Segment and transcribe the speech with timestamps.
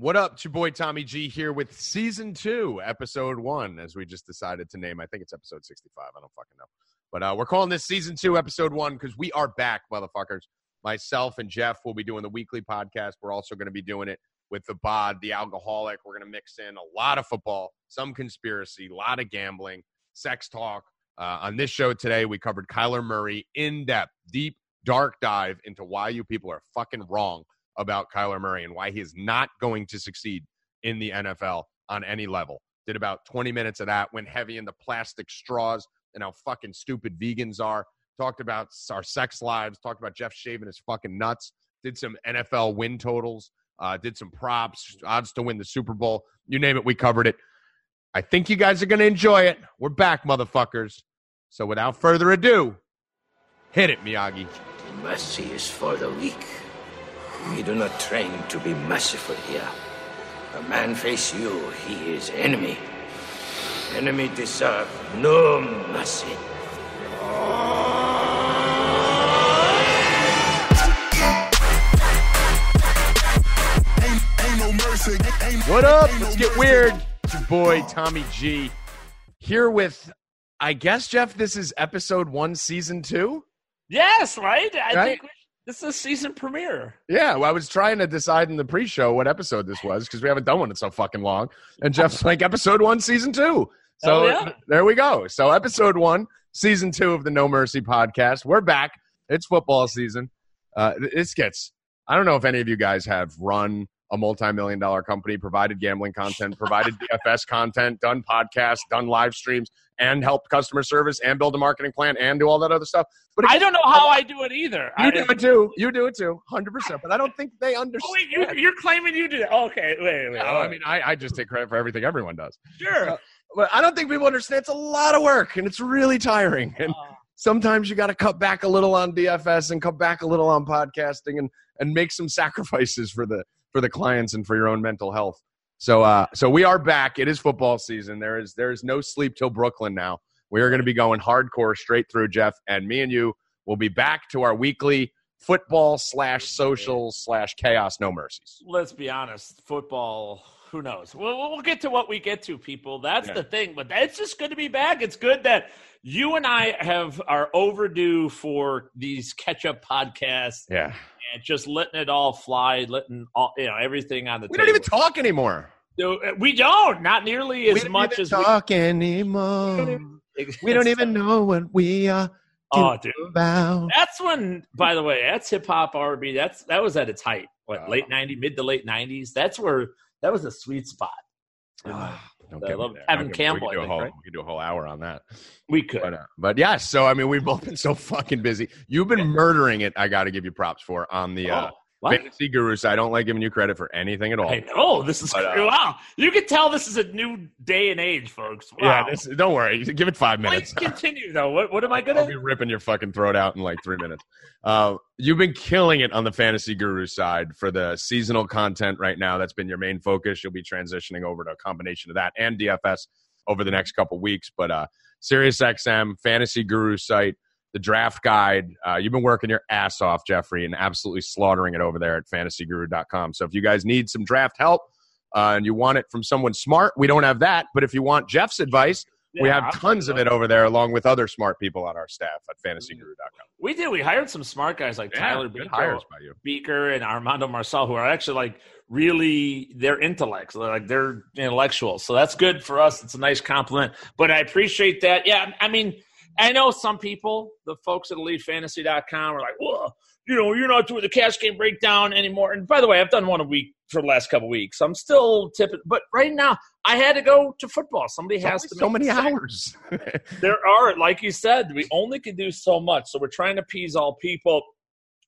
[0.00, 0.32] What up?
[0.32, 4.70] It's your boy Tommy G here with season two, episode one, as we just decided
[4.70, 4.98] to name.
[4.98, 5.92] I think it's episode 65.
[6.16, 6.64] I don't fucking know.
[7.12, 10.44] But uh, we're calling this season two, episode one, because we are back, motherfuckers.
[10.82, 13.12] Myself and Jeff will be doing the weekly podcast.
[13.20, 14.18] We're also going to be doing it
[14.50, 15.98] with the bod, the alcoholic.
[16.02, 19.82] We're going to mix in a lot of football, some conspiracy, a lot of gambling,
[20.14, 20.82] sex talk.
[21.18, 25.84] Uh, on this show today, we covered Kyler Murray in depth, deep, dark dive into
[25.84, 27.42] why you people are fucking wrong
[27.80, 30.44] about Kyler Murray and why he is not going to succeed
[30.82, 32.60] in the NFL on any level.
[32.86, 37.18] Did about 20 minutes of that, went heavy into plastic straws and how fucking stupid
[37.18, 37.86] vegans are.
[38.20, 41.52] Talked about our sex lives, talked about Jeff shaving his fucking nuts,
[41.82, 46.24] did some NFL win totals, uh, did some props, odds to win the Super Bowl.
[46.46, 47.36] You name it, we covered it.
[48.12, 49.58] I think you guys are going to enjoy it.
[49.78, 51.00] We're back, motherfuckers.
[51.48, 52.76] So without further ado,
[53.72, 54.46] hit it, Miyagi.
[55.02, 56.44] Mercy is for the weak.
[57.48, 59.66] We do not train to be merciful here.
[60.56, 62.78] A man face you, he is enemy.
[63.96, 65.60] Enemy deserve no
[65.92, 66.36] mercy.
[75.68, 76.10] What up?
[76.20, 76.92] Let's get weird.
[77.22, 78.70] It's your boy Tommy G
[79.38, 80.10] here with,
[80.58, 81.34] I guess, Jeff.
[81.34, 83.44] This is episode one, season two.
[83.88, 84.74] Yes, right.
[84.74, 85.04] I Right?
[85.04, 85.28] think we-
[85.70, 86.94] this is a season premiere.
[87.08, 90.20] Yeah, well, I was trying to decide in the pre-show what episode this was because
[90.20, 91.48] we haven't done one in so fucking long.
[91.80, 93.70] And Jeff's like, episode one, season two.
[93.98, 94.52] So Oh, yeah.
[94.66, 95.28] there we go.
[95.28, 98.44] So episode one, season two of the No Mercy podcast.
[98.44, 98.90] We're back.
[99.28, 100.30] It's football season.
[100.76, 101.70] Uh, this gets.
[102.08, 105.80] I don't know if any of you guys have run a multi-million dollar company, provided
[105.80, 111.38] gambling content, provided DFS content, done podcasts, done live streams, and helped customer service, and
[111.38, 113.06] build a marketing plan, and do all that other stuff.
[113.36, 114.90] But I don't know how I do it either.
[114.98, 115.70] you I, do it too.
[115.76, 117.00] You do it too, hundred percent.
[117.02, 118.12] But I don't think they Oh, understand.
[118.12, 119.48] wait, you, you're claiming you did it.
[119.52, 120.38] Okay, wait, wait.
[120.38, 122.58] No, I mean, I, I just take credit for everything everyone does.
[122.80, 123.18] sure.
[123.54, 126.74] But I don't think people understand it's a lot of work and it's really tiring.
[126.78, 130.22] And Uh, sometimes you got to cut back a little on DFS and cut back
[130.22, 131.48] a little on podcasting and
[131.80, 135.40] and make some sacrifices for the for the clients and for your own mental health.
[135.78, 137.18] So uh so we are back.
[137.18, 138.18] It is football season.
[138.18, 140.18] There is there is no sleep till Brooklyn now.
[140.50, 143.34] We are going to be going hardcore straight through Jeff and me and you
[143.66, 148.62] will be back to our weekly football slash social slash chaos no mercies.
[148.66, 149.62] let's be honest.
[149.64, 150.44] Football.
[150.70, 151.14] Who knows?
[151.14, 153.00] We'll, we'll get to what we get to, people.
[153.00, 153.34] That's Yeah.
[153.34, 153.72] the thing.
[153.74, 155.02] But it's just good to be back.
[155.02, 155.70] It's good that
[156.02, 160.94] you and I have are overdue for these catch up podcasts Yeah.
[161.34, 164.66] and just letting it all fly, letting all you know everything on the We table.
[164.66, 165.70] don't even talk anymore.
[165.98, 167.02] No, uh, We don't.
[167.02, 169.98] Not nearly as we don't much even as we- talk anymore.
[170.62, 172.30] We don't even know what we are
[172.72, 173.12] Oh, dude.
[173.28, 173.90] about.
[173.94, 176.32] That's when, by the way, that's hip hop R and B.
[176.34, 177.48] That's that was at its height.
[177.66, 179.32] What late ninety, mid to late nineties.
[179.34, 179.88] That's where
[180.22, 181.10] that was a sweet spot.
[181.84, 181.94] Don't
[182.64, 184.12] I love Okay, Campbell, We could, do I a think, whole, right?
[184.16, 185.22] we could do a whole hour on that.
[185.68, 186.02] We could.
[186.02, 188.68] But, uh, but yes, so I mean, we've both been so fucking busy.
[188.88, 189.92] You've been murdering it.
[189.96, 192.16] I got to give you props for on the uh, Oh, what?
[192.16, 192.94] fantasy guru side.
[192.94, 194.50] I don't like giving you credit for anything at all.
[194.74, 195.96] Know this is But, uh, wow.
[196.16, 198.70] You can tell this is a new day and age, folks.
[198.80, 199.84] Yeah, this, don't worry.
[199.94, 200.72] Give it five minutes.
[200.72, 201.50] Please continue though.
[201.50, 202.26] What, what am I I'll gonna?
[202.26, 204.24] be ripping your fucking throat out in like three minutes.
[204.64, 209.18] Uh, you've been killing it on the fantasy guru side for the seasonal content right
[209.18, 209.38] now.
[209.38, 210.42] That's been your main focus.
[210.42, 213.06] You'll be transitioning over to a combination of that and DFS
[213.46, 214.50] over the next couple weeks.
[214.56, 214.86] But uh,
[215.22, 217.36] SiriusXM, fantasy guru site,
[217.72, 218.70] the draft guide.
[218.86, 222.24] Uh, you've been working your ass off, Jeffrey, and absolutely slaughtering it over there at
[222.26, 223.34] fantasyguru.com.
[223.34, 224.82] So if you guys need some draft help
[225.34, 227.66] uh, and you want it from someone smart, we don't have that.
[227.74, 229.04] But if you want Jeff's advice,
[229.40, 232.42] we have tons of it over there, along with other smart people on our staff
[232.48, 233.46] at fantasyguru.com.
[233.60, 233.88] We did.
[233.88, 236.34] We hired some smart guys like Tyler good Beaker, hires by you.
[236.42, 242.02] Beaker and Armando Marcel, who are actually like really they're intellects, like they're intellectuals.
[242.04, 243.04] So that's good for us.
[243.04, 243.92] It's a nice compliment.
[244.16, 245.26] But I appreciate that.
[245.26, 245.94] Yeah, I mean,
[246.40, 249.94] I know some people, the folks at EliteFantasy.com, are like, "Well,
[250.26, 253.10] you know, you're not doing the cash game breakdown anymore." And by the way, I've
[253.10, 254.80] done one a week for the last couple weeks.
[254.80, 258.06] I'm still tipping, but right now I had to go to football.
[258.08, 258.74] Somebody has to.
[258.76, 259.76] so many hours.
[260.40, 263.10] there are, like you said, we only can do so much.
[263.10, 264.62] So we're trying to appease all people.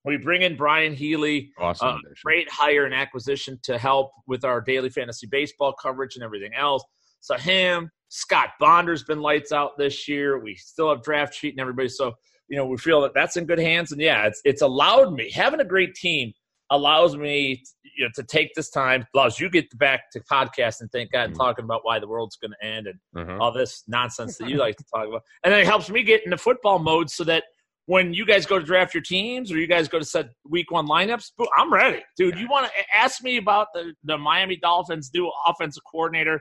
[0.05, 1.88] We bring in Brian Healy, awesome.
[1.88, 6.55] uh, great hire and acquisition to help with our daily fantasy baseball coverage and everything
[6.55, 6.82] else.
[7.20, 10.38] So him, Scott Bonder's been lights out this year.
[10.38, 11.88] We still have draft sheet and everybody.
[11.88, 12.12] So
[12.49, 13.91] you know we feel that that's in good hands.
[13.91, 16.32] And yeah, it's it's allowed me having a great team
[16.70, 17.62] allows me
[17.97, 21.31] you know, to take this time, allows you get back to podcast and thank God,
[21.31, 21.37] Mhm.
[21.37, 23.38] talking about why the world's going to end and Mhm.
[23.41, 25.23] all this nonsense that you like to talk about.
[25.44, 27.44] And then it helps me get into football mode so that
[27.87, 30.70] when you guys go to draft your teams or you guys go to set week
[30.70, 32.38] one lineups, I'm ready, dude.
[32.38, 36.41] You want to ask me about the, the Miami Dolphins new offensive coordinator?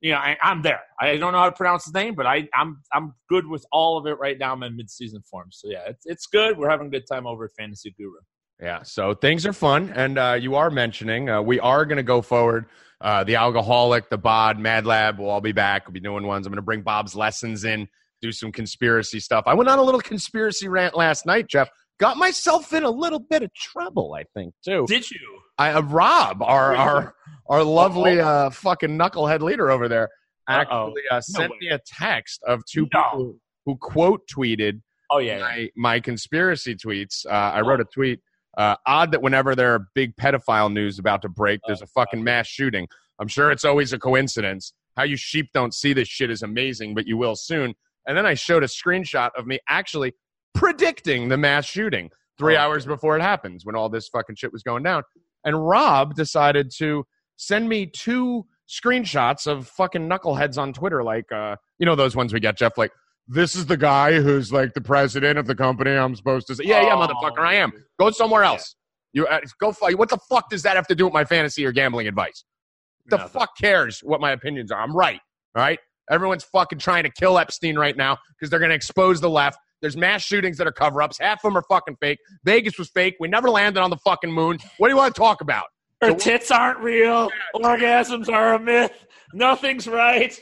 [0.00, 0.80] You know, I, am there.
[1.00, 3.98] I don't know how to pronounce his name, but I, I'm I'm good with all
[3.98, 4.52] of it right now.
[4.52, 6.56] I'm in midseason form, so yeah, it's it's good.
[6.56, 8.12] We're having a good time over at Fantasy Guru.
[8.60, 12.02] Yeah, so things are fun, and uh, you are mentioning uh, we are going to
[12.04, 12.66] go forward.
[13.00, 15.86] Uh, the alcoholic, the bod, Mad Lab will all be back.
[15.86, 16.46] We'll be doing ones.
[16.46, 17.88] I'm going to bring Bob's lessons in
[18.20, 19.44] do some conspiracy stuff.
[19.46, 21.68] I went on a little conspiracy rant last night, Jeff.
[21.98, 24.84] Got myself in a little bit of trouble, I think, too.
[24.86, 25.18] Did you?
[25.58, 27.14] I uh, Rob, our our
[27.48, 30.08] our lovely uh, fucking knucklehead leader over there,
[30.48, 33.02] actually uh, sent me a text of two no.
[33.02, 33.36] people
[33.66, 34.80] who quote tweeted.
[35.10, 35.66] Oh yeah, my, yeah.
[35.76, 37.26] my conspiracy tweets.
[37.26, 38.20] Uh, I wrote a tweet.
[38.56, 42.24] Uh, odd that whenever there are big pedophile news about to break, there's a fucking
[42.24, 42.88] mass shooting.
[43.20, 44.72] I'm sure it's always a coincidence.
[44.96, 47.74] How you sheep don't see this shit is amazing, but you will soon.
[48.06, 50.14] And then I showed a screenshot of me actually
[50.54, 54.52] predicting the mass shooting three oh, hours before it happens when all this fucking shit
[54.52, 55.02] was going down.
[55.44, 57.04] And Rob decided to
[57.38, 62.34] send me two screenshots of fucking knuckleheads on Twitter, like, uh, you know, those ones
[62.34, 62.92] we get, Jeff, like,
[63.26, 66.64] this is the guy who's like the president of the company I'm supposed to say.
[66.64, 67.72] Yeah, yeah, motherfucker, I am.
[67.98, 68.74] Go somewhere else.
[69.12, 69.74] You uh, go.
[69.80, 72.44] What the fuck does that have to do with my fantasy or gambling advice?
[73.06, 73.40] The Nothing.
[73.40, 74.80] fuck cares what my opinions are?
[74.80, 75.20] I'm right.
[75.54, 75.78] All right.
[76.10, 79.58] Everyone's fucking trying to kill Epstein right now because they're going to expose the left.
[79.82, 81.18] There's mass shootings that are cover ups.
[81.18, 82.18] Half of them are fucking fake.
[82.44, 83.16] Vegas was fake.
[83.20, 84.58] We never landed on the fucking moon.
[84.78, 85.66] What do you want to talk about?
[86.00, 87.28] Her tits aren't real.
[87.54, 89.06] Orgasms are a myth.
[89.34, 90.38] Nothing's right.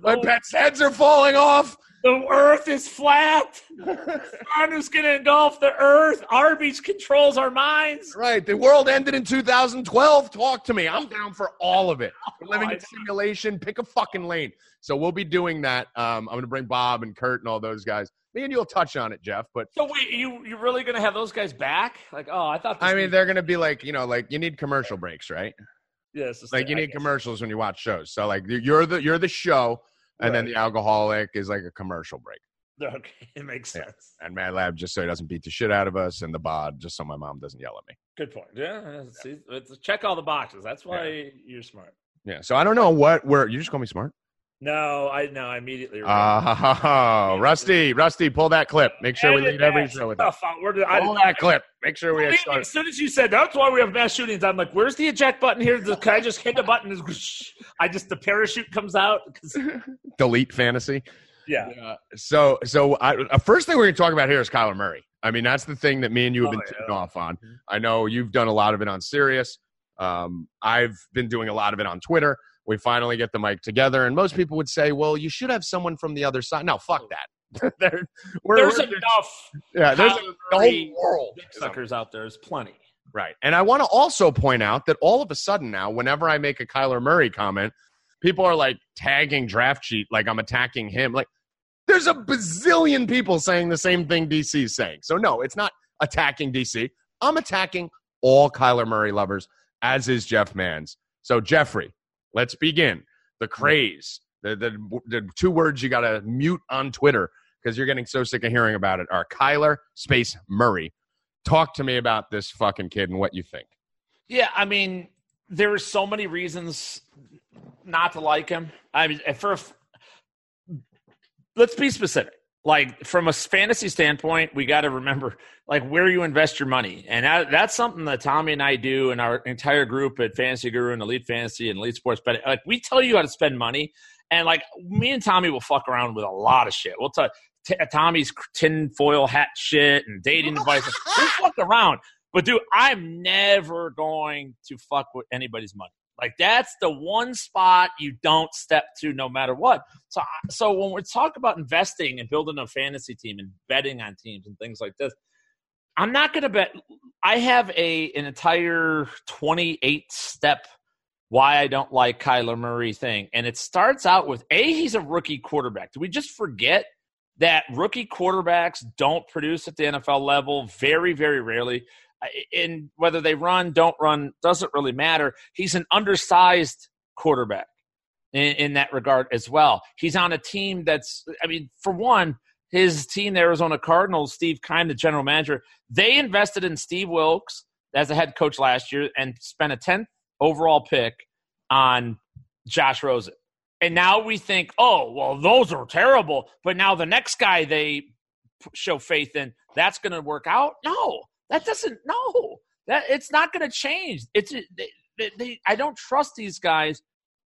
[0.00, 1.76] My pets' heads are falling off.
[2.02, 3.62] The earth is flat.
[3.78, 6.24] Sun is going to engulf the earth.
[6.30, 8.14] Arby's controls our minds.
[8.16, 8.44] Right.
[8.44, 10.30] The world ended in 2012.
[10.30, 10.88] Talk to me.
[10.88, 12.12] I'm down for all of it.
[12.40, 13.58] We're living in simulation.
[13.58, 14.52] Pick a fucking lane.
[14.80, 15.88] So we'll be doing that.
[15.94, 18.10] Um, I'm going to bring Bob and Kurt and all those guys.
[18.34, 19.46] Me and you'll touch on it, Jeff.
[19.54, 21.98] But so wait, you you really going to have those guys back?
[22.12, 22.78] Like, oh, I thought.
[22.80, 25.54] I mean, they're going to be like, you know, like you need commercial breaks, right?
[26.14, 26.42] Yes.
[26.52, 28.12] like you need commercials when you watch shows.
[28.12, 29.80] So like you're the you're the show
[30.20, 30.38] and right.
[30.38, 32.40] then the alcoholic is like a commercial break.
[32.82, 34.16] Okay, it makes sense.
[34.20, 34.26] Yeah.
[34.26, 36.38] And Mad Lab just so he doesn't beat the shit out of us, and the
[36.40, 37.96] bod just so my mom doesn't yell at me.
[38.16, 38.48] Good point.
[38.56, 39.36] Yeah, see,
[39.82, 40.64] check all the boxes.
[40.64, 41.30] That's why yeah.
[41.46, 41.94] you're smart.
[42.24, 42.40] Yeah.
[42.40, 44.12] So I don't know what where you just call me smart.
[44.62, 46.02] No, I no, I immediately.
[46.06, 48.92] Oh, Rusty, Rusty, pull that clip.
[49.02, 50.36] Make sure we lead every show with that.
[50.40, 51.64] Pull that clip.
[51.82, 52.36] Make sure we.
[52.36, 52.60] Start.
[52.60, 55.08] As soon as you said that's why we have mass shootings, I'm like, "Where's the
[55.08, 55.80] eject button here?
[55.96, 56.96] Can I just hit the button?"
[57.80, 59.22] I just the parachute comes out.
[60.18, 61.02] Delete fantasy.
[61.48, 61.68] Yeah.
[61.74, 61.96] yeah.
[62.14, 65.02] So, so I, uh, first thing we're going to talk about here is Kyler Murray.
[65.24, 66.94] I mean, that's the thing that me and you have oh, been yeah.
[66.94, 67.34] off on.
[67.34, 67.54] Mm-hmm.
[67.68, 69.58] I know you've done a lot of it on Sirius.
[69.98, 73.60] Um, I've been doing a lot of it on Twitter we finally get the mic
[73.62, 74.06] together.
[74.06, 76.64] And most people would say, well, you should have someone from the other side.
[76.64, 77.72] No, fuck that.
[77.80, 78.08] there,
[78.44, 79.50] we're, there's we're, enough.
[79.74, 81.40] Yeah, there's a, the whole world.
[81.50, 82.22] Suckers out there.
[82.22, 82.74] there is plenty.
[83.12, 83.34] Right.
[83.42, 86.38] And I want to also point out that all of a sudden now, whenever I
[86.38, 87.72] make a Kyler Murray comment,
[88.22, 91.12] people are like tagging draft sheet like I'm attacking him.
[91.12, 91.26] Like,
[91.88, 95.00] there's a bazillion people saying the same thing DC's saying.
[95.02, 96.88] So, no, it's not attacking DC.
[97.20, 97.90] I'm attacking
[98.22, 99.46] all Kyler Murray lovers,
[99.82, 100.96] as is Jeff Mans.
[101.22, 101.92] So, Jeffrey,
[102.34, 103.04] Let's begin.
[103.40, 107.30] The craze, the, the, the two words you got to mute on Twitter
[107.62, 110.92] because you're getting so sick of hearing about it are Kyler Space Murray.
[111.44, 113.66] Talk to me about this fucking kid and what you think.
[114.28, 115.08] Yeah, I mean,
[115.48, 117.02] there are so many reasons
[117.84, 118.70] not to like him.
[118.94, 119.56] I mean, for
[121.56, 126.22] let's be specific like from a fantasy standpoint, we got to remember like where you
[126.22, 129.84] invest your money, and that, that's something that Tommy and I do and our entire
[129.84, 132.20] group at Fantasy Guru and Elite Fantasy and Elite Sports.
[132.24, 133.92] But like we tell you how to spend money,
[134.30, 136.94] and like me and Tommy will fuck around with a lot of shit.
[136.98, 137.30] We'll tell
[137.66, 140.88] t- Tommy's tinfoil hat shit and dating advice.
[141.18, 141.98] we'll fuck around,
[142.32, 145.90] but dude, I'm never going to fuck with anybody's money.
[146.20, 149.82] Like that's the one spot you don't step to no matter what.
[150.08, 154.16] So so when we talk about investing and building a fantasy team and betting on
[154.22, 155.12] teams and things like this,
[155.96, 156.72] I'm not going to bet
[157.22, 160.66] I have a an entire 28 step
[161.28, 163.28] why I don't like Kyler Murray thing.
[163.32, 165.92] And it starts out with A, he's a rookie quarterback.
[165.92, 166.84] Do we just forget
[167.38, 171.86] that rookie quarterbacks don't produce at the NFL level very, very rarely?
[172.52, 175.34] In whether they run, don't run, doesn't really matter.
[175.54, 177.66] He's an undersized quarterback
[178.32, 179.82] in, in, that regard as well.
[179.96, 182.36] He's on a team that's, I mean, for one,
[182.70, 187.64] his team, the Arizona Cardinals, Steve Keim, the general manager, they invested in Steve Wilks
[187.94, 190.06] as a head coach last year and spent a 10th
[190.40, 191.14] overall pick
[191.70, 192.18] on
[192.66, 193.34] Josh Rosen.
[193.82, 196.48] And now we think, oh, well, those are terrible.
[196.64, 198.04] But now the next guy they
[198.74, 200.74] show faith in, that's going to work out.
[200.84, 201.98] No, that doesn't.
[202.04, 202.56] No,
[202.88, 204.22] that it's not going to change.
[204.34, 204.52] It's
[205.18, 207.02] they, they, I don't trust these guys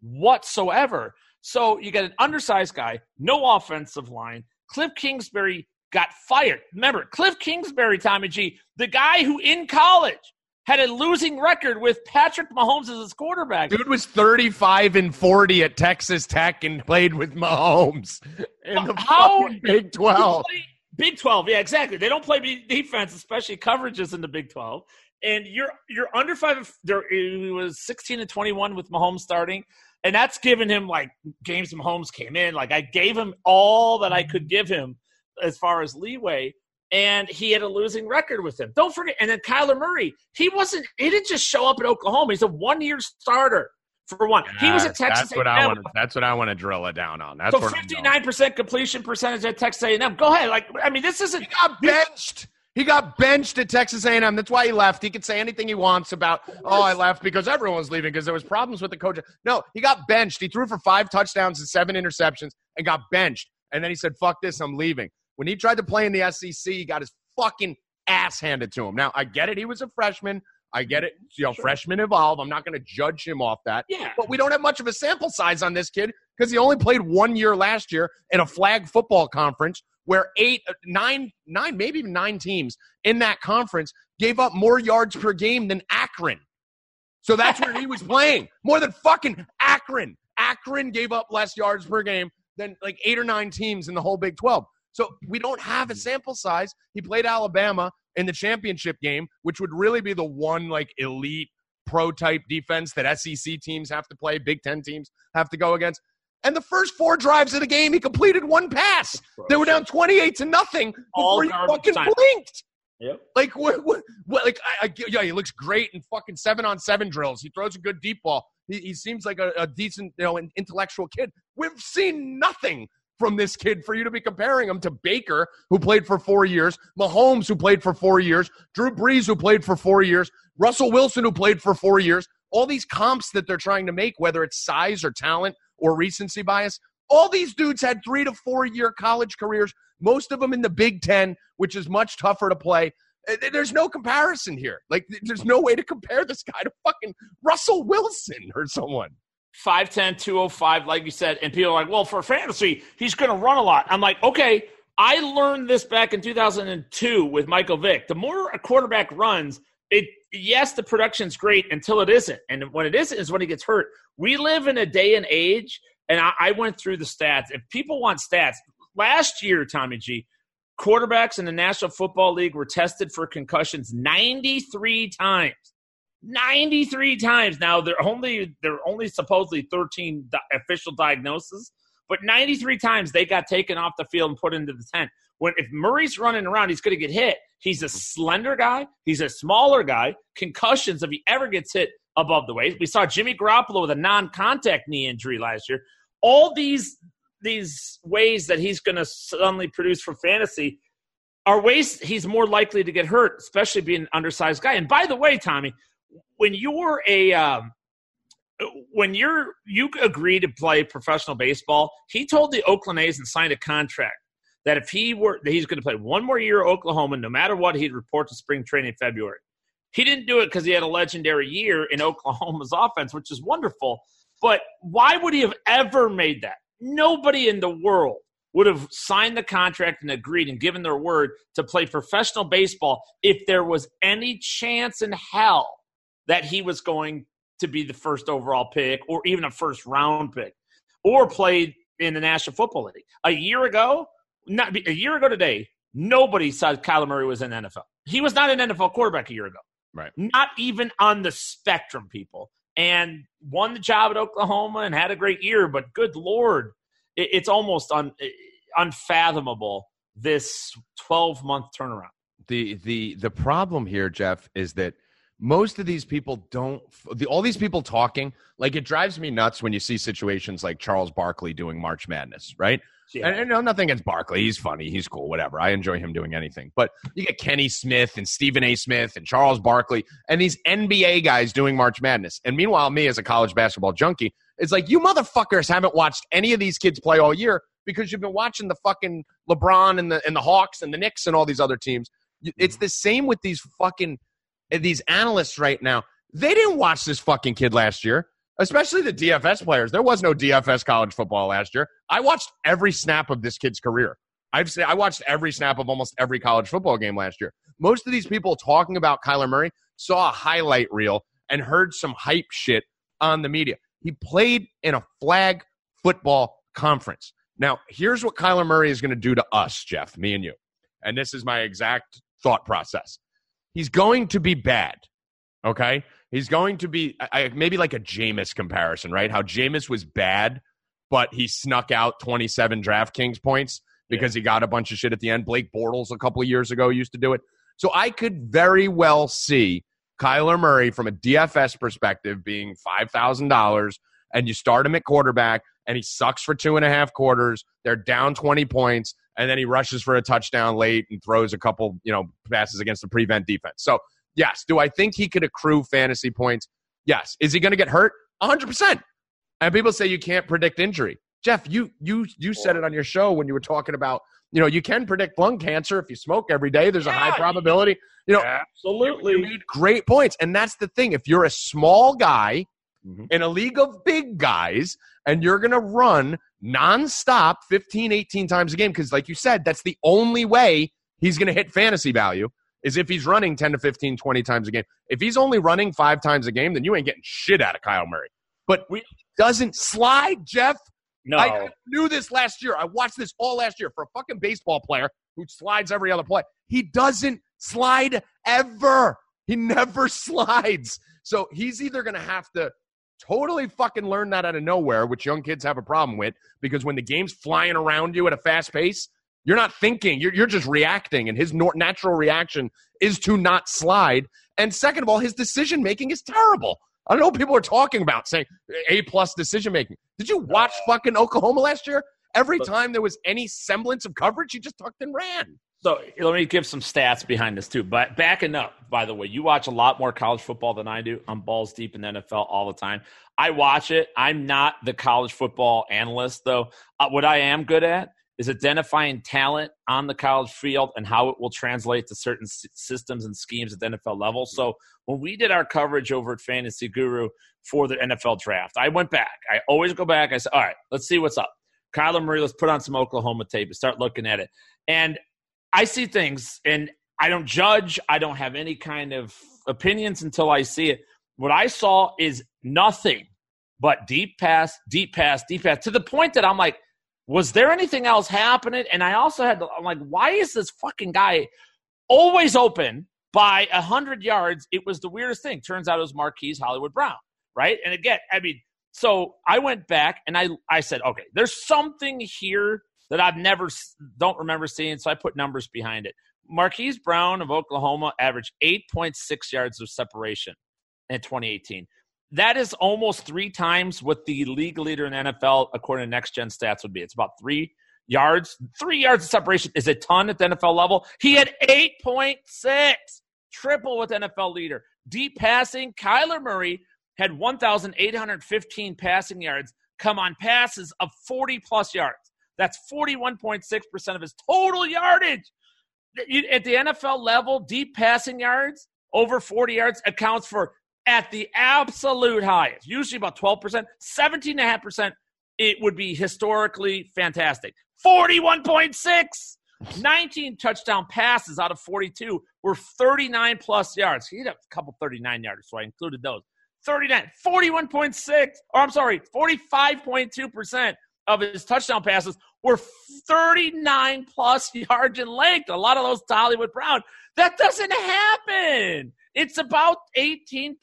[0.01, 1.13] whatsoever.
[1.41, 4.43] So you get an undersized guy, no offensive line.
[4.67, 6.61] Cliff Kingsbury got fired.
[6.73, 10.33] Remember, Cliff Kingsbury, Tommy G, the guy who in college
[10.65, 13.69] had a losing record with Patrick Mahomes as his quarterback.
[13.69, 18.19] Dude was 35 and 40 at Texas Tech and played with Mahomes
[18.63, 20.45] in the How, Big 12.
[21.01, 21.97] Big 12, yeah, exactly.
[21.97, 24.83] They don't play defense, especially coverages in the Big 12.
[25.23, 26.71] And you're you're under five.
[26.83, 29.63] There it was 16 and 21 with Mahomes starting,
[30.03, 31.09] and that's given him like
[31.43, 32.53] James Mahomes came in.
[32.53, 34.95] Like I gave him all that I could give him
[35.41, 36.53] as far as leeway
[36.91, 38.73] and he had a losing record with him.
[38.75, 40.85] Don't forget, and then Kyler Murray, he wasn't.
[40.97, 42.33] He didn't just show up at Oklahoma.
[42.33, 43.71] He's a one-year starter
[44.17, 44.43] for one.
[44.45, 45.29] Yeah, he was at Texas.
[45.29, 45.57] That's what A&M.
[45.57, 45.79] I want.
[45.93, 47.37] That's what I want to drill it down on.
[47.37, 50.15] That's so fifty-nine percent completion percentage at Texas A&M.
[50.15, 50.49] Go ahead.
[50.49, 51.41] Like I mean, this isn't.
[51.41, 52.47] He got benched.
[52.73, 54.35] He got benched at Texas A&M.
[54.35, 55.03] That's why he left.
[55.03, 58.23] He could say anything he wants about, oh, I left because everyone was leaving because
[58.23, 59.19] there was problems with the coach.
[59.43, 60.39] No, he got benched.
[60.39, 63.49] He threw for five touchdowns and seven interceptions and got benched.
[63.73, 65.09] And then he said, fuck this, I'm leaving.
[65.35, 67.75] When he tried to play in the SEC, he got his fucking
[68.07, 68.95] ass handed to him.
[68.95, 69.57] Now, I get it.
[69.57, 70.41] He was a freshman.
[70.73, 71.13] I get it.
[71.37, 71.63] You know, sure.
[71.63, 72.39] freshmen evolve.
[72.39, 73.85] I'm not going to judge him off that.
[73.89, 74.11] Yeah.
[74.17, 76.77] But we don't have much of a sample size on this kid because he only
[76.77, 81.77] played one year last year in a flag football conference where eight, uh, nine, nine,
[81.77, 86.39] maybe even nine teams in that conference gave up more yards per game than Akron.
[87.21, 88.47] So that's where he was playing.
[88.63, 90.17] More than fucking Akron.
[90.37, 94.01] Akron gave up less yards per game than like eight or nine teams in the
[94.01, 94.65] whole Big 12.
[94.93, 96.73] So we don't have a sample size.
[96.93, 101.49] He played Alabama in the championship game, which would really be the one like elite
[101.85, 105.73] pro type defense that SEC teams have to play, Big Ten teams have to go
[105.73, 106.01] against.
[106.43, 109.15] And the first four drives of the game, he completed one pass.
[109.47, 112.09] They were down twenty-eight to nothing before he fucking time.
[112.15, 112.63] blinked.
[112.99, 113.21] Yep.
[113.35, 113.83] Like what?
[113.83, 114.01] What?
[114.25, 117.41] what like I, I, yeah, he looks great in fucking seven on seven drills.
[117.41, 118.45] He throws a good deep ball.
[118.67, 121.31] He, he seems like a, a decent, you know, an intellectual kid.
[121.55, 122.87] We've seen nothing
[123.21, 126.43] from this kid for you to be comparing him to Baker, who played for four
[126.43, 130.91] years, Mahomes, who played for four years, Drew Brees, who played for four years, Russell
[130.91, 132.27] Wilson, who played for four years.
[132.49, 136.41] All these comps that they're trying to make, whether it's size or talent or recency
[136.41, 136.79] bias,
[137.11, 140.69] all these dudes had three to four year college careers, most of them in the
[140.69, 142.91] Big Ten, which is much tougher to play.
[143.27, 144.79] Eh, there's no comparison here.
[144.89, 147.13] Like, there's no way to compare this guy to fucking
[147.43, 149.11] Russell Wilson or someone.
[149.65, 151.37] 5'10, 205, like you said.
[151.41, 153.85] And people are like, well, for fantasy, he's going to run a lot.
[153.89, 154.65] I'm like, okay,
[154.97, 158.07] I learned this back in 2002 with Michael Vick.
[158.07, 162.39] The more a quarterback runs, it yes, the production's great until it isn't.
[162.49, 163.87] And when it isn't is when he gets hurt.
[164.17, 167.45] We live in a day and age, and I, I went through the stats.
[167.49, 168.55] If people want stats,
[168.95, 170.25] last year, Tommy G,
[170.79, 175.55] quarterbacks in the National Football League were tested for concussions 93 times.
[176.23, 177.59] 93 times.
[177.59, 181.71] Now they're only they're only supposedly 13 di- official diagnoses,
[182.09, 185.09] but 93 times they got taken off the field and put into the tent.
[185.39, 187.37] When if Murray's running around, he's going to get hit.
[187.59, 188.87] He's a slender guy.
[189.05, 190.15] He's a smaller guy.
[190.35, 192.77] Concussions if he ever gets hit above the waist.
[192.79, 195.83] We saw Jimmy Garoppolo with a non-contact knee injury last year.
[196.21, 196.97] All these
[197.43, 200.79] these ways that he's going to suddenly produce for fantasy
[201.47, 204.73] are ways he's more likely to get hurt, especially being an undersized guy.
[204.73, 205.73] And by the way, Tommy,
[206.37, 207.71] when you're a um,
[208.91, 213.53] when you're you agree to play professional baseball, he told the Oakland A's and signed
[213.53, 214.17] a contract
[214.65, 217.29] that if he were that he's going to play one more year at Oklahoma, no
[217.29, 219.39] matter what, he'd report to spring training in February.
[219.93, 223.41] He didn't do it because he had a legendary year in Oklahoma's offense, which is
[223.41, 223.99] wonderful.
[224.41, 226.55] But why would he have ever made that?
[226.79, 228.17] Nobody in the world
[228.53, 233.01] would have signed the contract and agreed and given their word to play professional baseball
[233.21, 235.69] if there was any chance in hell
[236.27, 237.25] that he was going
[237.59, 240.53] to be the first overall pick or even a first round pick
[241.03, 243.05] or played in the National Football League.
[243.23, 244.07] A year ago,
[244.47, 247.83] not a year ago today, nobody said Kyler Murray was in NFL.
[248.05, 249.59] He was not an NFL quarterback a year ago.
[249.93, 250.11] Right.
[250.17, 252.49] Not even on the spectrum, people.
[252.77, 256.71] And won the job at Oklahoma and had a great year, but good lord,
[257.17, 258.13] it's almost un,
[258.77, 262.09] unfathomable this 12 month turnaround.
[262.47, 264.95] The the the problem here, Jeff, is that
[265.41, 266.81] most of these people don't
[267.15, 270.77] the, all these people talking like it drives me nuts when you see situations like
[270.77, 272.79] charles barkley doing march madness right?
[273.13, 273.27] Yeah.
[273.27, 274.39] and, and no, nothing against barkley.
[274.39, 274.89] He's funny.
[274.89, 275.27] He's cool.
[275.27, 275.59] Whatever.
[275.59, 276.71] I enjoy him doing anything.
[276.77, 278.75] But you get kenny smith and stephen a.
[278.75, 282.39] Smith and charles barkley and these nba guys doing march madness.
[282.45, 286.53] And meanwhile me as a college basketball junkie it's like you motherfuckers haven't watched any
[286.53, 290.21] of these kids play all year because you've been watching the fucking LeBron and the
[290.25, 292.09] and the Hawks and the Knicks and all these other teams.
[292.43, 292.85] It's mm-hmm.
[292.85, 294.19] the same with these fucking
[294.79, 296.03] these analysts right now.
[296.33, 298.27] They didn't watch this fucking kid last year,
[298.59, 299.91] especially the DFS players.
[299.91, 301.87] There was no DFS college football last year.
[302.09, 304.17] I watched every snap of this kid's career.
[304.53, 307.53] I've I watched every snap of almost every college football game last year.
[307.79, 312.13] Most of these people talking about Kyler Murray saw a highlight reel and heard some
[312.17, 312.83] hype shit
[313.19, 313.75] on the media.
[314.01, 315.63] He played in a flag
[316.03, 317.33] football conference.
[317.57, 320.53] Now, here's what Kyler Murray is going to do to us, Jeff, me and you.
[321.03, 323.19] And this is my exact thought process.
[323.73, 324.97] He's going to be bad.
[325.65, 326.03] Okay?
[326.31, 329.29] He's going to be I, maybe like a Jameis comparison, right?
[329.29, 330.61] How Jameis was bad,
[331.09, 334.39] but he snuck out 27 DraftKings points because yeah.
[334.39, 335.45] he got a bunch of shit at the end.
[335.45, 337.41] Blake Bortles a couple of years ago used to do it.
[337.77, 339.83] So I could very well see
[340.21, 343.93] Kyler Murray from a DFS perspective being $5,000
[344.33, 347.65] and you start him at quarterback and he sucks for two and a half quarters.
[347.83, 351.57] They're down 20 points and then he rushes for a touchdown late and throws a
[351.57, 353.75] couple, you know, passes against the prevent defense.
[353.77, 353.99] So,
[354.35, 356.67] yes, do I think he could accrue fantasy points?
[357.05, 357.37] Yes.
[357.39, 358.13] Is he going to get hurt?
[358.43, 359.01] 100%.
[359.61, 361.19] And people say you can't predict injury.
[361.43, 364.21] Jeff, you you you said it on your show when you were talking about
[364.51, 366.91] you know, you can predict lung cancer if you smoke every day.
[366.91, 367.97] There's yeah, a high probability.
[368.27, 369.33] You know, absolutely.
[369.33, 370.35] You great points.
[370.39, 371.13] And that's the thing.
[371.13, 372.65] If you're a small guy
[373.05, 373.25] mm-hmm.
[373.31, 378.73] in a league of big guys and you're going to run nonstop 15, 18 times
[378.73, 382.11] a game, because like you said, that's the only way he's going to hit fantasy
[382.11, 382.49] value
[382.83, 384.83] is if he's running 10 to 15, 20 times a game.
[385.07, 387.81] If he's only running five times a game, then you ain't getting shit out of
[387.81, 388.29] Kyle Murray.
[388.67, 389.03] But we
[389.37, 390.77] doesn't slide, Jeff.
[391.25, 391.37] No.
[391.37, 392.75] I knew this last year.
[392.75, 396.23] I watched this all last year for a fucking baseball player who slides every other
[396.23, 396.41] play.
[396.67, 399.17] He doesn't slide ever.
[399.45, 400.99] He never slides.
[401.23, 402.71] So he's either going to have to
[403.27, 406.83] totally fucking learn that out of nowhere, which young kids have a problem with, because
[406.83, 409.09] when the game's flying around you at a fast pace,
[409.43, 411.29] you're not thinking, you're, you're just reacting.
[411.29, 412.69] And his natural reaction
[413.01, 414.27] is to not slide.
[414.57, 416.77] And second of all, his decision making is terrible.
[417.07, 418.45] I don't know what people are talking about saying
[418.89, 419.97] A plus decision making.
[420.19, 422.03] Did you watch fucking Oklahoma last year?
[422.35, 425.59] Every time there was any semblance of coverage, he just tucked and ran.
[425.83, 427.83] So let me give some stats behind this too.
[427.83, 431.01] But backing up, by the way, you watch a lot more college football than I
[431.01, 431.19] do.
[431.27, 433.01] I'm balls deep in the NFL all the time.
[433.35, 434.09] I watch it.
[434.15, 436.67] I'm not the college football analyst, though.
[436.99, 441.29] Uh, what I am good at is identifying talent on the college field and how
[441.29, 444.45] it will translate to certain s- systems and schemes at the NFL level.
[444.45, 447.29] So when we did our coverage over at Fantasy Guru
[447.63, 449.39] for the NFL draft, I went back.
[449.51, 450.31] I always go back.
[450.31, 451.51] I said, all right, let's see what's up.
[451.95, 454.49] Kyler Murray, let's put on some Oklahoma tape and start looking at it.
[454.87, 455.17] And
[455.73, 457.99] I see things, and I don't judge.
[458.09, 459.35] I don't have any kind of
[459.67, 461.01] opinions until I see it.
[461.37, 463.27] What I saw is nothing
[463.79, 466.77] but deep pass, deep pass, deep pass, to the point that I'm like–
[467.27, 468.83] was there anything else happening?
[468.91, 471.47] And I also had to, I'm like, why is this fucking guy
[472.09, 474.67] always open by a hundred yards?
[474.73, 475.61] It was the weirdest thing.
[475.61, 477.15] Turns out it was Marquise Hollywood Brown,
[477.55, 477.77] right?
[477.85, 478.59] And again, I mean,
[478.91, 483.67] so I went back and I I said, okay, there's something here that I've never
[484.17, 486.15] don't remember seeing, so I put numbers behind it.
[486.49, 489.13] Marquise Brown of Oklahoma averaged 8.6
[489.53, 490.55] yards of separation
[491.11, 491.85] in 2018
[492.31, 496.47] that is almost three times what the league leader in NFL, according to next gen
[496.47, 497.01] stats, would be.
[497.01, 497.73] It's about three
[498.07, 498.57] yards.
[498.79, 501.05] Three yards of separation is a ton at the NFL level.
[501.19, 502.93] He had 8.6,
[503.51, 504.83] triple with NFL leader.
[505.09, 506.81] Deep passing, Kyler Murray
[507.17, 512.17] had 1,815 passing yards come on passes of 40 plus yards.
[512.61, 515.51] That's 41.6% of his total yardage.
[516.51, 520.73] At the NFL level, deep passing yards over 40 yards accounts for
[521.07, 523.83] at the absolute highest, usually about 12%,
[524.19, 525.11] 17.5%,
[525.57, 527.73] it would be historically fantastic.
[528.05, 529.25] 41.6,
[529.99, 534.27] 19 touchdown passes out of 42 were 39 plus yards.
[534.27, 536.43] He had a couple 39 yarders, so I included those.
[536.85, 540.93] 39, 41.6, or I'm sorry, 45.2%
[541.27, 542.79] of his touchdown passes were
[543.27, 545.69] 39 plus yards in length.
[545.69, 547.01] A lot of those to Hollywood Brown.
[547.37, 549.13] That doesn't happen.
[549.33, 550.75] It's about 18%.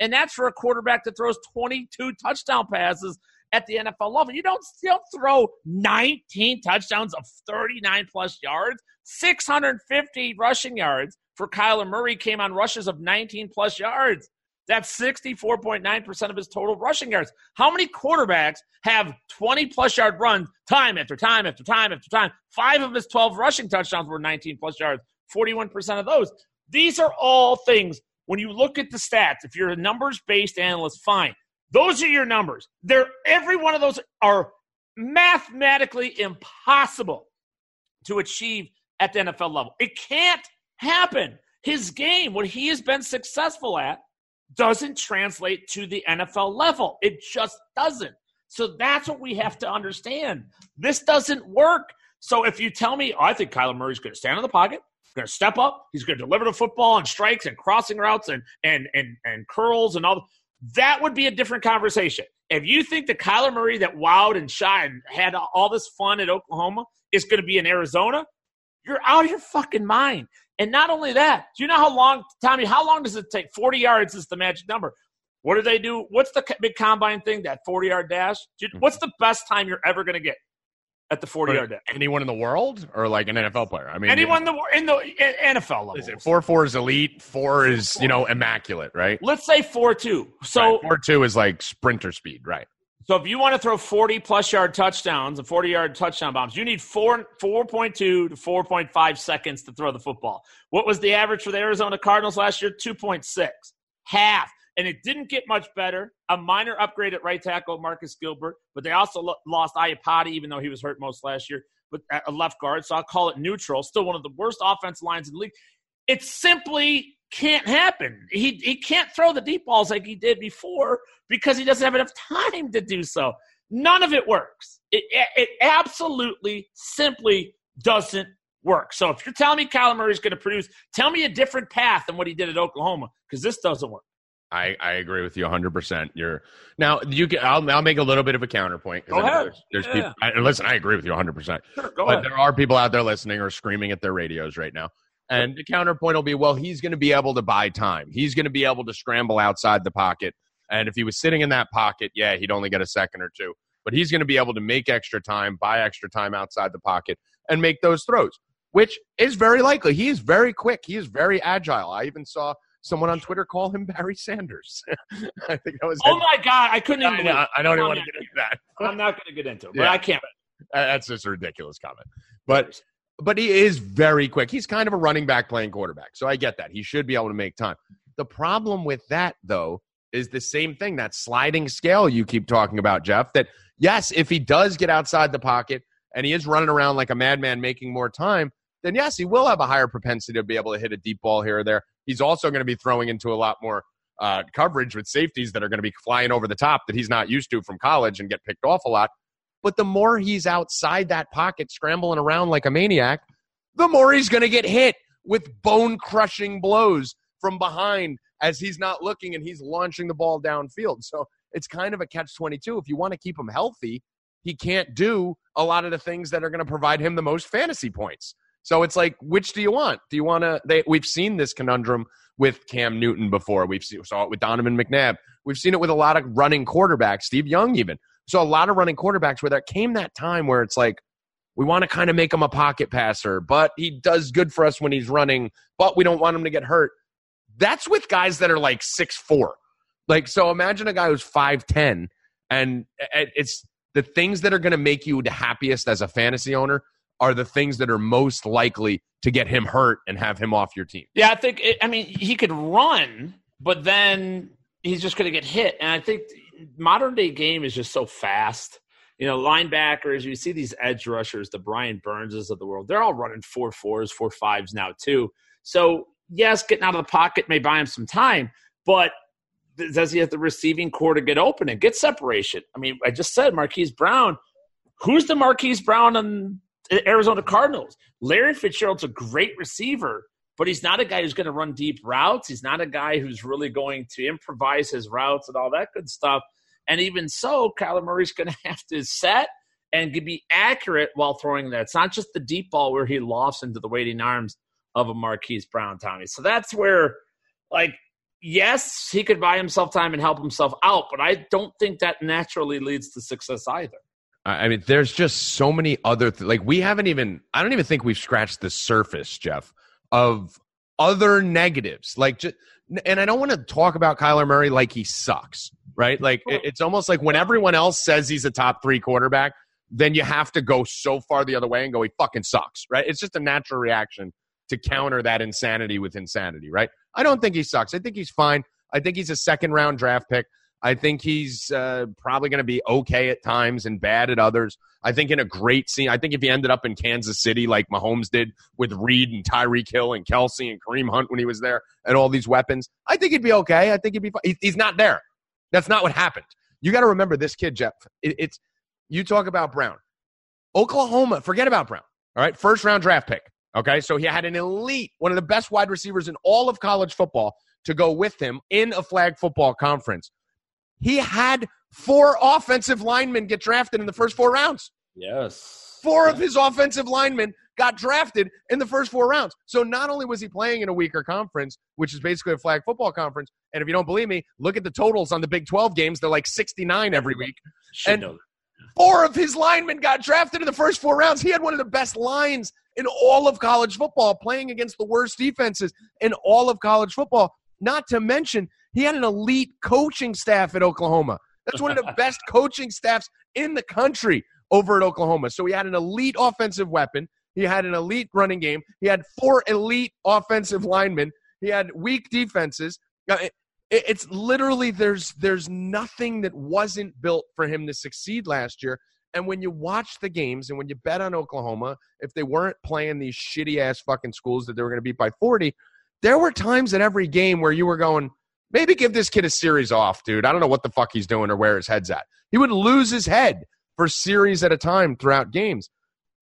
[0.00, 3.18] And that's for a quarterback that throws 22 touchdown passes
[3.52, 4.32] at the NFL level.
[4.32, 11.88] You don't still throw 19 touchdowns of 39 plus yards, 650 rushing yards for Kyler
[11.88, 14.28] Murray came on rushes of 19 plus yards.
[14.70, 17.32] That's 64.9% of his total rushing yards.
[17.54, 22.30] How many quarterbacks have 20 plus yard runs time after time after time after time?
[22.54, 25.02] Five of his 12 rushing touchdowns were 19 plus yards,
[25.36, 26.30] 41% of those.
[26.68, 28.00] These are all things.
[28.26, 31.34] When you look at the stats, if you're a numbers based analyst, fine.
[31.72, 32.68] Those are your numbers.
[32.84, 34.52] They're every one of those are
[34.96, 37.26] mathematically impossible
[38.06, 38.68] to achieve
[39.00, 39.74] at the NFL level.
[39.80, 41.40] It can't happen.
[41.64, 43.98] His game, what he has been successful at,
[44.54, 46.98] doesn't translate to the NFL level.
[47.02, 48.14] It just doesn't.
[48.48, 50.44] So that's what we have to understand.
[50.76, 51.90] This doesn't work.
[52.18, 54.48] So if you tell me, oh, I think Kyler Murray's going to stand in the
[54.48, 54.80] pocket,
[55.14, 58.28] going to step up, he's going to deliver the football and strikes and crossing routes
[58.28, 60.26] and and and and curls and all
[60.74, 62.24] that would be a different conversation.
[62.50, 66.28] If you think the Kyler Murray that wowed and shined had all this fun at
[66.28, 68.24] Oklahoma is going to be in Arizona,
[68.84, 70.26] you're out of your fucking mind.
[70.60, 73.46] And not only that, do you know how long, Tommy, how long does it take?
[73.54, 74.92] 40 yards is the magic number.
[75.40, 76.04] What do they do?
[76.10, 78.36] What's the big combine thing, that 40 yard dash?
[78.60, 78.78] Hmm.
[78.78, 80.36] What's the best time you're ever going to get
[81.10, 81.80] at the 40 yard dash?
[81.88, 83.88] Anyone in the world or like an NFL player?
[83.88, 84.52] I mean, anyone yeah.
[84.74, 85.96] in the in the NFL level.
[85.96, 87.22] Is it four four is elite?
[87.22, 89.18] Four is you know immaculate, right?
[89.22, 90.28] Let's say four two.
[90.42, 90.82] So right.
[90.82, 92.66] four two is like sprinter speed, right?
[93.10, 96.54] So if you want to throw 40 plus yard touchdowns and 40 yard touchdown bombs,
[96.54, 100.44] you need four 4.2 to 4.5 seconds to throw the football.
[100.68, 102.70] What was the average for the Arizona Cardinals last year?
[102.70, 103.48] 2.6.
[104.04, 104.48] Half.
[104.76, 106.12] And it didn't get much better.
[106.28, 110.48] A minor upgrade at right tackle, Marcus Gilbert, but they also lo- lost Iupati, even
[110.48, 112.84] though he was hurt most last year, but a left guard.
[112.84, 113.82] So I'll call it neutral.
[113.82, 115.52] Still one of the worst offensive lines in the league.
[116.06, 118.28] It simply can't happen.
[118.30, 121.94] He he can't throw the deep balls like he did before because he doesn't have
[121.94, 123.32] enough time to do so.
[123.70, 124.80] None of it works.
[124.92, 125.04] It
[125.36, 128.28] it absolutely simply doesn't
[128.62, 128.92] work.
[128.92, 131.70] So if you're telling me Kyler Murray is going to produce, tell me a different
[131.70, 134.02] path than what he did at Oklahoma because this doesn't work.
[134.52, 136.10] I, I agree with you 100%.
[136.14, 136.42] You're
[136.76, 139.06] now you can I'll, I'll make a little bit of a counterpoint.
[139.08, 139.46] Go ahead.
[139.46, 139.92] There's, there's yeah.
[139.92, 141.58] people, I, listen, I agree with you 100%.
[141.74, 142.24] Sure, but ahead.
[142.24, 144.88] there are people out there listening or screaming at their radios right now.
[145.30, 148.08] And the counterpoint will be, well, he's going to be able to buy time.
[148.10, 150.34] He's going to be able to scramble outside the pocket.
[150.70, 153.30] And if he was sitting in that pocket, yeah, he'd only get a second or
[153.36, 153.54] two.
[153.84, 156.78] But he's going to be able to make extra time, buy extra time outside the
[156.80, 158.38] pocket, and make those throws,
[158.72, 159.94] which is very likely.
[159.94, 160.80] He is very quick.
[160.84, 161.90] He is very agile.
[161.90, 164.82] I even saw someone on Twitter call him Barry Sanders.
[165.48, 165.98] I think that was.
[166.04, 166.70] Oh my God!
[166.72, 167.28] I couldn't even.
[167.28, 168.58] I, I don't even want to get into that.
[168.80, 169.92] I'm not going to get into it, but yeah.
[169.92, 170.22] I can't.
[170.72, 172.06] That's just a ridiculous comment.
[172.46, 172.80] But
[173.22, 174.50] but he is very quick.
[174.50, 176.10] He's kind of a running back playing quarterback.
[176.14, 176.70] So I get that.
[176.70, 177.76] He should be able to make time.
[178.16, 182.78] The problem with that, though, is the same thing that sliding scale you keep talking
[182.78, 183.32] about, Jeff.
[183.32, 185.82] That, yes, if he does get outside the pocket
[186.14, 188.50] and he is running around like a madman making more time,
[188.82, 191.20] then yes, he will have a higher propensity to be able to hit a deep
[191.20, 191.82] ball here or there.
[192.06, 193.84] He's also going to be throwing into a lot more
[194.20, 197.08] uh, coverage with safeties that are going to be flying over the top that he's
[197.08, 199.10] not used to from college and get picked off a lot.
[199.62, 203.20] But the more he's outside that pocket, scrambling around like a maniac,
[203.74, 208.78] the more he's going to get hit with bone crushing blows from behind as he's
[208.78, 211.02] not looking and he's launching the ball downfield.
[211.02, 212.78] So it's kind of a catch 22.
[212.78, 214.02] If you want to keep him healthy,
[214.42, 217.22] he can't do a lot of the things that are going to provide him the
[217.22, 218.34] most fantasy points.
[218.62, 220.00] So it's like, which do you want?
[220.10, 220.60] Do you want to?
[220.66, 222.06] They, we've seen this conundrum
[222.38, 223.66] with Cam Newton before.
[223.66, 225.16] We've seen, saw it with Donovan McNabb.
[225.44, 227.98] We've seen it with a lot of running quarterbacks, Steve Young even.
[228.28, 231.00] So a lot of running quarterbacks where there came that time where it's like,
[231.56, 234.64] we want to kind of make him a pocket passer, but he does good for
[234.64, 236.92] us when he's running, but we don't want him to get hurt.
[237.56, 239.56] That's with guys that are like six four.
[240.08, 242.08] Like, so imagine a guy who's 5'10,
[242.50, 246.54] and it's the things that are going to make you the happiest as a fantasy
[246.54, 246.82] owner
[247.20, 250.70] are the things that are most likely to get him hurt and have him off
[250.74, 251.04] your team.
[251.14, 254.50] Yeah, I think, it, I mean, he could run, but then
[254.82, 255.76] he's just going to get hit.
[255.80, 256.22] And I think
[256.78, 258.80] modern day game is just so fast.
[259.18, 263.02] You know, linebackers, you see these edge rushers, the Brian Burnses of the world, they're
[263.02, 265.30] all running four fours, four fives now, too.
[265.62, 268.50] So, yes, getting out of the pocket may buy him some time,
[268.86, 269.12] but
[269.92, 272.62] does he have the receiving core to get open and get separation?
[272.76, 274.36] I mean, I just said Marquise Brown.
[275.00, 277.96] Who's the Marquise Brown on the Arizona Cardinals?
[278.20, 280.26] Larry Fitzgerald's a great receiver,
[280.58, 282.48] but he's not a guy who's going to run deep routes.
[282.48, 286.08] He's not a guy who's really going to improvise his routes and all that good
[286.08, 286.42] stuff.
[286.88, 289.48] And even so, Kyler Murray's going to have to set
[289.92, 291.82] and be accurate while throwing that.
[291.82, 294.56] It's not just the deep ball where he lofts into the waiting arms
[294.94, 296.26] of a Marquise Brown, Tommy.
[296.26, 297.16] So that's where,
[297.70, 297.94] like,
[298.42, 302.16] yes, he could buy himself time and help himself out, but I don't think that
[302.22, 303.98] naturally leads to success either.
[304.44, 307.42] I mean, there's just so many other th- like we haven't even.
[307.52, 309.74] I don't even think we've scratched the surface, Jeff,
[310.12, 310.58] of
[310.98, 312.16] other negatives.
[312.16, 312.54] Like, just,
[313.04, 316.18] and I don't want to talk about Kyler Murray like he sucks, right?
[316.20, 319.52] Like, it's almost like when everyone else says he's a top three quarterback,
[319.90, 322.84] then you have to go so far the other way and go, he fucking sucks,
[322.90, 323.04] right?
[323.06, 324.32] It's just a natural reaction
[324.70, 326.90] to counter that insanity with insanity, right?
[327.14, 327.94] I don't think he sucks.
[327.94, 328.64] I think he's fine.
[328.92, 330.46] I think he's a second round draft pick.
[330.82, 334.78] I think he's uh, probably going to be okay at times and bad at others.
[335.02, 336.08] I think in a great scene.
[336.08, 339.44] I think if he ended up in Kansas City like Mahomes did with Reid and
[339.44, 342.88] Tyreek Hill and Kelce and Kareem Hunt when he was there and all these weapons,
[343.06, 343.92] I think he'd be okay.
[343.92, 344.56] I think he'd be fine.
[344.60, 345.22] he's not there.
[345.72, 346.46] That's not what happened.
[346.80, 347.92] You got to remember this kid, Jeff.
[348.22, 348.58] It, it's
[349.08, 349.96] you talk about Brown,
[350.74, 351.40] Oklahoma.
[351.40, 352.02] Forget about Brown.
[352.36, 353.49] All right, first round draft pick.
[353.76, 356.80] Okay, so he had an elite, one of the best wide receivers in all of
[356.80, 357.54] college football
[357.84, 360.30] to go with him in a flag football conference.
[361.00, 364.90] He had four offensive linemen get drafted in the first four rounds.
[365.14, 365.98] Yes.
[366.02, 369.54] Four of his offensive linemen got drafted in the first four rounds.
[369.66, 372.82] So not only was he playing in a weaker conference, which is basically a flag
[372.84, 375.66] football conference, and if you don't believe me, look at the totals on the Big
[375.66, 376.20] 12 games.
[376.20, 377.54] They're like 69 every week.
[377.92, 378.38] Should and
[378.96, 381.40] four of his linemen got drafted in the first four rounds.
[381.40, 385.04] He had one of the best lines in all of college football, playing against the
[385.04, 387.54] worst defenses in all of college football.
[387.80, 391.38] Not to mention, he had an elite coaching staff at Oklahoma.
[391.66, 395.50] That's one of the best coaching staffs in the country over at Oklahoma.
[395.50, 397.28] So he had an elite offensive weapon.
[397.54, 398.82] He had an elite running game.
[399.00, 401.32] He had four elite offensive linemen.
[401.60, 402.98] He had weak defenses.
[403.28, 403.48] Uh,
[403.90, 409.00] It's literally there's there's nothing that wasn't built for him to succeed last year.
[409.34, 412.76] And when you watch the games and when you bet on Oklahoma, if they weren't
[412.84, 415.72] playing these shitty ass fucking schools that they were going to beat by 40,
[416.22, 418.30] there were times in every game where you were going,
[418.72, 420.44] maybe give this kid a series off, dude.
[420.44, 422.24] I don't know what the fuck he's doing or where his head's at.
[422.50, 423.62] He would lose his head
[423.96, 425.88] for series at a time throughout games.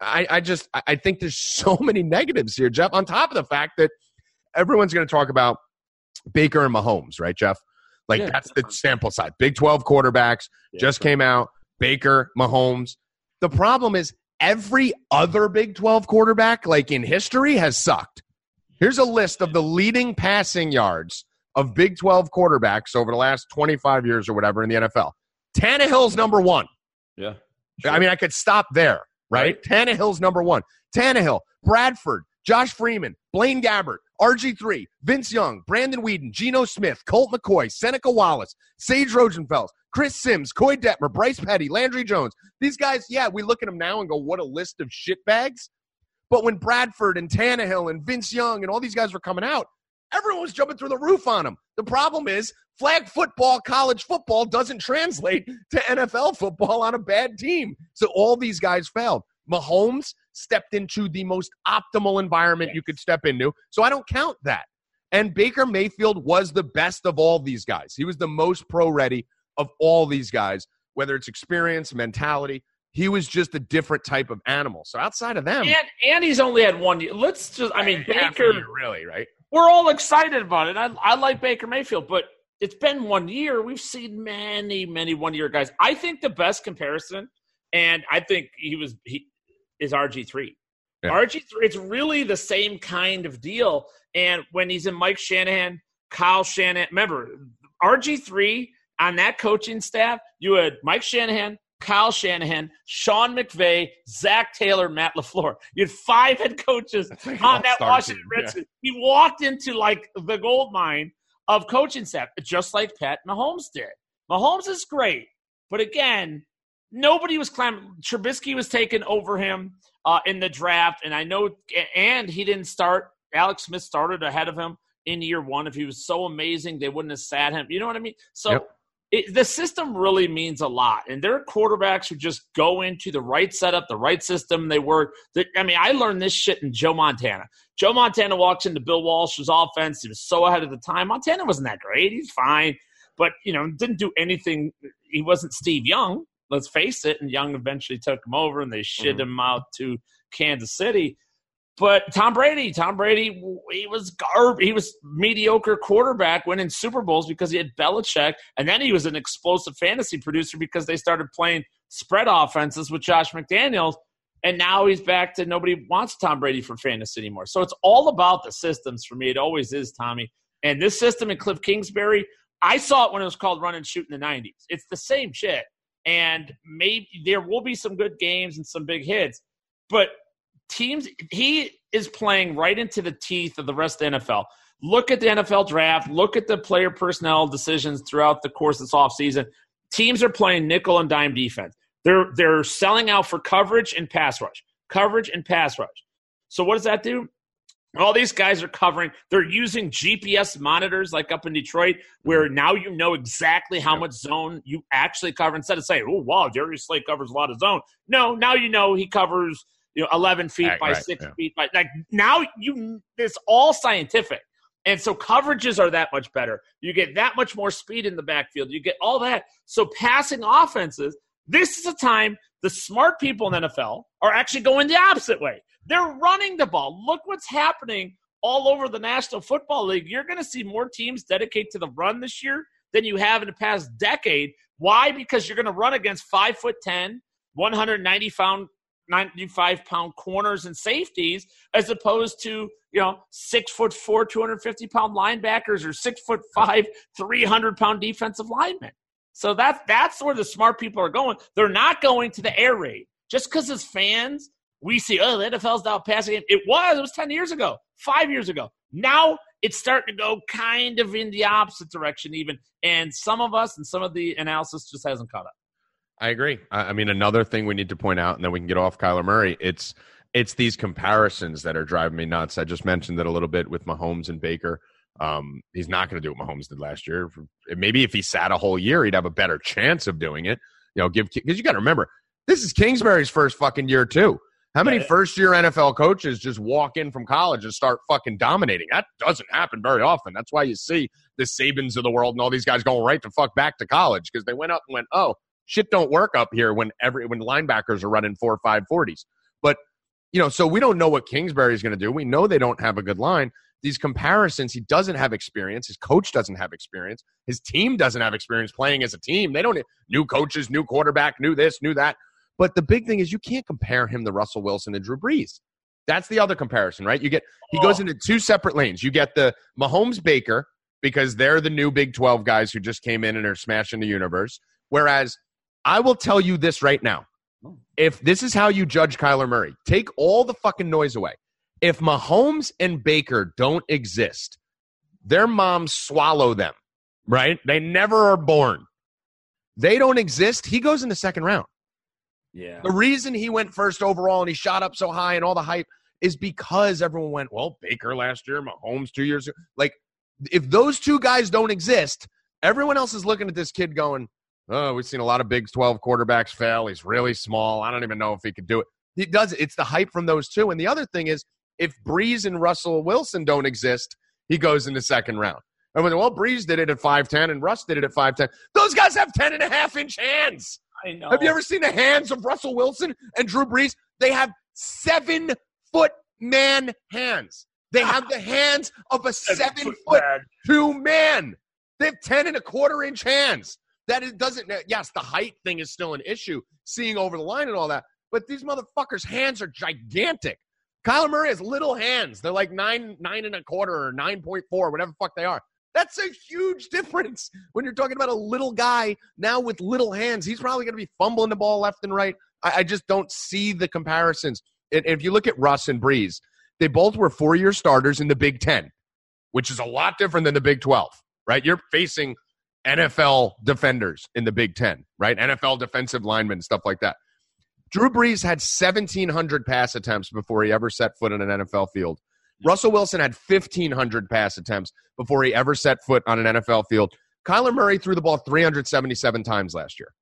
[0.01, 2.91] I, I just I- think there's so many negatives here, Jeff.
[2.93, 3.91] On top of the fact that
[4.57, 5.59] everyone's going to talk about
[6.33, 7.59] Baker and Mahomes, right, Jeff?
[8.09, 8.31] Like Yeah.
[8.31, 9.31] that's the sample size.
[9.39, 11.49] Big 12 quarterbacks Yeah, just came out.
[11.79, 12.97] Baker, Mahomes.
[13.41, 18.23] The problem is every other Big 12 quarterback, like in history, has sucked.
[18.81, 23.47] Here's a list of the leading passing yards of Big 12 quarterbacks over the last
[23.53, 25.13] 25 years or whatever in the NFL.
[25.57, 26.67] Tannehill's number one.
[27.17, 27.35] Yeah.
[27.85, 29.61] I mean, I could stop there, right?
[29.63, 30.63] Tannehill's number one.
[30.95, 37.71] Tannehill, Bradford, Josh Freeman, Blaine Gabbert, RG3, Vince Young, Brandon Weeden, Geno Smith, Colt McCoy,
[37.71, 42.35] Seneca Wallace, Sage Rosenfels, Chris Sims, Koy Detmer, Bryce Petty, Landry Jones.
[42.61, 45.69] These guys, yeah, we look at them now and go, what a list of shitbags.
[46.31, 49.67] But when Bradford and Tannehill and Vince Young and all these guys were coming out,
[50.13, 51.57] everyone was jumping through the roof on them.
[51.77, 57.39] The problem is flag football, college football doesn't translate to NFL football on a bad
[57.39, 57.77] team.
[57.95, 59.23] So all these guys failed.
[59.51, 63.53] Mahomes stepped into the most optimal environment you could step into.
[63.71, 64.67] So I don't count that.
[65.11, 67.95] And Baker Mayfield was the best of all these guys.
[67.97, 69.27] He was the most pro ready
[69.59, 72.63] of all these guys, whether it's experience, mentality.
[72.93, 74.83] He was just a different type of animal.
[74.87, 77.13] So outside of them, And and he's only had one year.
[77.13, 79.27] Let's just I mean Baker year, really, right?
[79.53, 80.77] we're all excited about it.
[80.77, 82.25] I, I like Baker Mayfield, but
[82.61, 83.63] it's been one year.
[83.63, 85.71] We've seen many, many one year guys.
[85.81, 87.29] I think the best comparison,
[87.73, 89.27] and I think he was he
[89.81, 90.57] is RG three.
[91.03, 91.11] Yeah.
[91.11, 91.67] RG three.
[91.67, 93.87] It's really the same kind of deal.
[94.15, 97.29] And when he's in Mike Shanahan, Kyle Shanahan, remember
[97.83, 101.59] RG three on that coaching staff, you had Mike Shanahan.
[101.81, 105.55] Kyle Shanahan, Sean McVay, Zac Taylor, Matt LaFleur.
[105.75, 108.63] You had five head coaches like on that Washington team, yeah.
[108.83, 111.13] He walked into like the gold mine
[111.47, 113.87] of coaching staff, just like Pat Mahomes did.
[114.29, 115.29] Mahomes is great,
[115.71, 116.45] but again,
[116.91, 117.95] nobody was climbing.
[118.03, 121.51] Trubisky was taken over him uh, in the draft, and I know,
[121.95, 123.11] and he didn't start.
[123.33, 125.69] Alex Smith started ahead of him in year one.
[125.69, 127.69] If he was so amazing, they wouldn't have sat him.
[127.71, 128.15] You know what I mean?
[128.33, 128.51] So.
[128.51, 128.69] Yep.
[129.11, 133.11] It, the system really means a lot, and there are quarterbacks who just go into
[133.11, 134.69] the right setup, the right system.
[134.69, 135.15] They work.
[135.57, 137.45] I mean, I learned this shit in Joe Montana.
[137.79, 140.01] Joe Montana walks into Bill Walsh's offense.
[140.03, 141.09] He was so ahead of the time.
[141.09, 142.13] Montana wasn't that great.
[142.13, 142.77] He's fine,
[143.17, 144.73] but you know, didn't do anything.
[145.05, 146.25] He wasn't Steve Young.
[146.51, 147.17] Let's face it.
[147.23, 149.21] And Young eventually took him over, and they shit Mhm.
[149.23, 149.97] him out to
[150.33, 151.17] Kansas City.
[151.79, 154.61] But Tom Brady, Tom Brady, he was garb.
[154.61, 159.07] He was mediocre quarterback winning Super Bowls because he had Belichick, and then he was
[159.07, 163.95] an explosive fantasy producer because they started playing spread offenses with Josh McDaniels.
[164.45, 167.47] And now he's back to nobody wants Tom Brady for fantasy anymore.
[167.47, 169.31] So it's all about the systems for me.
[169.31, 170.31] It always is, Tommy.
[170.63, 172.27] And this system in Cliff Kingsbury,
[172.63, 174.65] I saw it when it was called run and shoot in the 90s.
[174.69, 175.65] It's the same shit.
[176.07, 179.41] And maybe there will be some good games and some big hits.
[179.91, 180.11] But
[180.69, 184.45] teams, he is playing right into the teeth of the rest of the NFL.
[184.83, 186.11] Look at the NFL draft.
[186.11, 189.47] Look at the player personnel decisions throughout the course of this offseason.
[189.93, 191.75] Teams are playing nickel and dime defense.
[192.05, 195.89] They're they're selling out for coverage and pass rush, coverage and pass rush.
[196.49, 197.29] So what does that do?
[197.97, 199.11] All these guys are covering.
[199.31, 202.55] They're using GPS monitors like up in Detroit, where mm-hmm.
[202.55, 206.49] now you know exactly how much zone you actually cover instead of saying, oh, wow,
[206.49, 207.81] Darius Slay covers a lot of zone.
[208.07, 209.65] No, now you know he covers
[209.99, 211.31] you know 11 feet Right, by right, 6 yeah.
[211.37, 214.41] feet by like now you it's all scientific.
[214.87, 216.63] And so coverages are that much better.
[216.81, 218.71] You get that much more speed in the backfield.
[218.71, 219.45] You get all that.
[219.67, 221.17] So passing offenses
[221.49, 225.63] this is a time the smart people in NFL are actually going the opposite way.
[225.87, 227.03] They're running the ball.
[227.07, 230.05] Look what's happening all over the National Football League.
[230.07, 233.43] You're going to see more teams dedicate to the run this year than you have
[233.43, 234.51] in the past decade.
[234.77, 235.11] Why?
[235.11, 237.23] Because you're going to run against 5 foot 10
[237.55, 238.69] 190 pound
[239.09, 245.17] 95 pound corners and safeties as opposed to you know six foot four 250 pound
[245.17, 248.91] linebackers or six foot five 300 pound defensive linemen.
[249.33, 251.37] So that's that's where the smart people are going.
[251.55, 253.07] They're not going to the air raid.
[253.31, 256.45] Just because as fans we see oh the nfl's now passing it.
[256.49, 258.71] It was it was 10 years ago five years ago.
[258.93, 262.59] Now it's starting to go kind of in the opposite direction even.
[262.83, 265.53] And some of us and some of the analysis just hasn't caught up
[266.21, 266.59] I agree.
[266.71, 268.77] I I mean, another thing we need to point out, and then we can get
[268.77, 269.57] off Kyler Murray.
[269.61, 269.95] It's
[270.35, 272.59] it's these comparisons that are driving me nuts.
[272.59, 274.81] I just mentioned it a little bit with Mahomes and Baker.
[275.21, 277.29] Um, he's not going to do what Mahomes did last year.
[277.71, 280.59] Maybe if he sat a whole year, he'd have a better chance of doing it.
[280.95, 282.09] You know, give because you got to remember
[282.47, 284.39] this is Kingsbury's first fucking year too.
[284.75, 288.87] How many first year NFL coaches just walk in from college and start fucking dominating?
[288.93, 290.35] That doesn't happen very often.
[290.35, 293.21] That's why you see the Sabans of the world and all these guys going right
[293.23, 295.35] to fuck back to college because they went up and went, oh,
[295.69, 299.25] shit don't work up here when every when linebackers are running four five forties.
[299.63, 299.77] But
[300.33, 302.11] you know, so we don't know what Kingsbury is going to do.
[302.11, 303.53] We know they don't have a good line.
[303.83, 305.87] These comparisons, he doesn't have experience.
[305.87, 307.23] His coach doesn't have experience.
[307.47, 309.53] His team doesn't have experience playing as a team.
[309.53, 309.79] They don't
[310.09, 312.17] new coaches, new quarterback, new this, new that.
[312.59, 315.61] But the big thing is you can't compare him to Russell Wilson and Drew Brees.
[316.09, 317.23] That's the other comparison, right?
[317.23, 319.03] You get he goes into two separate lanes.
[319.03, 320.67] You get the Mahomes Baker
[321.03, 324.07] because they're the new Big 12 guys who just came in and are smashing the
[324.07, 324.59] universe.
[324.89, 325.37] Whereas
[325.89, 327.25] I will tell you this right now.
[327.65, 327.79] Oh.
[327.97, 331.33] If this is how you judge Kyler Murray, take all the fucking noise away.
[331.81, 334.59] If Mahomes and Baker don't exist,
[335.25, 336.75] their moms swallow them,
[337.27, 337.59] right?
[337.67, 338.85] They never are born.
[339.79, 340.67] They don't exist.
[340.67, 341.65] He goes in the second round.
[342.53, 345.55] yeah The reason he went first overall and he shot up so high and all
[345.55, 345.87] the hype
[346.21, 349.55] is because everyone went, well, Baker last year, Mahomes two years ago.
[349.79, 349.95] Like,
[350.53, 352.29] if those two guys don't exist,
[352.63, 354.29] everyone else is looking at this kid going,
[354.69, 356.87] oh, we've seen a lot of Big 12 quarterbacks fail.
[356.87, 357.83] He's really small.
[357.83, 358.87] I don't even know if he could do it.
[359.17, 359.53] He does.
[359.55, 360.71] It's the hype from those two.
[360.71, 361.45] And the other thing is,
[361.79, 364.17] if Brees and Russell Wilson don't exist,
[364.49, 365.59] he goes in the second round.
[365.95, 368.49] And when, well, Brees did it at 5'10 and Russ did it at 5'10.
[368.75, 370.81] Those guys have 10 and a half inch hands.
[371.05, 373.95] i know Have you ever seen the hands of Russell Wilson and Drew Brees?
[374.21, 375.53] They have seven
[375.93, 377.67] foot man hands.
[377.93, 380.23] They have the hands of a seven foot
[380.67, 381.57] two man.
[381.99, 383.79] They have 10 and a quarter inch hands.
[384.09, 387.69] That is, doesn't, yes, the height thing is still an issue, seeing over the line
[387.69, 390.59] and all that, but these motherfuckers' hands are gigantic.
[391.07, 392.41] Kyler Murray has little hands.
[392.41, 395.63] They're like nine, nine and a quarter or 9.4, whatever the fuck they are.
[395.95, 400.47] That's a huge difference when you're talking about a little guy now with little hands.
[400.47, 402.35] He's probably going to be fumbling the ball left and right.
[402.63, 404.63] I, I just don't see the comparisons.
[404.91, 406.41] And if you look at Russ and Brees,
[406.81, 408.91] they both were four year starters in the Big Ten,
[409.53, 411.09] which is a lot different than the Big 12,
[411.47, 411.65] right?
[411.65, 412.37] You're facing
[412.87, 415.37] NFL defenders in the Big Ten, right?
[415.37, 417.17] NFL defensive linemen, stuff like that.
[417.91, 422.21] Drew Brees had 1,700 pass attempts before he ever set foot on an NFL field.
[422.65, 427.15] Russell Wilson had 1,500 pass attempts before he ever set foot on an NFL field.
[427.47, 430.13] Kyler Murray threw the ball 377 times last year.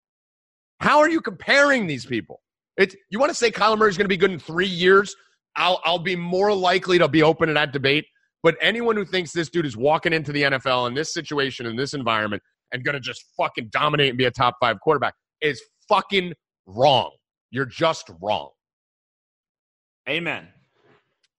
[0.80, 2.40] How are you comparing these people?
[2.76, 5.16] It's, you want to say Kyler Murray's going to be good in three years?
[5.56, 8.04] I'll, I'll be more likely to be open to that debate.
[8.46, 11.74] But anyone who thinks this dude is walking into the NFL in this situation, in
[11.74, 15.60] this environment, and going to just fucking dominate and be a top five quarterback is
[15.88, 16.32] fucking
[16.64, 17.10] wrong.
[17.50, 18.50] You're just wrong.
[20.08, 20.46] amen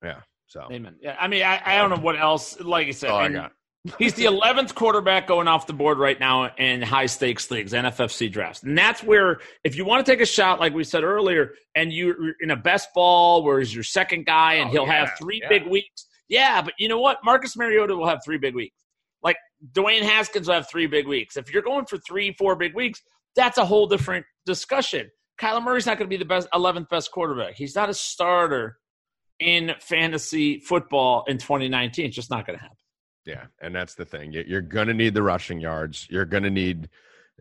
[0.04, 0.20] Yeah.
[0.48, 0.96] So Amen.
[1.00, 2.60] Yeah, I mean, I, I don't know what else.
[2.60, 3.54] Like I said, I got.
[3.98, 8.30] he's the eleventh quarterback going off the board right now in high stakes leagues, NFFC
[8.30, 11.54] drafts, and that's where if you want to take a shot, like we said earlier,
[11.74, 15.06] and you're in a best ball where he's your second guy, and Oh, he'll yeah,
[15.06, 15.48] have three yeah.
[15.48, 16.06] big weeks.
[16.30, 17.18] Yeah, but you know what?
[17.24, 18.75] Marcus Mariota will have three big weeks.
[19.23, 19.38] Like
[19.73, 21.38] Dwayne Haskins will have three big weeks.
[21.38, 23.02] If you're going for three, four big weeks,
[23.36, 25.10] that's a whole different discussion.
[25.40, 27.56] Kyler Murray's not going to be the best, eleventh best quarterback.
[27.56, 28.78] He's not a starter
[29.40, 32.06] in fantasy football in 2019.
[32.08, 32.78] It's just not going to happen.
[33.25, 34.32] Yeah, and that's the thing.
[34.34, 36.08] You- You're going to need the rushing yards.
[36.10, 36.90] You're going to need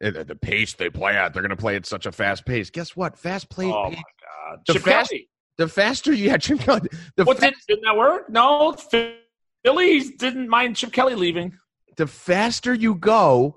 [0.02, 1.32] uh, the pace they play at.
[1.32, 2.68] They're going to play at such a fast pace.
[2.70, 3.16] Guess what?
[3.18, 3.66] Fast play.
[3.66, 5.28] Oh my God, The Chip fast- Kelly.
[5.58, 8.28] The faster you had Chip Kelly, the, What fa- did, didn't that work?
[8.28, 8.76] No,
[9.64, 11.58] Phillies didn't mind Chip Kelly leaving.
[11.96, 13.56] the faster you go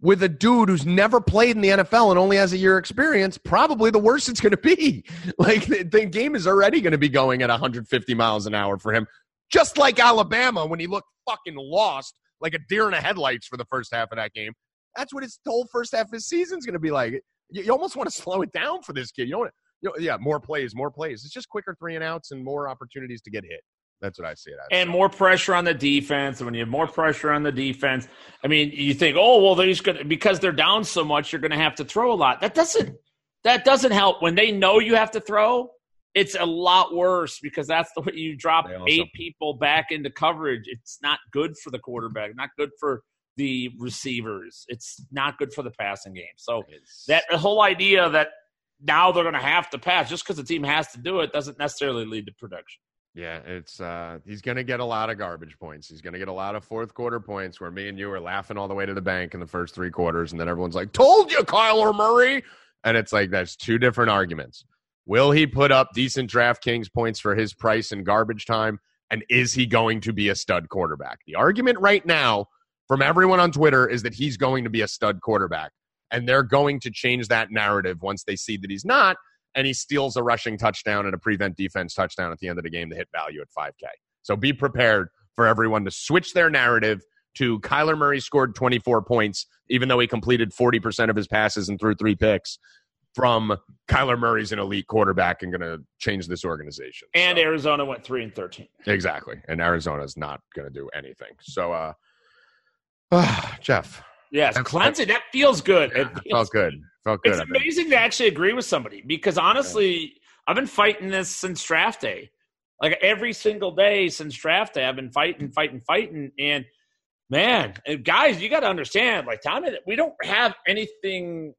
[0.00, 3.36] with a dude who's never played in the NFL and only has a year experience,
[3.36, 5.04] probably the worse it's going to be.
[5.38, 8.78] Like the, the game is already going to be going at 150 miles an hour
[8.78, 9.06] for him,
[9.50, 13.56] just like Alabama when he looked fucking lost like a deer in the headlights for
[13.58, 14.52] the first half of that game.
[14.96, 17.12] That's what his whole first half of his season's going to be like.
[17.50, 19.24] You, you almost want to slow it down for this kid.
[19.28, 19.50] You don't.
[19.82, 21.24] You know, yeah, more plays, more plays.
[21.24, 23.60] It's just quicker three and outs and more opportunities to get hit.
[24.00, 24.66] That's what I see it as.
[24.70, 26.40] and more pressure on the defense.
[26.40, 28.08] And when you have more pressure on the defense,
[28.42, 31.40] I mean, you think, oh well, they're just gonna because they're down so much, you're
[31.40, 32.40] gonna have to throw a lot.
[32.40, 32.96] That doesn't
[33.44, 34.22] that doesn't help.
[34.22, 35.70] When they know you have to throw,
[36.14, 40.10] it's a lot worse because that's the way you drop also- eight people back into
[40.10, 40.62] coverage.
[40.66, 43.02] It's not good for the quarterback, not good for
[43.36, 44.64] the receivers.
[44.68, 46.24] It's not good for the passing game.
[46.36, 46.62] So
[47.08, 48.28] that the whole idea that
[48.82, 51.32] now they're going to have to pass just because the team has to do it
[51.32, 52.80] doesn't necessarily lead to production.
[53.14, 55.88] Yeah, it's uh he's gonna get a lot of garbage points.
[55.88, 58.56] He's gonna get a lot of fourth quarter points where me and you are laughing
[58.56, 60.92] all the way to the bank in the first three quarters, and then everyone's like,
[60.92, 62.44] Told you, Kyler Murray.
[62.84, 64.64] And it's like that's two different arguments.
[65.06, 68.78] Will he put up decent DraftKings points for his price in garbage time?
[69.10, 71.18] And is he going to be a stud quarterback?
[71.26, 72.46] The argument right now
[72.86, 75.72] from everyone on Twitter is that he's going to be a stud quarterback.
[76.10, 79.16] And they're going to change that narrative once they see that he's not
[79.54, 82.62] and he steals a rushing touchdown and a prevent defense touchdown at the end of
[82.64, 83.86] the game to hit value at 5K.
[84.22, 87.00] So be prepared for everyone to switch their narrative
[87.36, 91.78] to Kyler Murray scored 24 points, even though he completed 40% of his passes and
[91.80, 92.58] threw three picks,
[93.14, 93.56] from
[93.88, 97.08] Kyler Murray's an elite quarterback and going to change this organization.
[97.14, 98.68] And So- Arizona went three and thirteen.
[98.86, 99.40] exactly.
[99.48, 101.32] And Arizona's not going to do anything.
[101.40, 101.92] So, uh,
[103.60, 105.08] Jeff, Yes, That's- Clemson.
[105.08, 105.92] That feels good.
[105.92, 106.74] It it feels felt good.
[107.04, 107.32] Felt good.
[107.32, 110.14] It's amazing to actually agree with somebody because honestly,
[110.46, 112.30] I've been fighting this since draft day.
[112.80, 116.32] Like every single day since draft day, I've been fighting, fighting, fighting.
[116.38, 116.64] And
[117.28, 121.54] man, guys, you got to understand, like Tommy, we don't have anything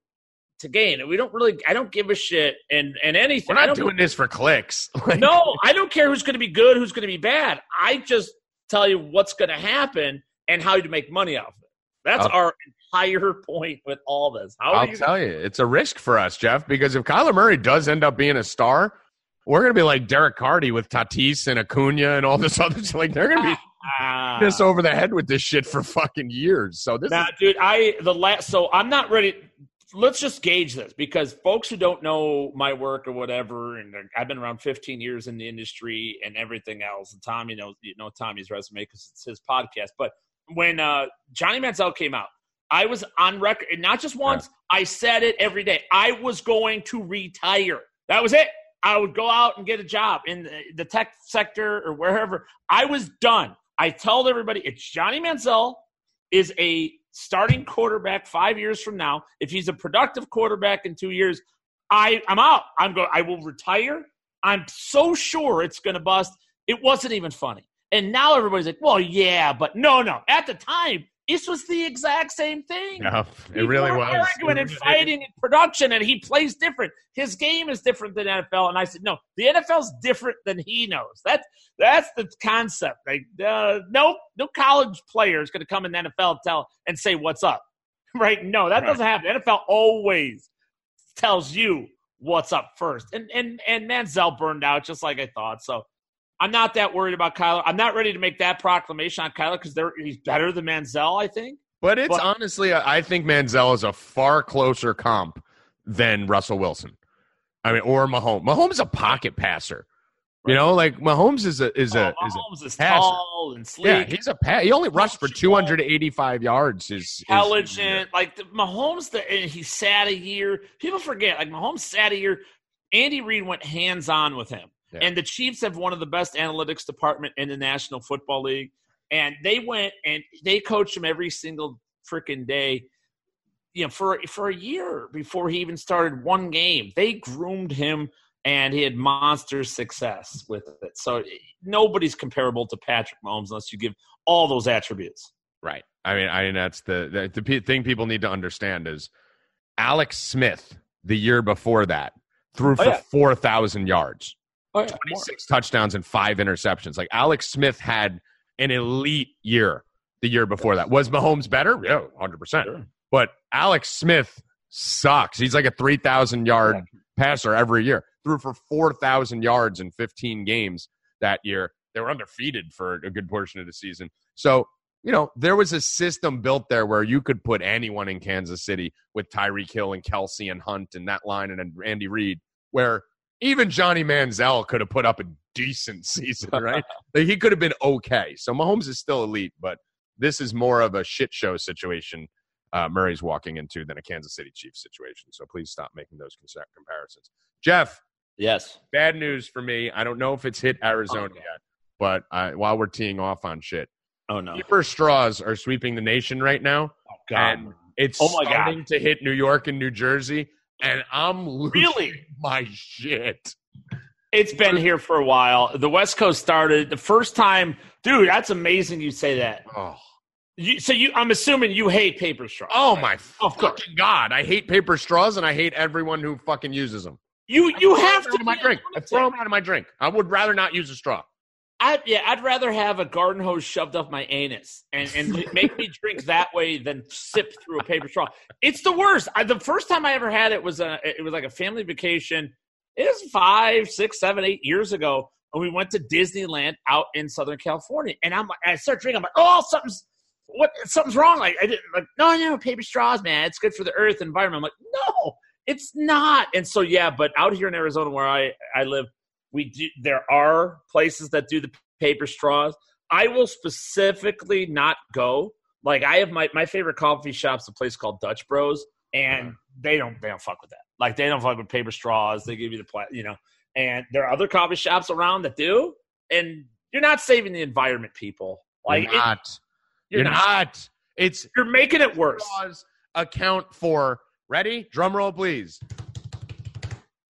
[0.59, 1.07] to gain.
[1.07, 1.59] We don't really.
[1.67, 3.55] I don't give a shit and and anything.
[3.55, 4.89] We're not doing this for clicks.
[5.07, 7.61] Like, no, I don't care who's going to be good, who's going to be bad.
[7.79, 8.31] I just
[8.69, 11.69] tell you what's going to happen and how to make money off of it.
[12.05, 12.53] That's I'll- our
[12.93, 14.55] entire point with all this.
[14.59, 17.57] How I'll you tell you, it's a risk for us, Jeff, because if Kyler Murray
[17.57, 18.93] does end up being a star,
[19.45, 22.83] we're going to be like Derek Carty with Tatis and Acuna and all this other
[22.83, 22.93] shit.
[22.95, 23.55] Like, they're going to be
[23.99, 24.37] Ah.
[24.39, 26.79] this over the head with this shit for fucking years.
[26.81, 29.35] So this Nah, is, dude, I the last so I'm not ready.
[29.93, 34.27] Let's just gauge this because folks who don't know my work or whatever, and I've
[34.27, 37.11] been around 15 years in the industry and everything else.
[37.13, 39.89] And Tommy knows you know Tommy's resume because it's his podcast.
[39.97, 40.11] But
[40.53, 42.27] when uh, Johnny Manziel came out,
[42.69, 44.49] I was on record, and not just once.
[44.69, 45.83] I said it every day.
[45.91, 47.81] I was going to retire.
[48.07, 48.47] That was it.
[48.83, 52.47] I would go out and get a job in the, the tech sector or wherever.
[52.69, 53.55] I was done.
[53.77, 55.75] I told everybody it's Johnny Manziel
[56.31, 59.23] is a starting quarterback five years from now.
[59.39, 61.41] If he's a productive quarterback in two years,
[61.91, 62.63] I, I'm out.
[62.79, 63.07] I'm going.
[63.13, 64.05] I will retire.
[64.43, 66.31] I'm so sure it's going to bust.
[66.67, 67.67] It wasn't even funny.
[67.91, 71.85] And now everybody's like, "Well, yeah, but no, no." At the time, this was the
[71.85, 72.99] exact same thing.
[73.03, 74.27] yeah, it People really was.
[74.35, 76.91] arguing and fighting in production, and he plays different.
[77.13, 78.69] His game is different than NFL.
[78.69, 81.21] And I said, no, the NFL's different than he knows.
[81.25, 81.45] That's
[81.79, 82.99] that's the concept.
[83.07, 86.67] Like, uh, no, no college player is going to come in the NFL and tell
[86.87, 87.61] and say what's up,
[88.15, 88.43] right?
[88.43, 88.87] No, that Right.
[88.87, 89.33] doesn't happen.
[89.33, 90.49] The NFL always
[91.17, 91.87] tells you
[92.19, 93.07] what's up first.
[93.13, 95.61] And and and Manziel burned out just like I thought.
[95.61, 95.83] So.
[96.41, 97.61] I'm not that worried about Kyler.
[97.65, 101.27] I'm not ready to make that proclamation on Kyler because he's better than Manziel, I
[101.27, 101.59] think.
[101.81, 105.41] But it's But- honestly, I think Manziel is a far closer comp
[105.85, 106.97] than Russell Wilson.
[107.63, 108.43] I mean, or Mahomes.
[108.43, 109.85] Mahomes is a pocket passer.
[110.47, 112.99] You know, like Mahomes is a is a Oh, is a Mahomes is passer.
[112.99, 114.03] tall and sleek, yeah.
[114.05, 116.89] He's a pa- He only rushed for 285 yards.
[116.89, 118.09] Is is- intelligent.
[118.11, 120.63] Like the, Mahomes, the, and he sat a year.
[120.79, 122.41] People forget, like Mahomes sat a year.
[122.91, 124.99] Andy Reid went hands on with him, Yeah.
[125.03, 128.71] and the Chiefs have one of the best analytics department in the National Football League.
[129.11, 131.79] And they went and they coached him every single
[132.09, 132.83] freaking day.
[133.73, 138.09] You know, for for a year before he even started one game, they groomed him,
[138.45, 140.97] and he had monster success with it.
[140.97, 141.23] So
[141.63, 143.93] nobody's comparable to Patrick Mahomes unless you give
[144.25, 145.33] all those attributes.
[145.63, 145.83] Right.
[146.03, 149.09] I mean, I mean that's the the, the thing people need to understand is
[149.77, 152.13] Alex Smith the year before that
[152.55, 153.01] threw oh, for Oh, yeah.
[153.09, 154.35] 4,000 yards,
[154.73, 154.95] Oh, yeah.
[155.07, 156.97] 26 touchdowns and 5 interceptions.
[156.97, 158.19] Like Alex Smith had
[158.59, 159.83] an elite year
[160.21, 160.89] the year before that.
[160.89, 161.79] Was Mahomes better?
[161.83, 162.63] Yeah, 100%.
[162.63, 162.85] Sure.
[163.11, 165.37] But Alex Smith sucks.
[165.37, 166.85] He's like a 3,000 yard
[167.17, 168.05] passer every year.
[168.23, 170.87] Threw for 4,000 yards in 15 games
[171.19, 171.71] that year.
[171.93, 174.09] They were undefeated for a good portion of the season.
[174.35, 174.67] So,
[175.03, 178.63] you know, there was a system built there where you could put anyone in Kansas
[178.63, 183.01] City with Tyreek Hill and Kelce and Hunt and that line and Andy Reid, where
[183.41, 185.23] even Johnny Manziel could have put up a
[185.55, 186.83] decent season, right?
[187.13, 188.35] like he could have been okay.
[188.37, 189.77] So Mahomes is still elite, but
[190.17, 192.27] this is more of a shit show situation
[192.73, 195.29] uh, Murray's walking into than a Kansas City Chiefs situation.
[195.31, 196.37] So please stop making those
[196.75, 197.29] comparisons.
[197.63, 197.99] Jeff,
[198.37, 199.91] yes, bad news for me.
[199.91, 201.59] I don't know if it's hit Arizona Oh, yet,
[201.99, 203.89] but I, while we're teeing off on shit,
[204.29, 207.37] oh no, paper straws are sweeping the nation right now, oh, God.
[207.59, 208.53] and it's Oh, my God.
[208.53, 210.47] starting to hit New York and New Jersey,
[210.81, 212.25] and I'm losing Really?
[212.39, 213.55] my shit.
[214.31, 215.77] It's been here for a while.
[215.77, 218.29] The West Coast started the first time, dude.
[218.29, 219.01] That's amazing.
[219.01, 219.65] You say that.
[219.75, 219.95] Oh,
[220.57, 222.71] You, so you, I'm assuming you hate paper straws.
[222.73, 223.81] oh my Of course.
[223.97, 224.31] god!
[224.31, 227.19] I hate paper straws, and I hate everyone who fucking uses them.
[227.47, 228.79] you you I have to my drink.
[228.95, 229.87] I throw them out of my drink.
[229.99, 231.23] I would rather not use a straw.
[231.81, 235.75] I, yeah, I'd rather have a garden hose shoved up my anus and, and make
[235.79, 238.27] me drink that way than sip through a paper straw.
[238.61, 239.27] It's the worst.
[239.35, 241.81] I, the first time I ever had it was a, it was like a family
[241.81, 242.53] vacation.
[242.95, 247.27] It was five, six, seven, eight years ago, and we went to Disneyland out in
[247.27, 248.13] Southern California.
[248.21, 249.17] And I'm like, I start drinking.
[249.17, 250.05] I'm like, oh, something's
[250.45, 250.69] what?
[250.85, 251.39] Something's wrong.
[251.39, 252.05] Like I didn't like.
[252.19, 253.45] No, no, paper straws, man.
[253.45, 254.57] It's good for the earth environment.
[254.57, 254.71] I'm like,
[255.07, 255.33] no,
[255.65, 256.47] it's not.
[256.53, 259.07] And so yeah, but out here in Arizona where I I live
[259.53, 262.75] we do there are places that do the paper straws
[263.11, 265.51] i will specifically not go
[265.83, 269.97] like i have my my favorite coffee shop's a place called dutch bros and they
[269.97, 272.71] don't they don't fuck with that like they don't fuck with paper straws they give
[272.71, 273.35] you the pla- you know
[273.75, 275.93] and there are other coffee shops around that do
[276.31, 279.49] and you're not saving the environment people like you're it- not.
[280.09, 280.45] you're, You're not.
[280.47, 280.89] not.
[281.17, 282.83] It's you're making it worse straws
[283.15, 284.87] account for ready?
[284.91, 285.79] Drum roll, please.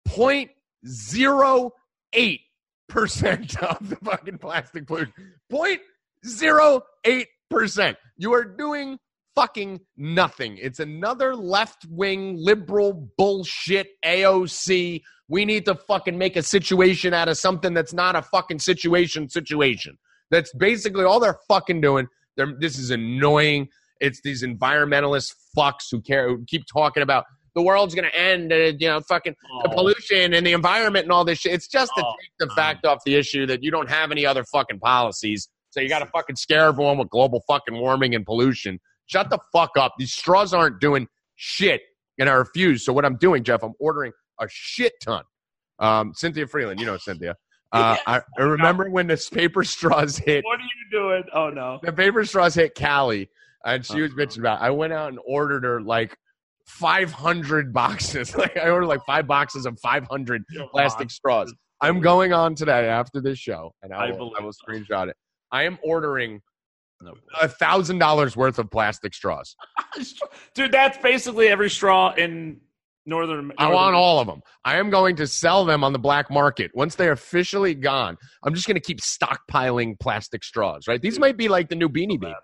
[0.06, 0.50] Point
[0.86, 1.72] zero
[2.12, 2.40] eight
[2.88, 5.12] percent of the fucking plastic pollution.
[5.50, 5.80] Point
[6.26, 7.96] zero eight percent.
[8.16, 8.98] You are doing
[9.34, 10.58] fucking nothing.
[10.60, 15.02] It's another left wing liberal bullshit AOC.
[15.28, 19.28] We need to fucking make a situation out of something that's not a fucking situation
[19.28, 19.96] situation.
[20.30, 22.08] That's basically all they're fucking doing.
[22.36, 23.68] They're, this is annoying.
[24.00, 27.24] It's these environmentalist fucks who care who keep talking about
[27.58, 29.34] the world's going to end, uh, you know, fucking
[29.64, 29.74] the Oh.
[29.74, 31.52] pollution and the environment and all this shit.
[31.52, 34.24] It's just to Oh, take the fact off the issue that you don't have any
[34.24, 35.48] other fucking policies.
[35.70, 38.78] So you got to fucking scare everyone with global fucking warming and pollution.
[39.06, 39.94] Shut the fuck up.
[39.98, 41.82] These straws aren't doing shit,
[42.18, 42.84] and I refuse.
[42.84, 45.24] So what I'm doing, Jeff, I'm ordering a shit ton.
[45.80, 47.34] Um, Cynthia Freeland, you know Cynthia.
[47.72, 51.78] Uh, I, I remember when the paper straws hit what are you doing oh no
[51.82, 53.28] the paper straws hit Cali,
[53.64, 54.20] and she was Uh-huh.
[54.22, 54.60] bitching about.
[54.62, 54.64] It.
[54.64, 56.16] I went out and ordered her like
[56.68, 58.34] 500 boxes.
[58.38, 61.52] Like I ordered like five boxes of 500 plastic straws.
[61.80, 65.08] I'm going on today after this show, and I I will, I believe will screenshot
[65.08, 65.16] it.
[65.50, 66.40] I am ordering
[67.40, 69.56] a thousand dollars worth of plastic straws.
[70.54, 72.60] dude that's basically every straw in
[73.06, 74.42] northern I want all of them.
[74.64, 78.16] I am going to sell them on the black market once they're officially gone.
[78.44, 80.86] I'm just going to keep stockpiling plastic straws.
[80.86, 81.00] Right?
[81.00, 82.34] These might be like the new Beanie Baby.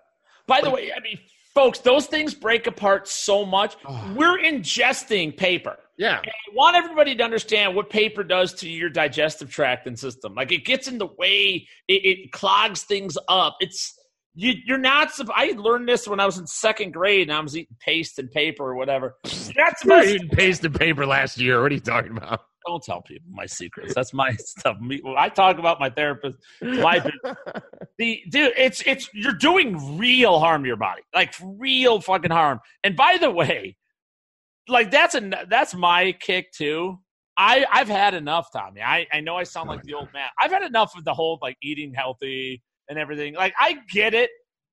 [0.47, 1.19] By the way, I mean,
[1.55, 3.75] folks, those things break apart so much.
[3.85, 4.13] Oh.
[4.15, 5.77] We're ingesting paper.
[5.97, 6.17] Yeah.
[6.17, 10.35] And I want everybody to understand what paper does to your digestive tract and system.
[10.35, 13.55] Like it gets in the way, it, it clogs things up.
[13.61, 13.97] It's
[14.35, 15.11] you, you're not.
[15.33, 18.29] I learned this when I was in second grade, and I was eating paste and
[18.29, 19.15] paper or whatever.
[19.23, 21.61] You're not were supposed to eating paste and paper last year.
[21.61, 22.41] What are you talking about?
[22.65, 23.93] don't tell people my secrets.
[23.93, 24.79] That's my stuff.
[24.79, 26.37] Me, I talk about my therapist.
[26.61, 26.99] My
[27.97, 32.59] the dude, it's it's you're doing real harm to your body, like real fucking harm.
[32.83, 33.77] And by the way,
[34.67, 36.99] like that's a that's my kick too.
[37.37, 38.81] I I've had enough, Tommy.
[38.81, 40.27] I I know I sound oh like the old man.
[40.39, 43.33] I've had enough of the whole like eating healthy and everything.
[43.33, 44.29] Like I get it.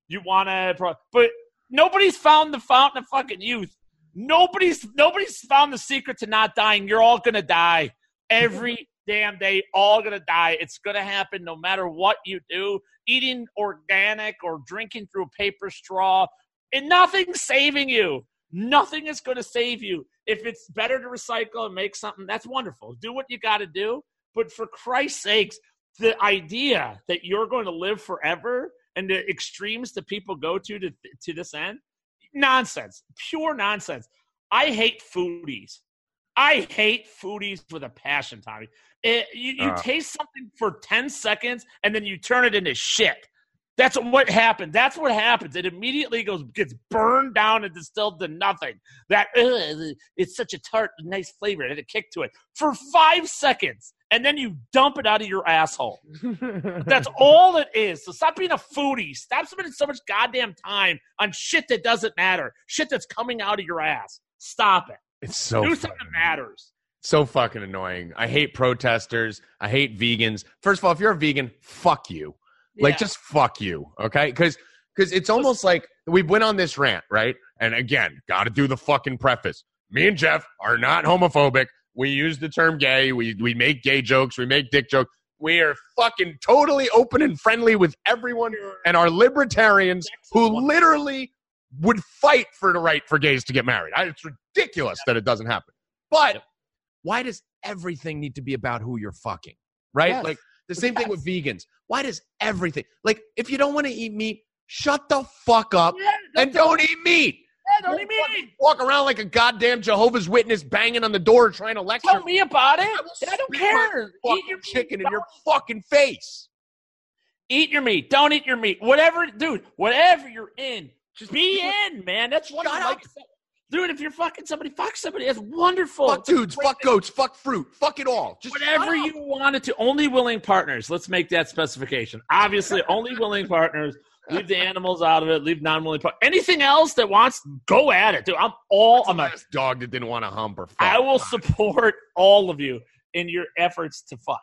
[0.07, 1.29] You want to, but
[1.69, 3.75] nobody's found the fountain of fucking youth.
[4.15, 6.87] Nobody's nobody's found the secret to not dying.
[6.87, 7.91] You're all gonna die
[8.29, 9.63] every damn day.
[9.73, 10.57] All gonna die.
[10.59, 12.79] It's gonna happen no matter what you do.
[13.07, 16.27] Eating organic or drinking through a paper straw,
[16.73, 18.25] and nothing's saving you.
[18.51, 20.05] Nothing is to save you.
[20.27, 22.95] If it's better to recycle and make something, that's wonderful.
[23.01, 24.03] Do what you got to do.
[24.35, 25.57] But for Christ's sakes,
[25.99, 30.79] the idea that you're going to live forever and the extremes that people go to
[30.79, 30.91] to,
[31.23, 31.79] to this end,
[32.33, 34.07] nonsense, pure nonsense.
[34.51, 35.79] I hate foodies.
[36.35, 38.67] I hate foodies with a passion, Tommy.
[39.03, 39.77] It, you you Uh.
[39.77, 43.27] taste something for 10 seconds and then you turn it into shit.
[43.75, 44.71] That's what happened.
[44.71, 45.55] That's what happens.
[45.55, 48.79] It immediately goes gets burned down and distilled to nothing.
[49.09, 51.63] That ugh, it's such a tart, nice flavor.
[51.63, 55.23] It had a kick to it for five seconds, and then you dump it out
[55.23, 55.99] of your asshole.
[56.85, 58.05] That's all it is.
[58.05, 59.15] So stop being a foodie.
[59.15, 62.53] Stop spending so much goddamn time on shit that doesn't matter.
[62.67, 64.19] Shit that's coming out of your ass.
[64.37, 64.97] Stop it.
[65.23, 66.73] It's so Do something that matters.
[67.01, 68.13] so fucking annoying.
[68.15, 69.41] I hate protesters.
[69.59, 70.43] I hate vegans.
[70.61, 72.35] First of all, if you're a vegan, fuck you.
[72.79, 74.27] Like just fuck you, okay?
[74.27, 74.57] Because
[74.95, 77.35] because it's almost like we went on this rant, right?
[77.59, 79.63] And again, got to do the fucking preface.
[79.89, 81.65] Me and Jeff are not homophobic.
[81.95, 83.11] We use the term gay.
[83.11, 84.37] We we make gay jokes.
[84.37, 85.11] We make dick jokes.
[85.39, 88.53] We are fucking totally open and friendly with everyone,
[88.85, 91.33] and our libertarians who literally
[91.81, 93.93] would fight for the right for gays to get married.
[93.95, 95.73] I, it's ridiculous that it doesn't happen.
[96.09, 96.43] But
[97.01, 99.55] why does everything need to be about who you're fucking?
[99.93, 100.09] Right?
[100.09, 100.23] Yes.
[100.23, 100.37] Like
[100.67, 101.63] the same thing with vegans.
[101.87, 105.95] Why does everything like if you don't want to eat meat, shut the fuck up
[105.99, 107.39] Yeah, and don't eat meat.
[107.81, 108.53] Yeah, don't eat fucking me.
[108.59, 112.23] Walk around like a goddamn Jehovah's Witness banging on the door trying to lecture Tell
[112.23, 112.87] me about it.
[112.87, 114.11] I I don't care.
[114.25, 116.49] Eat your chicken in your fucking face.
[117.49, 118.09] Eat your meat.
[118.09, 118.77] Don't eat your meat.
[118.81, 119.63] Whatever, dude.
[119.75, 122.29] Whatever you're in, just be in, man.
[122.29, 123.03] That's what Shut I like.
[123.69, 125.25] Dude, if you're fucking somebody, fuck somebody.
[125.25, 126.07] That's wonderful.
[126.07, 128.37] Fuck dudes, fuck goats, fuck fruit, fuck it all.
[128.39, 129.75] Just Whatever you wanted to.
[129.77, 130.91] Only willing partners.
[130.91, 132.21] Let's make that specification.
[132.29, 133.95] Obviously, only willing partners.
[134.31, 135.43] Leave the animals out of it.
[135.43, 136.01] Leave non-willing.
[136.21, 138.35] Anything else that wants, go at it, dude.
[138.35, 138.99] I'm all.
[138.99, 140.77] What's I'm a, last dog that didn't want to hump or fuck.
[140.79, 142.79] I will support all of you
[143.13, 144.41] in your efforts to fuck.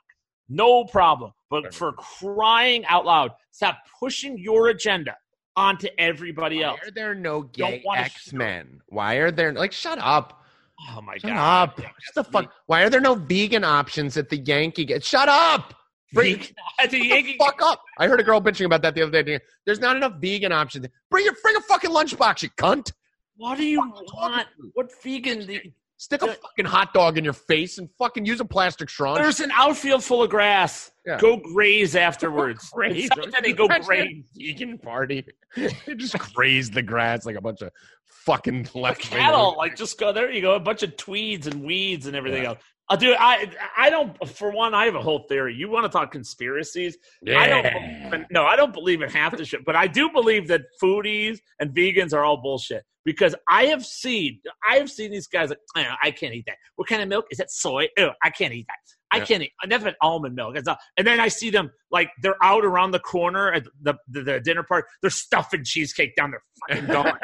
[0.48, 1.32] No problem.
[1.48, 5.16] But for crying out loud, stop pushing your agenda
[5.56, 6.80] onto everybody Why else.
[6.84, 8.80] are there no gay X Men?
[8.88, 10.44] Why are there like shut up?
[10.90, 11.68] Oh my Shut god!
[11.68, 11.80] up.
[11.80, 12.52] Shut the fuck.
[12.66, 14.84] Why are there no vegan options at the Yankee?
[14.84, 15.74] Get Shut up.
[16.12, 16.38] Bring
[16.90, 17.82] the Yankee- fuck up.
[17.98, 19.38] I heard a girl bitching about that the other day.
[19.64, 20.86] There's not enough vegan options.
[21.10, 22.92] Bring your bring a fucking lunchbox, you cunt.
[23.36, 24.48] What do you What are you talking want?
[24.74, 25.46] What vegan?
[25.46, 25.60] do-
[25.96, 26.34] Stick a Yeah.
[26.40, 29.16] fucking hot dog in your face and fucking use a plastic straw.
[29.16, 30.90] There's an outfield full of grass.
[31.04, 31.18] Yeah.
[31.18, 32.70] Go graze afterwards.
[32.72, 33.10] graze.
[33.14, 34.24] Somebody go graze.
[34.34, 35.26] Vegan party.
[35.56, 37.70] they just graze the grass like a bunch of
[38.06, 40.30] fucking left Cattle, like just go there.
[40.30, 42.58] You go, a bunch of tweeds and weeds and everything else.
[42.90, 44.28] Uh, dude, I I don't.
[44.28, 45.54] For one, I have a whole theory.
[45.54, 46.98] You want to talk conspiracies?
[47.38, 48.14] I don't.
[48.14, 51.38] in- no, I don't believe in half the shit, but I do believe that foodies
[51.60, 55.58] and vegans are all bullshit because I have seen I have seen these guys like
[55.76, 56.56] "Oh, I can't eat that.
[56.74, 57.52] What kind of milk is that?
[57.52, 57.86] Soy?
[57.96, 58.99] Ew, I can't eat that.
[59.12, 59.24] I Yeah.
[59.24, 60.56] can't eat nothing but almond milk.
[60.64, 64.22] Not- And then I see them like they're out around the corner at the the,
[64.22, 64.86] the dinner party.
[65.02, 67.14] They're stuffing cheesecake down their fucking gullet.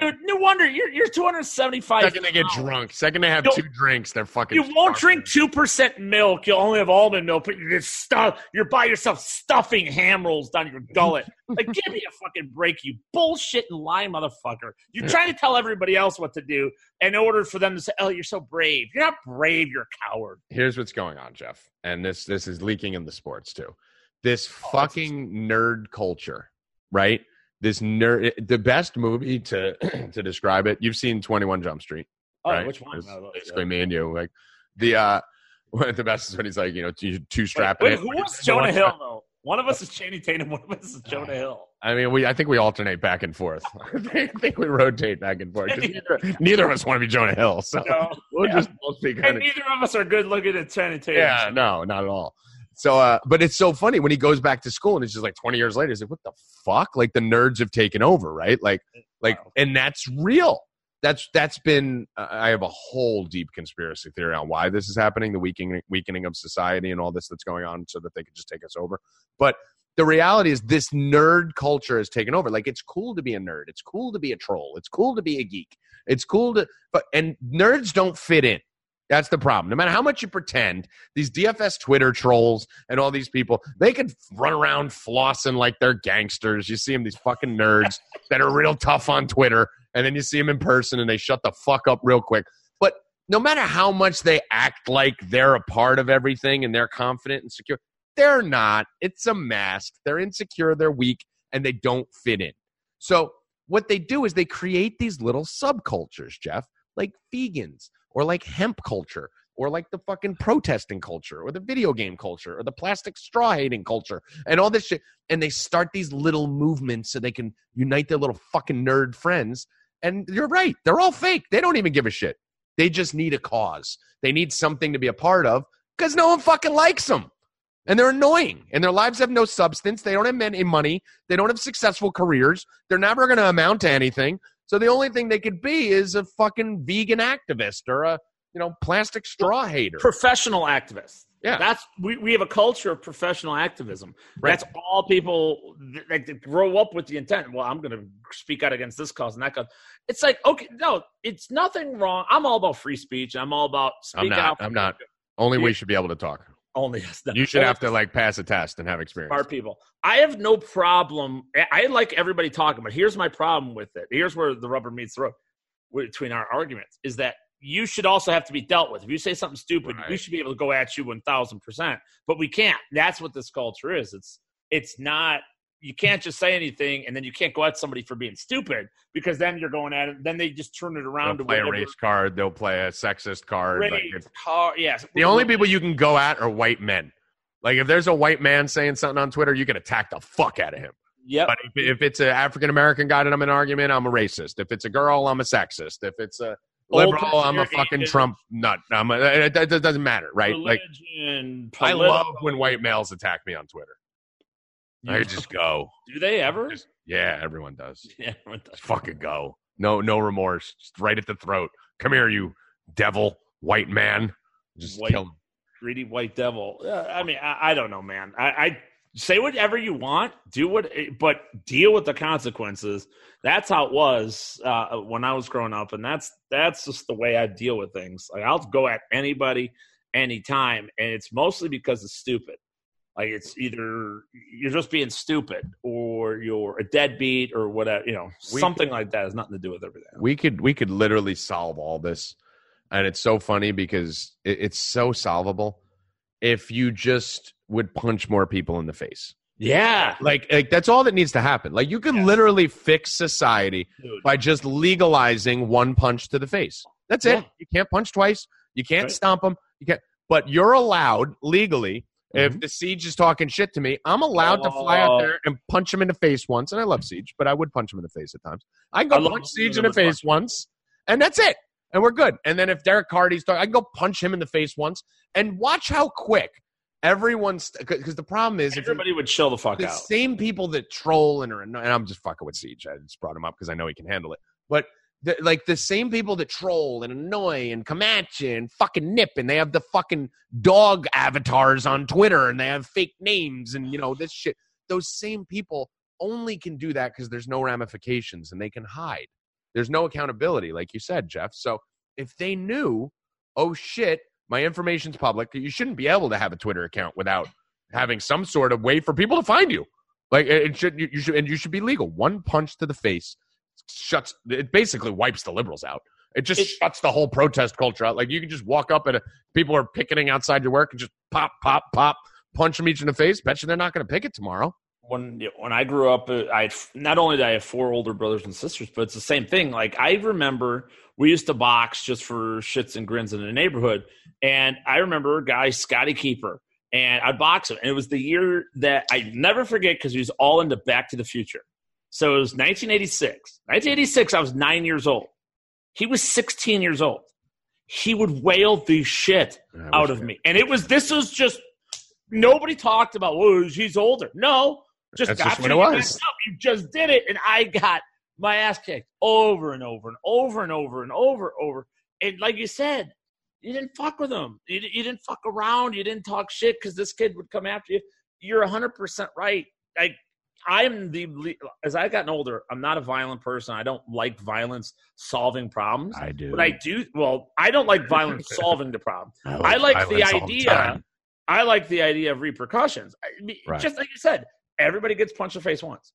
[0.00, 2.02] Dude, no wonder you're you're 275.
[2.04, 2.92] Second they get drunk.
[2.92, 4.56] Second they have You'll- two drinks, they're fucking.
[4.56, 5.18] You won't starving.
[5.20, 6.46] drink two percent milk.
[6.46, 8.42] You'll only have almond milk, but you're just stuff.
[8.52, 11.26] You're by yourself stuffing ham rolls down your gullet.
[11.50, 14.72] Like, give me a fucking break, you bullshit and lie motherfucker.
[14.92, 16.70] You're trying to tell everybody else what to do
[17.00, 19.68] in order for them to say, "Oh, you're so brave." You're not brave.
[19.68, 20.40] You're a coward.
[20.50, 23.74] Here's what's going on, Jeff, and this this is leaking in the sports too.
[24.22, 26.50] This Oh, fucking nerd culture,
[26.90, 27.20] right?
[27.60, 28.32] This nerd.
[28.48, 29.74] The best movie to
[30.12, 30.78] to describe it.
[30.80, 32.06] You've seen Twenty One Jump Street.
[32.44, 32.66] Oh, right?
[32.66, 32.96] which one?
[32.98, 34.14] It's Oh, basically me and you.
[34.14, 34.30] Like
[34.76, 35.20] the uh
[35.94, 37.98] the best is when he's like, you know, two, two strapping Wait, it.
[38.00, 39.24] who was Jonah Hill though?
[39.42, 40.50] One of us is Channing Tatum.
[40.50, 41.64] One of us is Jonah Hill.
[41.82, 43.62] I mean, we I think we alternate back and forth.
[44.14, 45.70] I think we rotate back and forth.
[45.78, 48.10] Neither, neither of us want to be Jonah Hill, so No.
[48.32, 48.54] we'll Yeah.
[48.56, 51.20] just both be And kind of neither of us are good looking at Channing Tatum.
[51.20, 52.34] yeah, no, not at all.
[52.74, 55.22] So, uh, but it's so funny when he goes back to school and it's just
[55.24, 55.88] like 20 years later.
[55.90, 56.32] He's like, what the
[56.64, 56.94] fuck?
[56.96, 58.60] Like the nerds have taken over, right?
[58.62, 58.80] Like,
[59.20, 59.52] like, Wow.
[59.56, 60.60] and that's real.
[61.02, 62.06] That's that's been.
[62.16, 65.80] Uh, I have a whole deep conspiracy theory on why this is happening, the weakening
[65.88, 68.64] weakening of society and all this that's going on, so that they could just take
[68.64, 69.00] us over.
[69.38, 69.56] But
[69.96, 72.50] the reality is, this nerd culture has taken over.
[72.50, 73.64] Like, it's cool to be a nerd.
[73.66, 74.74] It's cool to be a troll.
[74.76, 75.76] It's cool to be a geek.
[76.06, 78.60] It's cool to, but and nerds don't fit in.
[79.08, 79.70] That's the problem.
[79.70, 83.92] No matter how much you pretend, these DFS Twitter trolls and all these people, they
[83.92, 86.68] can run around flossing like they're gangsters.
[86.68, 87.98] You see them, these fucking nerds
[88.30, 91.16] that are real tough on Twitter, and then you see them in person and they
[91.16, 92.44] shut the fuck up real quick.
[92.80, 92.94] But
[93.28, 97.42] no matter how much they act like they're a part of everything and they're confident
[97.42, 97.78] and secure,
[98.16, 98.86] they're not.
[99.00, 99.92] It's a mask.
[100.04, 102.52] They're insecure, they're weak, and they don't fit in.
[102.98, 103.32] So
[103.66, 106.66] what they do is they create these little subcultures, Jeff,
[106.96, 111.92] like vegans or like hemp culture or like the fucking protesting culture or the video
[111.92, 115.02] game culture or the plastic straw hating culture and all this shit.
[115.28, 119.66] And they start these little movements so they can unite their little fucking nerd friends.
[120.02, 120.76] And you're right.
[120.84, 121.42] They're all fake.
[121.50, 122.36] They don't even give a shit.
[122.76, 123.98] They just need a cause.
[124.22, 125.64] They need something to be a part of
[125.96, 127.30] because no one fucking likes them.
[127.88, 130.02] and they're annoying and their lives have no substance.
[130.02, 131.02] They don't have any money.
[131.28, 132.64] They don't have successful careers.
[132.88, 134.38] They're never going to amount to anything.
[134.66, 138.18] So the only thing they could be is a fucking vegan activist or a
[138.54, 139.98] you know plastic straw hater.
[139.98, 141.24] Professional activists.
[141.42, 141.56] Yeah.
[141.56, 144.14] That's we, we have a culture of professional activism.
[144.40, 144.58] Right.
[144.58, 145.76] That's all people
[146.10, 147.52] like they grow up with the intent.
[147.52, 149.66] Well, I'm going to speak out against this cause and that cause.
[150.08, 152.24] It's like okay, no, it's nothing wrong.
[152.28, 153.36] I'm all about free speech.
[153.36, 154.38] I'm all about I'm speaking not.
[154.38, 154.56] out.
[154.60, 154.96] I'm not.
[155.36, 156.44] Only we should be able to talk.
[156.74, 157.02] Only
[157.34, 159.30] You should have to like pass a test and have experience.
[159.30, 159.78] smart people.
[160.04, 161.44] I have no problem.
[161.72, 164.06] I like everybody talking, but here's my problem with it.
[164.10, 165.32] Here's where the rubber meets the road
[165.94, 169.02] between our arguments is that you should also have to be dealt with.
[169.02, 171.60] If you say something stupid, we should be able to go at you one thousand
[171.60, 172.00] percent.
[172.26, 172.78] But we can't.
[172.92, 174.12] That's what this culture is.
[174.14, 174.40] It's
[174.70, 175.40] it's not.
[175.80, 178.88] You can't just say anything, and then you can't go at somebody for being stupid
[179.14, 180.16] because then you're going at it.
[180.24, 182.34] Then they just turn it around They'll to play a race card.
[182.34, 183.80] They'll play a sexist card.
[183.80, 184.72] race, it's- car.
[184.76, 187.12] Yes, the only people you can go at are white men.
[187.62, 190.58] Like if there's a white man saying something on Twitter, you can attack the fuck
[190.58, 190.92] out of him.
[191.26, 191.48] Yep.
[191.48, 194.10] But if, if it's an African American guy and I'm in an argument, I'm a
[194.10, 194.58] racist.
[194.58, 195.98] If it's a girl, I'm a sexist.
[196.02, 196.56] If it's a
[196.90, 198.06] Old liberal, I'm a fucking.
[198.06, 198.78] Trump nut.
[198.90, 200.56] I'm a, it, it, it doesn't matter, right?
[200.56, 200.80] Like
[201.18, 203.92] Religion, I love when white males attack me on Twitter.
[205.06, 205.90] I just go.
[206.12, 206.70] Do they ever?
[206.70, 208.06] Just- yeah, everyone does.
[208.18, 208.34] Yeah.
[208.46, 209.56] the- Just fucking go.
[209.78, 210.74] No, no remorse.
[210.80, 211.70] Just right at the throat.
[211.98, 212.54] Come here, you
[212.94, 214.32] devil, white man.
[214.78, 215.32] Just White- kill him.
[215.80, 216.80] greedy white devil.
[216.84, 218.32] Uh, I mean, I, I don't know, man.
[218.38, 218.78] I, I
[219.18, 223.06] say whatever you want, do what, but deal with the consequences.
[223.42, 227.14] That's how it was uh, when I was growing up, and that's that's just the
[227.14, 228.28] way I deal with things.
[228.32, 229.72] Like I'll go at anybody,
[230.14, 232.56] anytime, and it's mostly because it's stupid.
[233.16, 238.04] Like it's either you're just being stupid, or you're a deadbeat, or whatever.
[238.06, 240.10] You know, We- something like that has nothing to do with everything.
[240.18, 242.34] we could we could literally solve all this
[242.90, 245.80] and it's so funny because it, it's so solvable
[246.40, 251.04] if you just would punch more people in the face Yeah, like, like that's all
[251.04, 252.26] that needs to happen like you can Yes.
[252.26, 254.22] literally fix society dude.
[254.22, 258.84] by just legalizing one punch to the face that's it you can't punch twice you
[258.84, 259.12] can't Right.
[259.12, 262.04] stomp them you can't but you're allowed legally
[262.36, 262.44] Mm-hmm.
[262.56, 265.18] if the siege is talking shit to me, I'm allowed to fly out Oh.
[265.18, 266.72] there and punch him in the face once.
[266.72, 268.66] And I love siege, but I would punch him in the face at times.
[268.92, 270.68] I can go I punch siege in the face once,
[271.06, 271.56] and that's it.
[271.94, 272.36] And we're good.
[272.44, 275.02] And then if Derek Carty's talking, I can go punch him in the face once,
[275.34, 276.50] and watch how quick
[277.02, 277.70] everyone's.
[277.78, 279.78] Because the problem is, if you- everybody would chill the fuck out.
[279.78, 279.98] the out.
[279.98, 282.86] same people that troll and are and I'm just fucking with Siege.
[282.86, 284.40] I just brought him up because I know he can handle it.
[284.68, 284.86] But
[285.22, 289.14] the, like the same people that troll and annoy and come at you and fucking
[289.14, 290.30] nip and they have the fucking
[290.60, 294.56] dog avatars on Twitter and they have fake names and you know this shit.
[294.88, 295.90] Those same people
[296.20, 299.26] only can do that because there's no ramifications and they can hide.
[299.74, 301.52] There's no accountability, like you said, Jeff.
[301.52, 301.78] So
[302.16, 303.10] if they knew,
[303.56, 307.48] oh shit, my information's public, you shouldn't be able to have a Twitter account without
[307.92, 309.84] having some sort of way for people to find you.
[310.30, 312.10] Like it it should, you, you should, and you should be legal.
[312.10, 313.36] One punch to the face
[313.90, 314.34] shuts.
[314.50, 316.02] It basically wipes the liberals out.
[316.34, 318.16] It just It- shuts the whole protest culture out.
[318.16, 319.22] Like you can just walk up and a,
[319.54, 322.16] people are picketing outside your work and just pop, pop, pop,
[322.54, 323.40] punch them each in the face.
[323.40, 324.74] Bet you they're not going to picket tomorrow.
[325.08, 328.12] When when I grew up, uh, I had, not only did I have four older
[328.12, 329.70] brothers and sisters, but it's the same thing.
[329.70, 334.04] Like I remember we used to box just for shits and grins in the neighborhood,
[334.42, 336.60] and I remember a guy Scotty Keeper,
[336.92, 340.18] and I'd box him, and it was the year that I never forget because he
[340.18, 341.62] was all into Back to the Future.
[342.10, 343.60] So it was 1986.
[343.66, 345.26] 1986, I was nine years old.
[345.92, 347.20] He was 16 years old.
[347.86, 349.58] He would wail the shit
[349.92, 350.38] out of me.
[350.44, 351.60] And it was this was just
[352.30, 354.30] nobody talked about well he's older.
[354.34, 354.82] No,
[355.16, 356.20] just That's got just you what it was.
[356.46, 358.02] You just did it, and I got
[358.38, 361.86] my ass kicked over and over and over and over and over and over.
[362.20, 363.12] And like you said,
[363.60, 364.60] you didn't fuck with him.
[364.68, 365.94] You, you didn't fuck around.
[365.94, 368.00] You didn't talk shit because this kid would come after you.
[368.40, 369.66] You're hundred percent right.
[369.98, 370.14] Like
[370.66, 371.28] I'm the
[371.84, 373.74] as I've gotten older, I'm not a violent person.
[373.74, 376.16] I don't like violence solving problems.
[376.16, 376.50] I do.
[376.50, 377.04] But I do.
[377.14, 379.32] Well, I don't like violence solving the problem.
[379.44, 380.70] I like the idea.
[380.70, 381.04] time.
[381.48, 383.14] I like the idea of repercussions.
[383.24, 383.80] I mean, Right.
[383.80, 384.44] Just like you said,
[384.78, 386.12] everybody gets punched in the face once.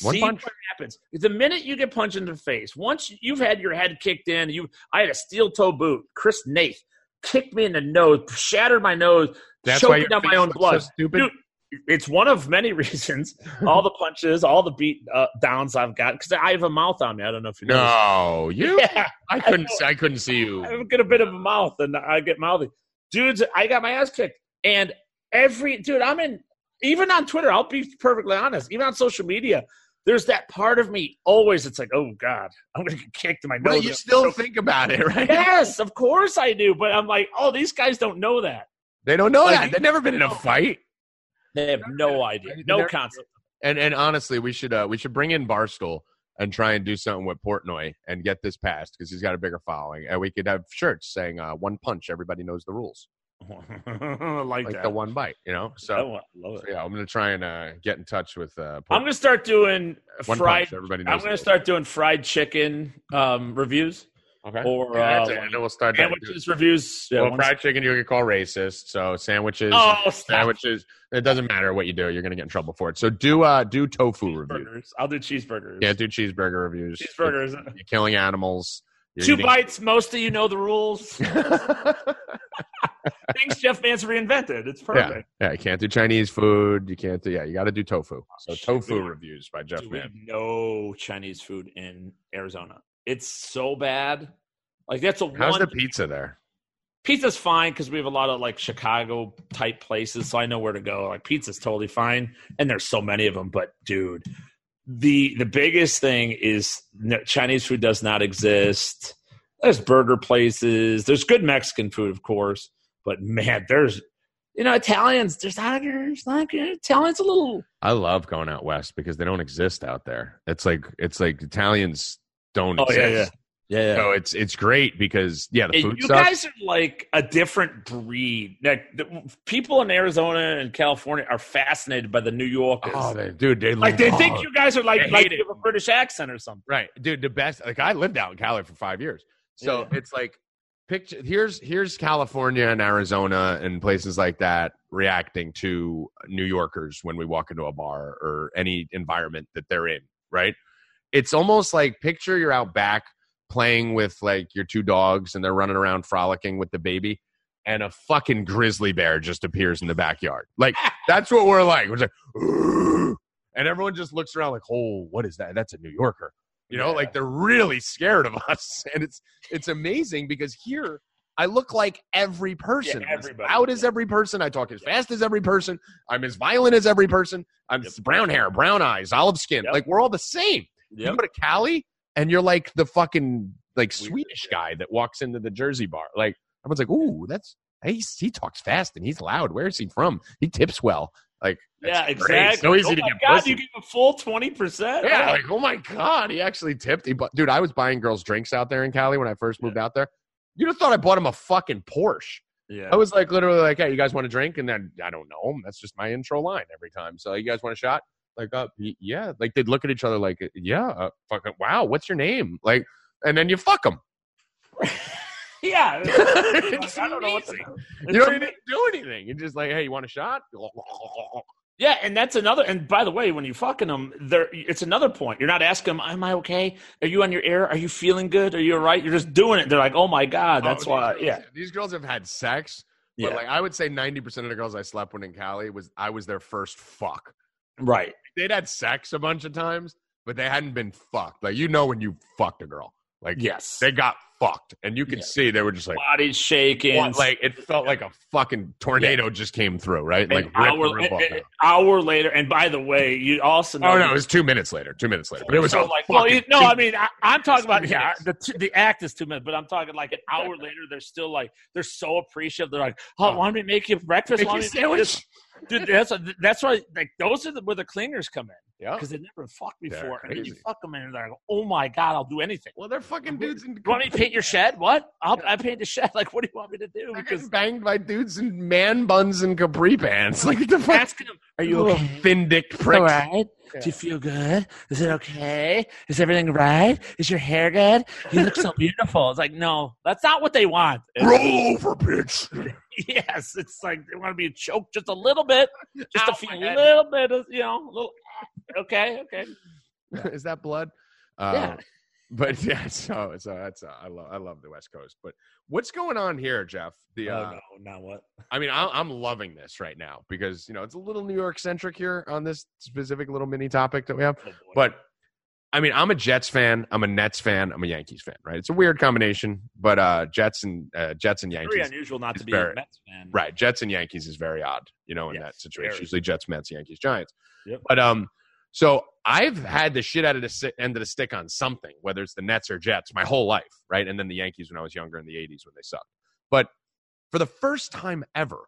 [0.00, 0.42] One See punch.
[0.42, 0.98] what happens.
[1.12, 4.48] The minute you get punched in the face, once you've had your head kicked in,
[4.50, 6.04] you I had a steel toe boot.
[6.14, 6.76] Chris Nath
[7.22, 10.82] kicked me in the nose, shattered my nose, That's me down my own blood.
[10.82, 11.18] So stupid.
[11.18, 11.32] Dude,
[11.86, 13.34] it's one of many reasons.
[13.66, 17.02] all the punches, all the beat uh, downs I've got because I have a mouth
[17.02, 17.24] on me.
[17.24, 17.74] I don't know if you know.
[17.76, 18.80] no, you.
[18.94, 19.68] Yeah, I couldn't.
[19.82, 20.64] I couldn't see you.
[20.64, 22.70] I get a bit of a mouth and I get mouthy.
[23.10, 24.38] Dudes, I got my ass kicked.
[24.64, 24.92] And
[25.32, 26.40] every dude, I'm in
[26.84, 29.64] even on Twitter, I'll be perfectly honest, even on social media,
[30.06, 33.48] there's that part of me always it's like, oh God, I'm gonna get kicked in
[33.48, 33.84] my But nose.
[33.84, 35.28] you still think about it, right?
[35.28, 36.74] Yes, of course I do.
[36.74, 38.66] But I'm like, oh, these guys don't know that.
[39.04, 39.72] They don't know Like, that.
[39.72, 40.78] They've never been in a fight.
[41.54, 43.28] They have no idea, no concept.
[43.62, 46.00] And and honestly, we should uh, we should bring in Barstool
[46.38, 49.38] and try and do something with Portnoy and get this passed because he's got a
[49.38, 53.08] bigger following, and we could have shirts saying uh, "One punch, everybody knows the rules,"
[54.44, 55.72] like, like the one bite, you know.
[55.76, 58.80] So, I love so yeah, I'm gonna try and uh, get in touch with uh,
[58.90, 60.64] I'm gonna start doing One fried.
[60.68, 61.04] punch, everybody.
[61.06, 64.06] I'm gonna start doing fried chicken um, reviews
[64.46, 64.62] Okay.
[64.64, 65.38] or Yeah, uh, it.
[65.38, 67.08] And then we'll start sandwiches reviews.
[67.10, 68.88] Yeah, well, fried chicken you get called racist.
[68.88, 70.84] So sandwiches, Oh, sandwiches.
[71.12, 72.08] It doesn't matter what you do.
[72.10, 72.98] You're gonna get in trouble for it.
[72.98, 74.92] So do uh do tofu reviews.
[74.98, 75.78] I'll do cheeseburgers.
[75.80, 76.98] Yeah, do cheeseburger reviews.
[77.00, 77.52] cheeseburgers.
[77.52, 78.82] You're killing animals.
[79.16, 79.80] You're Two eating- bites.
[79.80, 81.20] Most of you know the rules.
[83.38, 84.66] Things Jeff Vance reinvented.
[84.66, 85.28] It's perfect.
[85.40, 85.52] yeah.
[85.52, 86.88] You can't do Chinese food.
[86.88, 87.30] You can't do.
[87.30, 88.22] Yeah, you got to do tofu.
[88.40, 90.10] So tofu reviews by Jeff Mann.
[90.26, 92.78] no Chinese food in Arizona.
[93.06, 94.28] It's so bad.
[94.88, 95.60] Like that's a How's one.
[95.60, 96.38] the pizza there?
[97.04, 100.58] pizza's fine because we have a lot of like Chicago type places, so I know
[100.58, 101.08] where to go.
[101.08, 103.50] Like pizza's totally fine, and there's so many of them.
[103.50, 104.22] But dude,
[104.86, 109.14] the the biggest thing is no, Chinese food does not exist.
[109.62, 111.04] There's burger places.
[111.04, 112.68] There's good Mexican food, of course,
[113.04, 114.00] but man, there's
[114.54, 115.36] you know Italians.
[115.38, 117.62] There's not there's not Italians a little.
[117.82, 120.40] I love going out west because they don't exist out there.
[120.46, 122.18] It's like it's like Italians
[122.54, 123.32] don't Oh, yeah, exist.
[123.34, 123.38] yeah.
[123.70, 126.22] Yeah, So it's it's great because yeah, the Hey, food you stuff.
[126.22, 128.58] guys are like a different breed.
[128.62, 132.92] Like the, people in Arizona and California are fascinated by the New Yorkers.
[132.94, 135.32] oh, they, dude, they like they love- think you guys are like like it.
[135.32, 136.62] you have a British accent or something.
[136.68, 137.22] Right, dude.
[137.22, 137.64] The best.
[137.64, 139.24] Like I lived out in Cali for five years,
[139.56, 140.38] so it's like
[140.88, 141.20] picture.
[141.24, 147.24] Here's here's California and Arizona and places like that reacting to New Yorkers when we
[147.24, 150.00] walk into a bar or any environment that they're in.
[150.30, 150.54] Right.
[151.12, 153.04] It's almost like picture you're out back
[153.50, 157.20] playing with like your two dogs and they're running around frolicking with the baby.
[157.66, 160.46] And a fucking grizzly bear just appears in the backyard.
[160.58, 160.74] Like
[161.08, 161.88] that's what we're like.
[161.88, 163.16] We're like,
[163.56, 165.54] and everyone just looks around like, "Oh, what is that?
[165.54, 166.32] That's a New Yorker."
[166.74, 166.96] You know, Yeah.
[166.96, 171.00] like they're really scared of us, and it's it's amazing because here
[171.38, 173.02] I look like every person.
[173.02, 173.48] Yeah, as everybody.
[173.52, 174.42] loud as every person.
[174.42, 175.78] I talk as fast as every person.
[176.10, 177.46] I'm as violent as every person.
[177.68, 177.92] I'm Yep.
[178.02, 179.62] brown hair, brown eyes, olive skin.
[179.64, 179.72] Yep.
[179.72, 180.64] Like we're all the same.
[180.90, 185.38] You go to Cali, and you're like the fucking like Swedish guy that walks into
[185.38, 186.06] the Jersey bar.
[186.16, 187.54] Like everyone's like, "Ooh, that's."
[187.84, 189.52] He's- he talks fast and he's loud.
[189.52, 190.20] Where is he from?
[190.40, 191.12] He tips well.
[191.44, 192.56] Like, Yeah, exactly.
[192.68, 193.50] So easy oh to my get God, pussy.
[193.50, 195.06] you give a full twenty percent.
[195.06, 197.06] Yeah, like oh my god, he actually tipped.
[197.06, 199.62] He, bu- dude, I was buying girls drinks out there in Cali when I first
[199.62, 200.08] moved out there.
[200.56, 202.38] You'd have thought I bought him a fucking Porsche.
[202.68, 202.88] yeah.
[202.90, 204.56] I was like literally like, hey, you guys want a drink?
[204.58, 205.54] And then I don't know.
[205.64, 207.18] That's just my intro line every time.
[207.18, 208.02] So you guys want a shot?
[208.36, 209.32] Like, uh, yeah.
[209.38, 212.58] Like they'd look at each other like, yeah, uh, fucking, wow, what's your name?
[212.64, 212.84] Like,
[213.24, 214.00] and then you fuck them.
[215.72, 216.02] yeah.
[216.04, 217.64] It's I don't know what to do.
[218.12, 219.26] You don't even do anything.
[219.26, 220.42] You're just like, hey, you want a shot?
[221.78, 222.62] Yeah, and that's another.
[222.62, 225.40] And by the way, when you're fucking them, there it's another point.
[225.40, 226.76] You're not asking them, "Am I okay?
[227.02, 227.68] Are you on your air?
[227.68, 228.54] Are you feeling good?
[228.54, 229.68] Are you all right?" You're just doing it.
[229.68, 232.28] They're like, "Oh my god, oh, that's Oh, why." these Yeah, These girls have had
[232.28, 232.84] sex.
[233.18, 235.70] But yeah, like I would say 90% of the girls I slept with in Cali
[235.70, 237.32] was I was their first fuck.
[237.80, 238.14] right.
[238.36, 239.96] They'd had sex a bunch of times,
[240.26, 241.42] but they hadn't been fucked.
[241.42, 242.92] Like you know when you fucked a girl.
[243.20, 244.16] Like Yes, they got
[244.46, 244.74] fucked.
[244.82, 245.24] And you could Yeah.
[245.24, 246.96] see they were just like bodies shaking.
[246.96, 247.16] what?
[247.18, 250.30] like it felt like a fucking tornado just came through, right?
[250.30, 252.30] an Like hour, roof off eh, an eh, hour later.
[252.30, 254.92] And by the way, you also know Oh no, it was two minutes later.
[254.92, 255.44] Two minutes later.
[255.46, 258.12] But it was so like, well, you, no, I mean, I, I'm talking about yeah,
[258.24, 260.74] the the act is two minutes, but I'm talking like an hour later.
[260.90, 262.70] They're still like they're so appreciative.
[262.70, 263.38] They're like, oh, Oh.
[263.38, 264.44] why don't we make you breakfast?
[264.44, 265.26] Make you sandwich.
[265.68, 268.94] Dude, that's that's why like those are the, where the cleaners come in Yeah.
[268.94, 271.88] because they never fucked before, and then you fuck them and they're like, oh my
[271.88, 272.72] god, I'll do anything.
[272.76, 274.78] Well, they're fucking dudes in You want me to paint your shed?
[274.78, 275.12] What?
[275.22, 276.10] I'll I paint the shed.
[276.14, 277.12] Like, what do you want me to do?
[277.14, 280.44] I Because get banged by dudes in man buns and capri pants.
[280.54, 282.20] Like the fuck asking them, are you okay?
[282.22, 282.98] thin dicked pricks.
[283.00, 283.46] All right.
[283.74, 283.80] Yeah.
[283.80, 284.66] Do you feel good?
[284.88, 285.86] Is it okay?
[286.08, 286.98] Is everything right?
[287.18, 288.04] Is your hair good?
[288.30, 289.30] You look so beautiful.
[289.30, 291.02] It's like, no, that's not what they want.
[291.20, 292.48] Roll over, bitch.
[293.08, 296.34] yes, it's like they want to be choked just a little bit, just Ow, to
[296.36, 296.76] feel my a head.
[296.76, 298.10] little bit of, you know, a little.
[298.78, 299.44] Okay, okay.
[300.32, 300.90] Is that blood?
[301.36, 301.76] Uh, Yeah.
[302.30, 305.16] But yeah, so so that's uh, I love I love the West Coast.
[305.22, 305.34] But
[305.68, 306.94] what's going on here, Jeff?
[307.16, 308.22] The uh, oh no, now what?
[308.50, 311.34] I mean, I, I'm loving this right now because you know it's a little New
[311.34, 314.36] York centric here on this specific little mini topic that we have.
[314.46, 314.50] Oh.
[314.74, 314.96] But
[315.72, 318.36] I mean, I'm a Jets fan, I'm a Nets fan, I'm a Yankees fan.
[318.44, 318.56] Right?
[318.56, 321.74] It's a weird combination, but uh, Jets and uh, Jets and Yankees.
[321.74, 323.28] very unusual not to be very- a Mets fan.
[323.32, 325.98] Right, Jets and Yankees is very odd, you know, in Yes, that situation.
[326.00, 327.32] Usually Jets, Mets, Yankees, Giants.
[327.66, 327.80] Yep.
[327.88, 328.28] But um,
[328.74, 332.22] so I've had the shit out of the end of the stick on something, whether
[332.22, 334.06] it's the Nets or Jets, my whole life, right?
[334.06, 336.10] And then the Yankees when I was younger in the '80s when they sucked.
[336.50, 336.66] But
[337.30, 338.66] for the first time ever,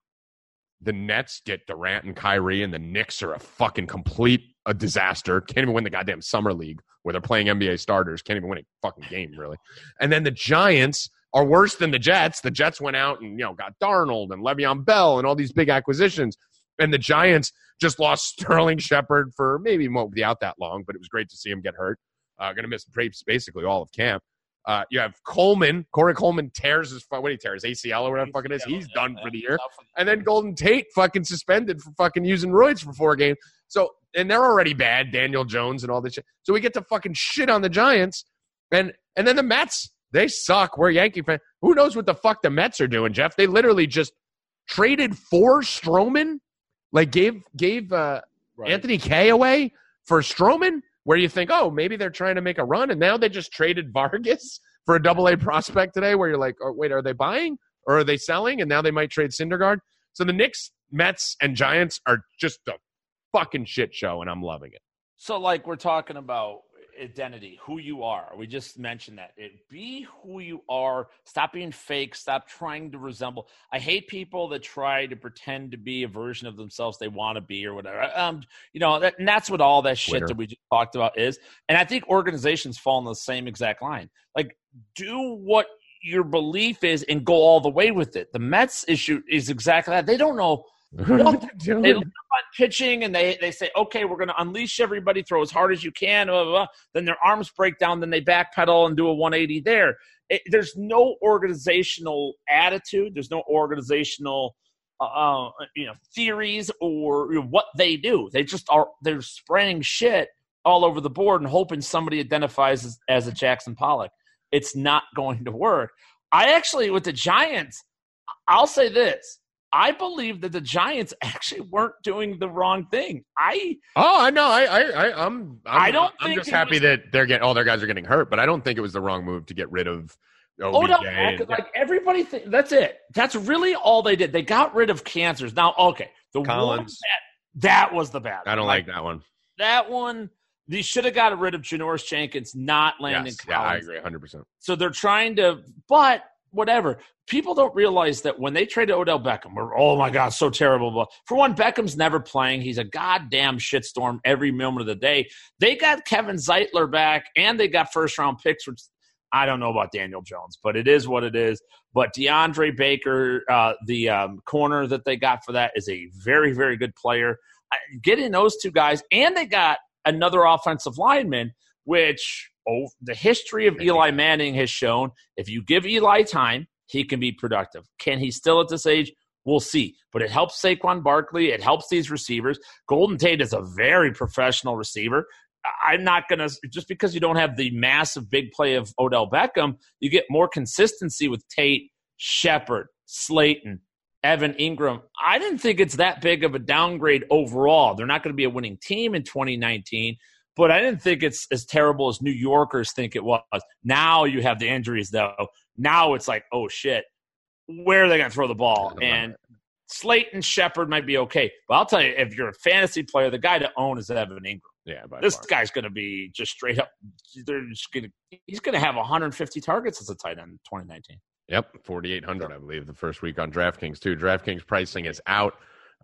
[0.80, 5.40] the Nets get Durant and Kyrie, and the Knicks are a fucking complete a disaster.
[5.40, 8.22] Can't even win the goddamn summer league where they're playing NBA starters.
[8.22, 9.57] Can't even win a fucking game really.
[10.00, 12.42] And then the Giants are worse than the Jets.
[12.42, 15.52] The Jets went out and you know got Darnold and Le'Veon Bell and all these
[15.52, 16.36] big acquisitions,
[16.79, 20.95] and the Giants just lost Sterling Shepard for maybe won't be out that long, but
[20.95, 21.99] it was great to see him get hurt.
[22.39, 22.85] Uh, going to miss
[23.27, 24.22] basically all of camp.
[24.66, 25.87] Uh, you have Coleman.
[25.93, 28.64] Corey Coleman tears his what he tears ACL or whatever fucking is.
[28.64, 29.59] He's done for the year.
[29.97, 33.39] And then Golden Tate fucking suspended for fucking using roids for four games.
[33.68, 35.12] So and they're already bad.
[35.12, 36.24] Daniel Jones and all this shit.
[36.43, 38.24] So we get to fucking shit on the Giants,
[38.72, 39.91] and and then the Mets.
[40.12, 40.79] They suck.
[40.79, 41.41] We're Yankee fans.
[41.62, 43.37] Who knows what the fuck the Mets are doing, Jeff?
[43.37, 44.12] They literally just
[44.68, 46.39] traded for Stroman,
[46.93, 48.20] like gave gave uh,
[48.57, 48.70] right.
[48.70, 49.72] Anthony Kay away
[50.05, 53.16] for Stroman where you think, oh, maybe they're trying to make a run, and now
[53.16, 56.91] they just traded Vargas for a double A prospect today, where you're like, oh, wait,
[56.91, 57.57] are they buying
[57.87, 58.61] or are they selling?
[58.61, 59.78] And now they might trade Syndergaard.
[60.14, 62.72] So the Knicks, Mets, and Giants are just a
[63.32, 64.80] fucking shit show, and I'm loving it.
[65.16, 66.62] So, like, we're talking about
[67.01, 68.32] identity, who you are.
[68.36, 69.32] We just mentioned that.
[69.36, 71.09] It, be who you are.
[71.24, 72.14] Stop being fake.
[72.14, 73.49] Stop trying to resemble.
[73.72, 77.36] I hate people that try to pretend to be a version of themselves they want
[77.36, 78.11] to be or whatever.
[78.14, 78.42] Um,
[78.72, 80.26] you know, that, and that's what all that shit Twitter.
[80.28, 81.38] that we just talked about is.
[81.68, 84.11] And I think organizations fall in the same exact line.
[84.34, 84.57] Like,
[84.94, 85.66] do what
[86.03, 88.32] your belief is and go all the way with it.
[88.32, 90.07] The Mets issue is exactly that.
[90.07, 94.16] They don't know what they're They look on pitching and they, they say, okay, we're
[94.16, 96.28] going to unleash everybody, throw as hard as you can.
[96.28, 96.66] Blah, blah, blah.
[96.95, 99.97] Then their arms break down, then they backpedal and do a 180 there.
[100.28, 103.14] It, there's no organizational attitude.
[103.14, 104.57] There's no organizational,
[105.01, 108.28] uh, uh you know, theories or you know, what they do.
[108.32, 108.89] They just are.
[109.03, 110.28] They're spraying shit
[110.64, 114.11] all over the board and hoping somebody identifies as, as a Jackson Pollock.
[114.51, 115.91] It's not going to work.
[116.32, 117.84] I actually, with the Giants,
[118.49, 119.39] I'll say this
[119.73, 123.25] I believe that the Giants actually weren't doing the wrong thing.
[123.39, 124.47] I oh, I know.
[124.47, 126.12] I I, I am I'm, I don't.
[126.21, 128.47] I'm just happy was, that they're getting all their guys are getting hurt, but I
[128.47, 130.17] don't think it was the wrong move to get rid of.
[130.62, 130.75] OBJ.
[130.75, 131.45] Oh no!
[131.49, 133.01] Like everybody, th- that's it.
[133.14, 134.33] That's really all they did.
[134.33, 135.55] They got rid of cancers.
[135.55, 136.99] Now, okay, the Collins.
[137.55, 138.43] That, that was the bad.
[138.47, 139.23] I don't like, like that one.
[139.59, 140.31] That one.
[140.69, 143.47] They should have got rid of Janoris Jenkins, not Landon yes, Collins.
[143.61, 144.45] Yeah, I agree, hundred percent.
[144.59, 146.25] So they're trying to, but
[146.57, 146.98] whatever.
[147.26, 150.90] People don't realize that when they traded Odell Beckham, we're oh my god, so terrible.
[150.90, 152.62] But for one, Beckham's never playing.
[152.62, 155.28] He's a goddamn shitstorm every moment of the day.
[155.61, 158.80] They got Kevin Zeitler back, and they got first round picks, which
[159.32, 161.61] I don't know about Daniel Jones, but it is what it is.
[161.92, 166.52] But DeAndre Baker, uh, the um, corner that they got for that, is a very,
[166.52, 167.38] very good player.
[168.02, 171.52] Getting those two guys, and they got another offensive lineman,
[171.87, 177.05] which oh, the history of Eli Manning has shown if you give Eli time, he
[177.05, 177.84] can be productive.
[177.99, 179.12] Can he still at this age?
[179.45, 179.95] We'll see.
[180.12, 181.51] But it helps Saquon Barkley.
[181.51, 182.59] It helps these receivers.
[182.89, 185.26] Golden Tate is a very professional receiver.
[185.87, 189.28] I'm not going to, just because you don't have the massive big play of Odell
[189.28, 193.80] Beckham, you get more consistency with Tate, Shepard, Slayton,
[194.22, 195.03] Evan Engram.
[195.24, 197.95] I didn't think it's that big of a downgrade overall.
[197.95, 200.16] They're not going to be a winning team in 2019,
[200.57, 203.42] but I didn't think it's as terrible as New Yorkers think it was.
[203.84, 205.34] Now you have the injuries, though.
[205.76, 207.04] Now it's like, oh shit,
[207.66, 208.98] where are they going to throw the ball?
[209.02, 209.36] And
[209.88, 213.38] Slayton Shepard might be okay, but I'll tell you, if you're a fantasy player, the
[213.38, 214.61] guy to own is Evan Engram.
[214.84, 215.44] Yeah, this far.
[215.48, 216.90] guy's going to be just straight up.
[217.44, 218.38] They're just going to.
[218.46, 221.18] He's going to have 150 targets as a tight end in 2019.
[221.48, 224.16] Yep, 4,800, I believe, the first week on DraftKings too.
[224.16, 225.54] DraftKings pricing is out.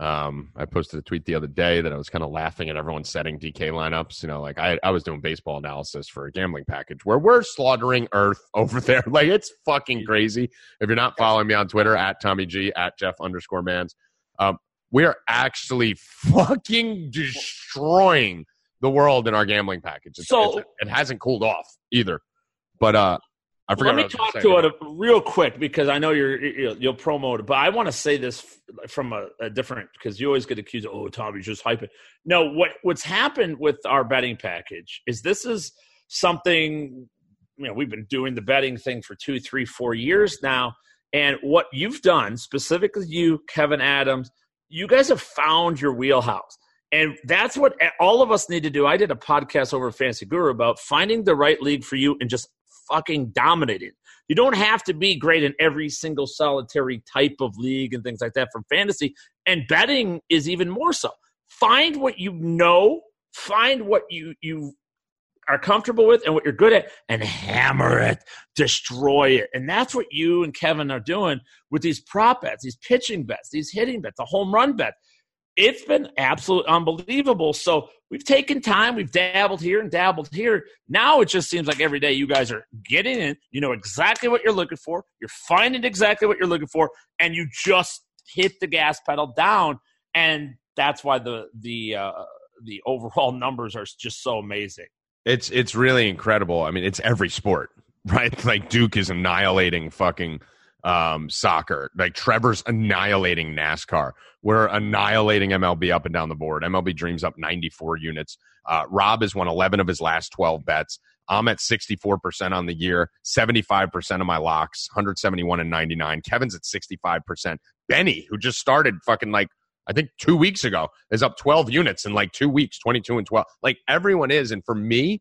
[0.00, 2.76] Um, I posted a tweet the other day that I was kind of laughing at
[2.76, 4.22] everyone setting DK lineups.
[4.22, 7.42] You know, like I, I was doing baseball analysis for a gambling package where we're
[7.42, 9.04] slaughtering Earth over there.
[9.06, 10.50] Like it's fucking crazy.
[10.80, 13.94] If you're not following me on Twitter at Tommy G at Jeff underscore Mans,
[14.38, 14.58] um,
[14.90, 18.44] we are actually fucking destroying
[18.80, 20.18] the world in our gambling package.
[20.18, 22.20] It's, so it's, it hasn't cooled off either.
[22.80, 23.18] But uh,
[23.72, 23.96] I forgot.
[23.96, 27.56] Let me talk to it real quick because I know you're you'll promote it, but
[27.56, 28.58] I want to say this
[28.88, 31.88] from a, a different because you always get accused of oh Tommy's just hyping.
[32.24, 35.72] No, what what's happened with our betting package is this is
[36.08, 37.08] something
[37.56, 40.74] you know we've been doing the betting thing for two, three, four years now,
[41.12, 44.30] and what you've done specifically you, Kevin Adams,
[44.68, 46.58] you guys have found your wheelhouse.
[46.92, 48.86] And that's what all of us need to do.
[48.86, 52.28] I did a podcast over Fantasy Guru about finding the right league for you and
[52.28, 52.48] just
[52.88, 53.92] fucking dominated.
[54.28, 58.20] You don't have to be great in every single solitary type of league and things
[58.20, 59.14] like that for fantasy.
[59.46, 61.10] And betting is even more so.
[61.48, 63.02] Find what you know,
[63.34, 64.74] find what you you
[65.48, 68.22] are comfortable with and what you're good at and hammer it,
[68.54, 69.50] destroy it.
[69.52, 73.50] And that's what you and Kevin are doing with these prop bets, these pitching bets,
[73.50, 74.94] these hitting bets, the home run bet.
[75.56, 77.52] It's been absolutely unbelievable.
[77.52, 80.64] So we've taken time, we've dabbled here and dabbled here.
[80.88, 84.28] Now it just seems like every day you guys are getting in, you know exactly
[84.28, 88.02] what you're looking for, you're finding exactly what you're looking for, and you just
[88.34, 89.78] hit the gas pedal down.
[90.14, 92.12] And that's why the the uh,
[92.64, 94.86] the overall numbers are just so amazing.
[95.24, 96.62] It's it's really incredible.
[96.62, 97.70] I mean, it's every sport,
[98.06, 98.44] right?
[98.44, 100.40] Like Duke is annihilating fucking
[100.84, 101.90] um, soccer.
[101.96, 104.12] Like Trevor's annihilating NASCAR.
[104.42, 106.62] We're annihilating MLB up and down the board.
[106.62, 108.36] MLB Dreams up 94 units.
[108.66, 110.98] Uh, Rob has won 11 of his last 12 bets.
[111.28, 116.20] I'm at 64% on the year, 75% of my locks, 171 and 99.
[116.22, 117.58] Kevin's at 65%.
[117.88, 119.48] Benny, who just started fucking like
[119.88, 123.26] I think two weeks ago, is up 12 units in like two weeks, 22 and
[123.26, 123.46] 12.
[123.62, 124.52] Like everyone is.
[124.52, 125.20] And for me,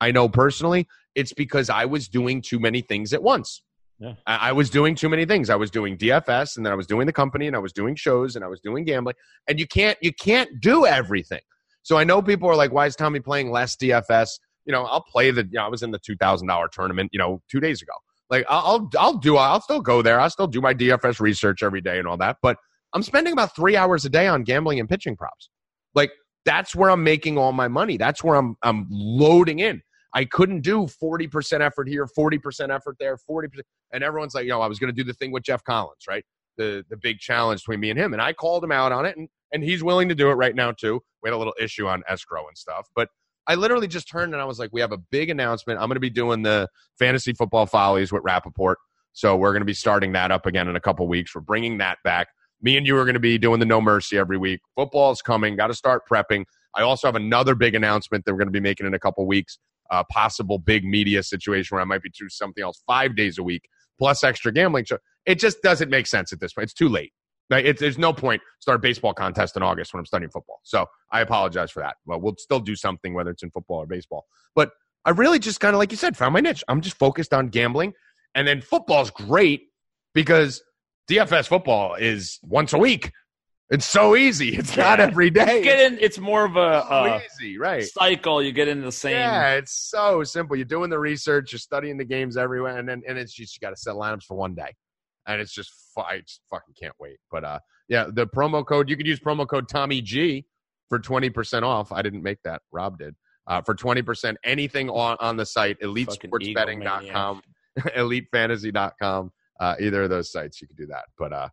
[0.00, 3.62] I know personally, it's because I was doing too many things at once.
[4.02, 4.14] Yeah.
[4.26, 5.48] I, was doing too many things.
[5.48, 7.94] I was doing DFS and then I was doing the company and I was doing
[7.94, 9.14] shows and I was doing gambling.
[9.46, 11.40] And you can't you can't do everything.
[11.82, 14.40] So I know people are like, why is Tommy playing less DFS?
[14.64, 17.10] You know, I'll play the you know, I was in the two thousand dollar tournament,
[17.12, 17.92] you know, two days ago.
[18.28, 20.18] Like I'll I'll do I'll still go there.
[20.18, 22.38] I'll still do my DFS research every day and all that.
[22.42, 22.56] But
[22.94, 25.48] I'm spending about three hours a day on gambling and pitching props.
[25.94, 26.10] Like
[26.44, 27.98] that's where I'm making all my money.
[27.98, 29.80] That's where I'm I'm loading in.
[30.14, 33.48] I couldn't do 40% effort here, 40% effort there, 40%.
[33.92, 36.24] And everyone's like, know, I was going to do the thing with Jeff Collins, right?
[36.58, 38.12] The the big challenge between me and him.
[38.12, 40.54] And I called him out on it, and, and he's willing to do it right
[40.54, 41.00] now, too.
[41.22, 42.88] We had a little issue on escrow and stuff.
[42.94, 43.08] But
[43.46, 45.80] I literally just turned and I was like, we have a big announcement.
[45.80, 48.76] I'm going to be doing the fantasy football follies with Rappaport.
[49.14, 51.34] So we're going to be starting that up again in a couple weeks.
[51.34, 52.28] We're bringing that back.
[52.62, 54.60] Me and you are going to be doing the No Mercy every week.
[54.76, 55.56] Football is coming.
[55.56, 56.44] Got to start prepping.
[56.74, 59.26] I also have another big announcement that we're going to be making in a couple
[59.26, 59.58] weeks
[59.92, 63.42] a possible big media situation where I might be doing something else five days a
[63.42, 63.62] week
[63.98, 64.86] plus extra gambling.
[64.86, 66.64] So it just doesn't make sense at this point.
[66.64, 67.12] It's too late.
[67.50, 70.60] Like, it, there's no point start a baseball contest in August when I'm studying football.
[70.62, 71.96] So I apologize for that.
[72.06, 74.24] Well, we'll still do something whether it's in football or baseball.
[74.54, 74.70] But
[75.04, 76.64] I really just kind of like you said found my niche.
[76.68, 77.92] I'm just focused on gambling,
[78.34, 79.64] and then football's great
[80.14, 80.62] because
[81.10, 83.12] DFS football is once a week.
[83.72, 84.50] It's so easy.
[84.54, 85.06] It's not Yeah.
[85.06, 85.62] every day.
[85.62, 87.82] Get in, it's more of a, so a easy, right?
[87.82, 88.42] cycle.
[88.42, 89.16] You get into the same.
[89.16, 90.54] Yeah, it's so simple.
[90.56, 93.60] You're doing the research, you're studying the games everywhere, and then and it's just you
[93.66, 94.74] got to set lineups for one day,
[95.26, 97.16] and it's just I just fucking can't wait.
[97.30, 97.58] But uh,
[97.88, 100.44] yeah, the promo code you could use promo code Tommy G
[100.90, 101.92] for twenty percent off.
[101.92, 102.60] I didn't make that.
[102.72, 103.14] Rob did.
[103.46, 107.40] Uh, for twenty percent, anything on on the site, elitesportsbetting.com,
[107.78, 111.04] elitefantasy.com, uh, either of those sites, you can do that.
[111.18, 111.48] But uh,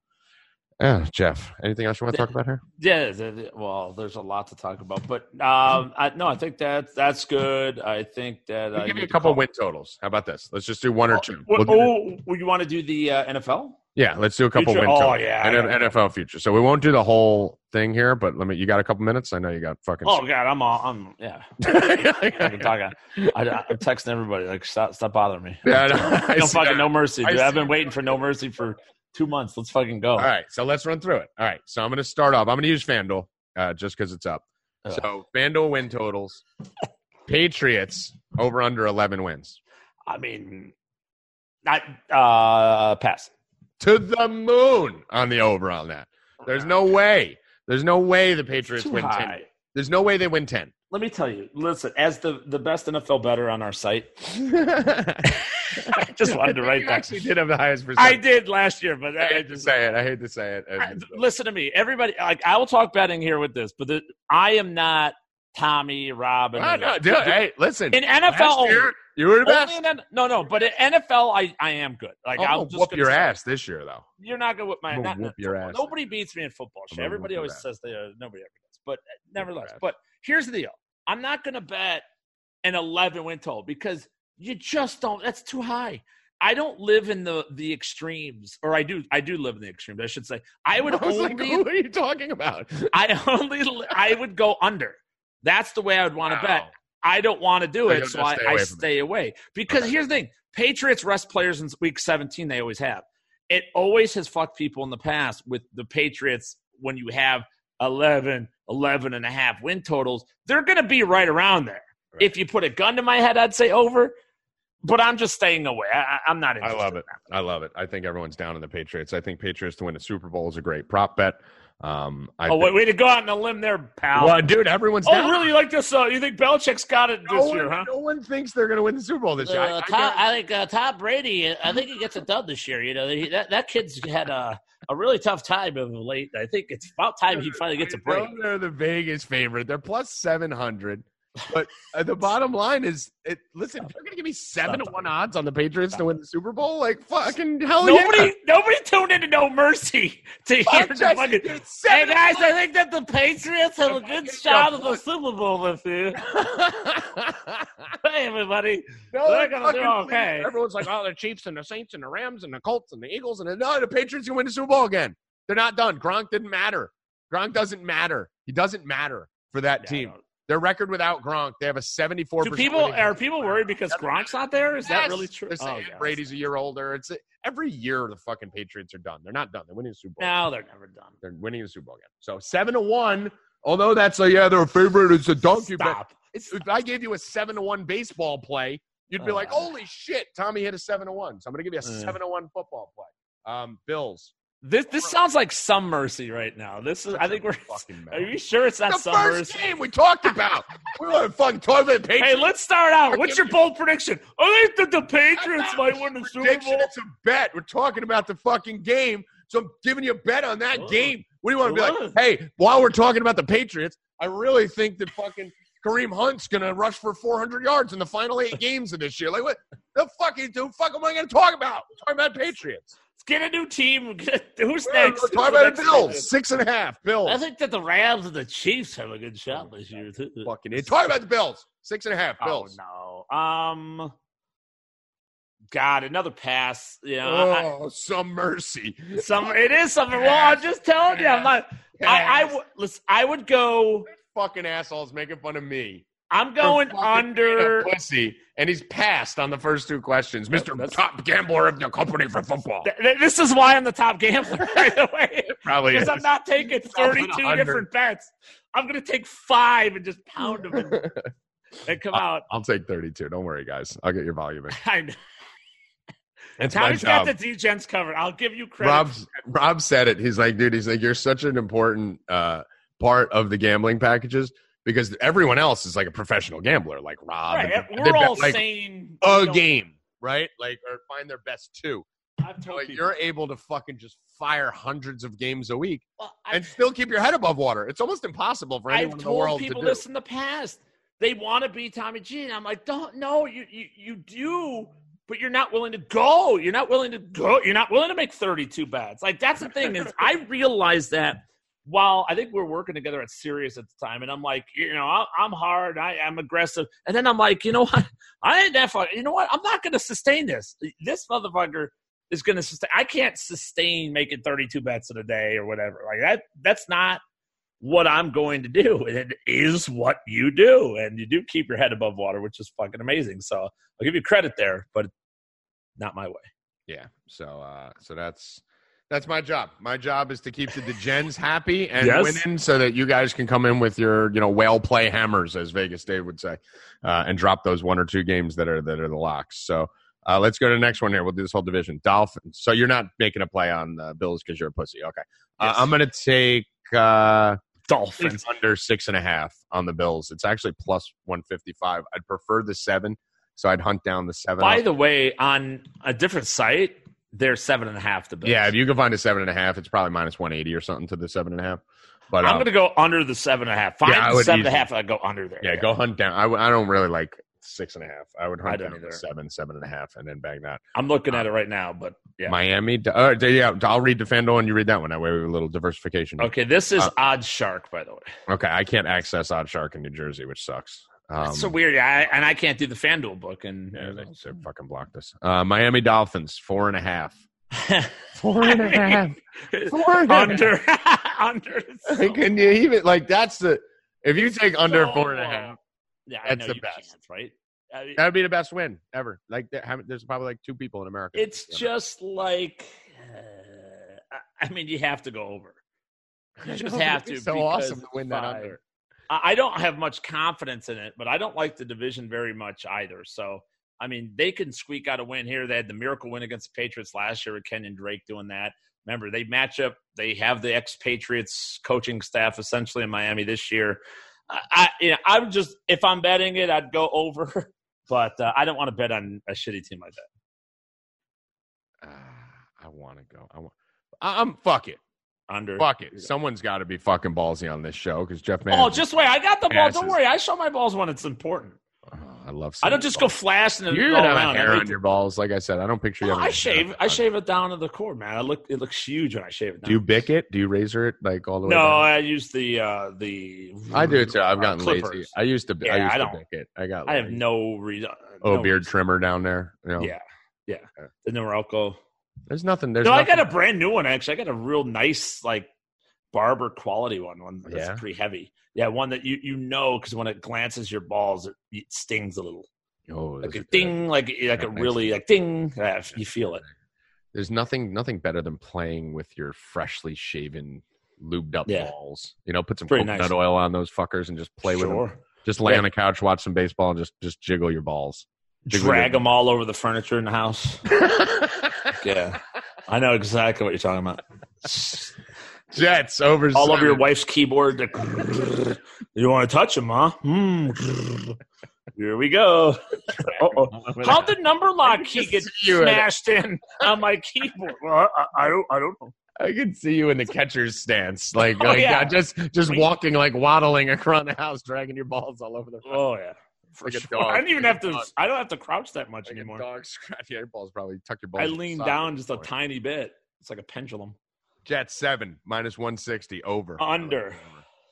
[0.79, 2.61] yeah, Jeff, anything else you want to talk about here?
[2.79, 3.11] Yeah,
[3.55, 7.25] well, there's a lot to talk about, but um, I, no, I think that that's
[7.25, 7.79] good.
[7.81, 9.97] I think that We'll I give you a couple win totals.
[10.01, 10.49] How about this?
[10.51, 11.43] Let's just do one or two.
[11.47, 13.71] what- We'll do- oh, you want to do the uh, NFL?
[13.95, 14.87] Yeah, let's do a couple Future?
[14.87, 15.21] win Oh, totals.
[15.21, 15.89] yeah, N- gotta.
[15.89, 16.39] NFL future.
[16.39, 18.55] So we won't do the whole thing here, but let me.
[18.55, 19.33] You got a couple minutes?
[19.33, 20.07] I know you got fucking.
[20.07, 21.41] Oh God, I'm all, I'm yeah.
[21.65, 22.91] I'm talking.
[23.35, 25.57] I, I'm texting everybody like stop stop bothering me.
[25.65, 25.89] Yeah.
[26.29, 27.39] I no fucking no mercy, I dude.
[27.41, 28.77] I've been waiting for no mercy for
[29.13, 29.55] two months.
[29.57, 30.11] Let's fucking go.
[30.11, 31.29] All right, so let's run through it.
[31.37, 32.47] All right, so I'm going to start off.
[32.47, 34.43] I'm going to use FanDuel uh, just because it's up.
[34.89, 36.43] So FanDuel win totals.
[37.27, 39.61] Patriots over under 11 wins.
[40.07, 40.73] I mean,
[41.63, 43.29] not uh pass.
[43.81, 46.07] To the moon on the over on that.
[46.47, 47.37] There's no way.
[47.67, 49.11] There's no way the Patriots win 10.
[49.11, 49.41] high.
[49.79, 50.73] There's no way they win 10.
[50.91, 51.47] Let me tell you.
[51.53, 56.85] Listen, as the the best NFL better on our site, I just wanted to write
[56.85, 56.91] that.
[56.91, 59.85] actually did have the highest I did last year, but I I hate to say
[59.85, 59.95] it.
[59.95, 60.65] I hate to say it.
[60.69, 61.71] I- listen to me.
[61.73, 65.13] Everybody, like I will talk betting here with this, but the, I am not
[65.57, 66.61] Tommy, Robin.
[66.61, 67.93] Ah, no, dude, hey, listen.
[67.93, 69.81] in NFL, year, you were the best.
[69.81, 72.15] in, no, no, but in NFL, I, I am good.
[72.27, 74.03] Like gonna just whoop your say, ass this year, though.
[74.19, 74.95] You're not gonna whip my.
[74.95, 75.73] I'm Not, whoop your ass.
[75.77, 76.83] Nobody beats me in football.
[76.83, 76.97] I'm Shit.
[76.97, 78.51] gonna Everybody always says they uh, nobody ever
[78.85, 79.71] but uh, nevertheless.
[79.81, 80.71] But here's the deal:
[81.07, 82.03] I'm not gonna bet
[82.63, 84.07] an 11 win total because
[84.37, 85.23] you just don't.
[85.23, 86.03] That's too high.
[86.41, 89.03] I don't live in the the extremes, or I do.
[89.11, 89.99] I do live in the extremes.
[90.01, 90.41] I should say.
[90.65, 91.19] I would I only.
[91.19, 92.71] like, who are you talking about?
[92.93, 93.61] I only.
[93.91, 94.95] I would go under.
[95.43, 96.63] That's the way I would want to bet.
[97.03, 99.33] I don't want to do it, you'll so I, stay I away from stay away.
[99.55, 99.91] Because Okay.
[99.91, 103.03] here's the thing Patriots rest players in week 17, they always have.
[103.49, 107.43] It always has fucked people in the past with the Patriots when you have
[107.81, 110.25] 11, 11 and a half win totals.
[110.45, 111.81] They're going to be right around there.
[112.13, 112.23] Right.
[112.23, 114.13] If you put a gun to my head, I'd say over.
[114.83, 115.87] but I'm just staying away.
[115.93, 116.61] I, am not.
[116.61, 117.05] I love it.
[117.31, 117.71] I love it.
[117.75, 119.13] I think everyone's down in the Patriots.
[119.13, 121.35] I think Patriots to win a Super Bowl is a great prop bet.
[121.81, 124.25] Um, I oh, think, way to go out on a limb there, pal.
[124.25, 125.29] well, dude, everyone's oh, down.
[125.29, 125.53] really?
[125.53, 125.93] Like this?
[125.93, 127.85] Uh, you think Belichick's got it No this year, one, huh?
[127.87, 129.61] no one thinks they're going to win the Super Bowl this year.
[129.61, 131.55] I- Uh, I I think uh, Tom Brady.
[131.63, 132.83] I think he gets a done this year.
[132.83, 136.31] You know he, that that kid's had a a really tough time of late.
[136.37, 138.27] I think it's about time he finally gets a break.
[138.41, 139.67] They're the Vegas favorite.
[139.67, 141.03] They're plus seven hundred.
[141.53, 143.37] But uh, the bottom line is, it.
[143.53, 146.05] Listen, if you're going to give me seven to one odds on the Patriots to
[146.05, 148.31] win the Super Bowl, like fucking hell Nobody, yeah.
[148.47, 151.41] nobody tuned into No Mercy to hear the fucking.
[151.43, 152.35] Hey guys.
[152.39, 156.13] I think that the Patriots have a good shot at the Super Bowl this year.
[158.05, 158.83] Hey everybody,
[159.13, 160.41] No, They're they're gonna do okay.
[160.45, 163.01] Everyone's like, oh, the Chiefs and the Saints and the Rams and the Colts and
[163.03, 165.15] the Eagles and the, no, the Patriots can win the Super Bowl again.
[165.47, 165.99] They're not done.
[165.99, 166.91] Gronk didn't matter.
[167.33, 168.29] Gronk doesn't matter.
[168.45, 170.13] He doesn't matter for that Yeah, team.
[170.49, 172.43] Their record without Gronk, they have a seventy-four.
[172.43, 174.75] Do people are people worried because Gronk's not there?
[174.77, 175.47] Is that really true?
[175.47, 175.97] They're Oh, saying yes.
[175.99, 176.95] Brady's a year older.
[176.95, 177.11] It's
[177.45, 179.19] every year the fucking Patriots are done.
[179.23, 179.61] They're not done.
[179.67, 180.27] They're winning the Super Bowl.
[180.27, 181.11] No, they're never done.
[181.21, 182.09] They're winning the Super Bowl again.
[182.19, 183.31] So seven to one.
[183.63, 185.11] Although that's a yeah, their favorite.
[185.13, 185.75] It's a donkey.
[185.75, 186.13] But Stop.
[186.33, 189.49] it's, if I gave you a seven to one baseball play, you'd be like.
[189.51, 191.95] "Holy shit, Tommy hit a seven to one." So I'm going to give you a
[191.95, 192.01] Uh.
[192.01, 193.53] seven to one football play.
[193.53, 194.33] Um, Bills.
[194.61, 196.81] This this sounds like some mercy right now.
[196.81, 197.15] This is.
[197.15, 197.53] I think we're.
[197.53, 199.67] fucking Are you sure it's not the some first mercy?
[199.67, 200.65] game we talked about.
[200.99, 203.17] we want to fucking about the Hey, let's start out.
[203.17, 204.19] What's your bold prediction?
[204.37, 206.77] I think that the Patriots might win the Super Bowl.
[206.81, 207.51] It's a bet.
[207.55, 209.23] We're talking about the fucking game.
[209.47, 210.87] So I'm giving you a bet on that Oh.
[210.89, 211.23] game.
[211.41, 212.11] What do you want to be Well.
[212.13, 212.19] like?
[212.19, 215.51] Hey, while we're talking about the Patriots, I really think that fucking
[215.87, 219.31] Kareem Hunt's gonna rush for 400 yards in the final eight games of this year.
[219.31, 219.57] Like what
[220.03, 220.39] the fuck?
[220.39, 221.83] is- The fuck am I gonna talk about?
[221.89, 222.97] We're talking about Patriots.
[223.13, 224.17] Let's get a new team.
[224.57, 225.21] Who's We're next?
[225.21, 225.81] talking Who's about the?
[225.81, 226.29] Bills.
[226.29, 226.95] Six and a half.
[227.03, 227.29] Bills.
[227.29, 230.31] I think that the Rams and the Chiefs have a good shot this year too.
[230.45, 230.87] fucking idiot.
[230.87, 231.65] Talk about the Bills.
[231.81, 232.37] Six and a half.
[232.41, 233.37] Oh no.
[233.37, 234.13] Um.
[235.71, 236.97] God, another pass.
[237.03, 238.95] You know, I- Oh, some mercy.
[239.21, 240.19] some it is something.
[240.19, 241.67] Well, I'm just telling you, I'm not.
[242.01, 243.03] I, I would listen.
[243.07, 244.05] I would go.
[244.33, 246.05] fucking assholes making fun of me.
[246.31, 247.83] I'm going under.
[247.83, 250.49] pussy, and he's passed on the first two questions.
[250.49, 252.83] Mister Top Gambler of the company for football.
[252.83, 255.43] Th- th- This is why I'm the top gambler, by the way.
[255.63, 256.07] Probably Because.
[256.09, 257.65] I'm not taking Top of the 32 hundred.
[257.65, 258.29] different bets.
[258.75, 261.11] I'm going to take five and just pound them and,
[261.87, 262.43] and come out.
[262.51, 263.29] I'll take 32.
[263.29, 263.97] Don't worry, guys.
[264.03, 264.71] I'll get your volume in.
[264.85, 265.13] I know.
[266.59, 268.15] It's Tommy's got the D-Gens covered.
[268.15, 268.91] I'll give you credit.
[268.91, 270.19] Rob's, Rob said it.
[270.19, 272.63] He's like, dude, he's like, you're such an important uh,
[272.99, 274.51] part of the gambling packages
[274.85, 277.55] because everyone else is like a professional gambler, like Rob.
[277.55, 277.85] right.
[277.89, 279.17] and We're all like sane.
[279.23, 280.49] a game, right?
[280.59, 282.05] Like, or find their best two.
[282.45, 286.33] I've told Like, you're able to fucking just fire hundreds of games a week Well,
[286.51, 287.87] and still keep your head above water.
[287.87, 289.73] It's almost impossible for anyone I've in the world to do.
[289.73, 290.79] told people this in the past.
[291.19, 294.87] They want to be Tommy G, and I'm like, don't no, you you you do,
[295.27, 296.55] but you're not willing to go.
[296.57, 297.59] You're not willing to go.
[297.61, 299.21] You're not willing to make 32 bets.
[299.21, 301.43] Like that's the thing is, I realized that
[301.85, 304.65] while I think we we're working together at Sirius at the time, and I'm like,
[304.75, 308.07] you know, I'm hard, I am aggressive, and then I'm like, you know what,
[308.43, 309.07] I ain't that far.
[309.13, 310.75] You know what, I'm not going to sustain this.
[311.01, 311.87] This motherfucker
[312.31, 312.89] is going to sustain.
[312.95, 316.01] I can't sustain making 32 bets in a day or whatever.
[316.05, 316.43] Like that.
[316.63, 317.21] That's not
[317.79, 319.05] what I'm going to do.
[319.07, 320.97] It is what you do.
[320.97, 323.41] And you do keep your head above water, which is fucking amazing.
[323.41, 325.07] So I'll give you credit there, but
[325.97, 326.35] not my way.
[326.87, 327.05] Yeah.
[327.27, 328.61] So uh so that's
[329.09, 329.71] that's my job.
[329.79, 332.23] My job is to keep the Degens happy and Yes.
[332.23, 335.55] winning so that you guys can come in with your, you know, whale play hammers,
[335.55, 336.57] as Vegas Dave would say,
[337.03, 339.65] uh, and drop those one or two games that are that are the locks.
[339.65, 339.87] So
[340.27, 341.23] uh, let's go to the next one here.
[341.23, 341.99] We'll do this whole division.
[342.03, 342.59] Dolphins.
[342.61, 345.03] So you're not making a play on the Bills because you're a pussy.
[345.03, 345.21] Okay.
[345.59, 347.57] Uh, I'm gonna take uh
[347.87, 348.45] Dolphins.
[348.47, 350.29] under six and a half on the Bills.
[350.29, 352.03] It's actually plus one fifty five.
[352.13, 353.17] I'd prefer the seven,
[353.55, 354.61] so I'd hunt down the seven.
[354.61, 356.98] By the way, on a different site,
[357.33, 358.49] they're seven and a half to Bills.
[358.49, 360.73] Yeah, if you can find a seven and a half, it's probably minus one eighty
[360.73, 361.79] or something to the seven and a half.
[362.31, 363.97] But I'm um, going to go under the seven and a half.
[363.97, 364.91] Find Yeah, I seven and a easily- half.
[364.93, 365.59] I go under there.
[365.63, 366.33] yeah, go hunt down.
[366.33, 368.27] I, w- I don't really like six and a half.
[368.39, 369.11] I would hunt don't down either.
[369.11, 370.79] seven, seven and a half, and then bang that.
[370.95, 372.49] I'm looking at it right now, but yeah.
[372.49, 373.01] Miami.
[373.05, 375.09] Uh, yeah, I'll read Defendo and you read that one.
[375.09, 376.39] That way we have a little diversification.
[376.41, 378.19] okay, this is Uh, Odd Shark, by the way.
[378.49, 381.05] Okay, I can't access Odd Shark in New Jersey, which sucks.
[381.29, 381.95] Um, It's so weird.
[381.95, 383.63] I, and I can't do the FanDuel book.
[383.65, 385.33] And yeah, they, they fucking blocked us.
[385.41, 387.35] Uh, Miami Dolphins four and a half.
[388.35, 389.29] Four I and a half.
[389.73, 390.49] mean, Four and a half.
[390.49, 390.81] under
[391.39, 391.83] under.
[391.99, 393.79] so- Can you even like that's the
[394.23, 395.49] if you take under so four and a low.
[395.49, 395.77] half,
[396.25, 397.11] Yeah, That's the best.
[397.11, 397.51] can't, right?
[397.93, 399.39] I mean, that'd be the best win ever.
[399.49, 399.67] Like
[400.07, 401.39] there's probably like two people in America.
[401.39, 402.85] it's just like,
[403.35, 405.75] uh, I- I mean, you have to go over.
[406.65, 407.33] You just have to.
[407.33, 408.79] It's so because awesome to win that five- under.
[409.29, 412.85] I don't have much confidence in it, but I don't like the division very much
[412.89, 413.23] either.
[413.25, 413.59] So
[414.01, 415.67] I mean, they can squeak out a win here.
[415.67, 418.71] They had the miracle win against the Patriots last year with Kenyon Drake doing that.
[419.05, 419.95] Remember, they match up.
[420.15, 423.97] They have the ex-Patriots coaching staff essentially in Miami this year.
[424.49, 427.71] I, you know, I would just if I'm betting it, I'd go over,
[428.09, 430.13] but uh, I don't want to bet on a shitty team like
[432.01, 432.09] that.
[432.09, 433.47] Uh, I want to go.
[433.53, 433.73] I want.
[434.21, 434.97] I'm fuck it.
[435.49, 435.77] Under.
[435.77, 436.21] Fuck it.
[436.21, 438.79] Someone's got to be fucking ballsy on this show because Jeff Man.
[438.79, 439.27] Oh, just wait.
[439.27, 439.85] I got the ball.
[439.87, 439.99] Passes.
[440.01, 440.25] Don't worry.
[440.25, 441.73] I show my balls when it's important.
[442.11, 442.17] Oh,
[442.47, 442.75] I love.
[442.83, 443.33] I don't just balls.
[443.33, 444.55] go flashing and You're all gonna around.
[444.55, 445.79] have hair on your balls, like I said.
[445.79, 446.31] I don't picture you.
[446.31, 446.95] No, I shave.
[446.99, 448.35] I shave it down to the core, man.
[448.37, 448.65] I look.
[448.69, 449.81] It looks huge when I shave it.
[449.81, 449.87] Down.
[449.89, 450.51] Do you bick it?
[450.51, 451.75] Do you razor it like all the way?
[451.75, 451.91] No, down?
[452.01, 453.73] I use the uh the.
[453.93, 454.41] I do too.
[454.41, 455.25] I've uh, gotten lazy.
[455.37, 455.77] I used to.
[455.81, 456.67] I Yeah, used I don't- bick it.
[456.77, 457.09] I got.
[457.09, 458.09] I have no reason.
[458.41, 458.91] Oh, no beard reason.
[458.91, 459.73] trimmer down there.
[459.85, 460.01] You know?
[460.01, 460.19] Yeah,
[460.65, 460.75] yeah.
[460.97, 461.09] Okay.
[461.25, 461.95] The Norelco.
[462.47, 462.93] There's nothing.
[462.93, 464.33] There's No, I got a brand new one actually.
[464.35, 465.67] I got a real nice like
[466.33, 467.43] barber quality one.
[467.43, 467.95] One that's Yeah?
[467.95, 468.51] pretty heavy.
[468.75, 472.37] Yeah, one that you you know because when it glances your balls, it, it stings
[472.37, 472.67] a little,
[473.11, 473.69] Oh, like a are good.
[473.71, 475.73] ding, like like a really like ding.
[475.75, 476.63] Yeah, you feel it.
[477.33, 477.93] There's nothing.
[477.93, 480.81] Nothing better than playing with your freshly shaven,
[481.21, 481.89] lubed up Yeah.
[481.89, 482.35] balls.
[482.45, 483.31] You know, put some Pretty coconut nice.
[483.31, 484.95] oil on those fuckers and just play with them.
[484.97, 485.19] sure.
[485.45, 488.27] Just lay on the couch, watch some baseball, and just just jiggle your balls.
[488.67, 490.77] Jiggle Drag them all over the furniture in the house.
[492.05, 492.39] Yeah,
[492.87, 494.21] I know exactly what you're talking about.
[495.73, 497.79] Jets over all over your wife's keyboard.
[499.15, 500.11] You want to touch them, huh?
[500.21, 500.69] Hmm.
[501.97, 502.77] Here we go.
[503.41, 503.83] Uh-oh.
[504.05, 505.91] How'd the number lock key get see you in it.
[505.91, 507.73] smashed in on my keyboard?
[507.83, 508.65] Well, I, I don't.
[508.71, 509.11] I don't know.
[509.41, 511.99] I can see you in the catcher's stance, like, Oh, like yeah.
[511.99, 515.81] uh, just just walking, like waddling around the house, dragging your balls all over the.
[515.85, 516.33] Oh yeah.
[516.73, 517.19] For Like sure.
[517.19, 517.33] dog.
[517.33, 517.91] I don't even Like have to.
[517.91, 518.05] dog.
[518.17, 519.57] I don't have to crouch that much Like anymore.
[519.59, 520.29] dog scratch.
[520.29, 521.43] Your balls probably tuck your balls.
[521.43, 522.47] I lean down just this a point.
[522.47, 523.11] tiny bit.
[523.41, 524.15] It's like a pendulum.
[524.65, 526.81] Jets seven minus one sixty over.
[526.81, 527.33] Under.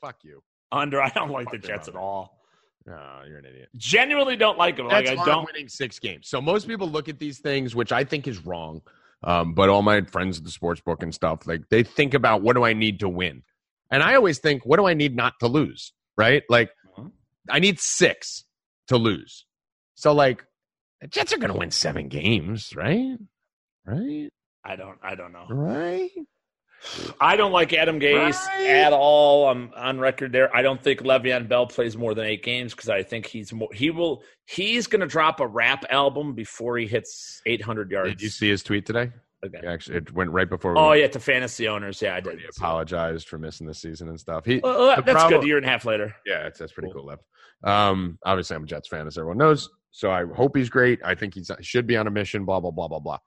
[0.02, 0.44] Fuck you.
[0.72, 1.02] Under.
[1.04, 2.38] I don't like Fuck the them Jets at all.
[2.90, 3.68] Oh, you're an idiot.
[3.76, 4.88] Genuinely don't like them.
[4.88, 5.46] Like That's I I'm don't.
[5.46, 6.30] winning six games.
[6.30, 8.82] So most people look at these things, which I think is wrong.
[9.24, 12.44] Um, but all my friends at the sports book and stuff, like they think about
[12.44, 13.44] what do I need to win,
[13.92, 15.92] and I always think, what do I need not to lose?
[16.18, 16.44] Right?
[16.50, 17.12] Like Mhm.
[17.50, 18.46] I need six
[18.88, 19.46] to lose.
[19.96, 20.44] So like
[21.02, 23.18] the Jets are going to win seven games, right?
[23.86, 24.30] Right?
[24.66, 24.98] I don't.
[25.02, 25.46] I don't know.
[25.50, 26.10] Right?
[27.20, 28.68] I don't like Adam Gase Right.
[28.68, 29.50] at all.
[29.50, 30.56] I'm on record there.
[30.56, 33.70] I don't think Le'Veon Bell plays more than eight games because I think he's more.
[33.74, 34.22] He will.
[34.46, 38.12] He's going to drop a rap album before he hits 800 yards.
[38.12, 39.12] Did you see his tweet today?
[39.48, 39.66] Again.
[39.66, 40.74] Actually, it went right before.
[40.74, 42.02] we- Oh yeah, to fantasy owners.
[42.02, 42.40] Yeah, I did.
[42.40, 44.46] He apologized for missing the season and stuff.
[44.46, 45.44] He, Well, that's problem- good.
[45.44, 46.16] A year and a half later.
[46.26, 47.02] Yeah, that's, that's pretty Cool.
[47.02, 47.20] cool, Lev.
[47.64, 49.70] Um, obviously, I'm a Jets fan, as everyone knows.
[49.92, 51.00] So I hope he's great.
[51.04, 52.46] I think he's should be on a mission.
[52.46, 53.18] Blah blah blah blah blah.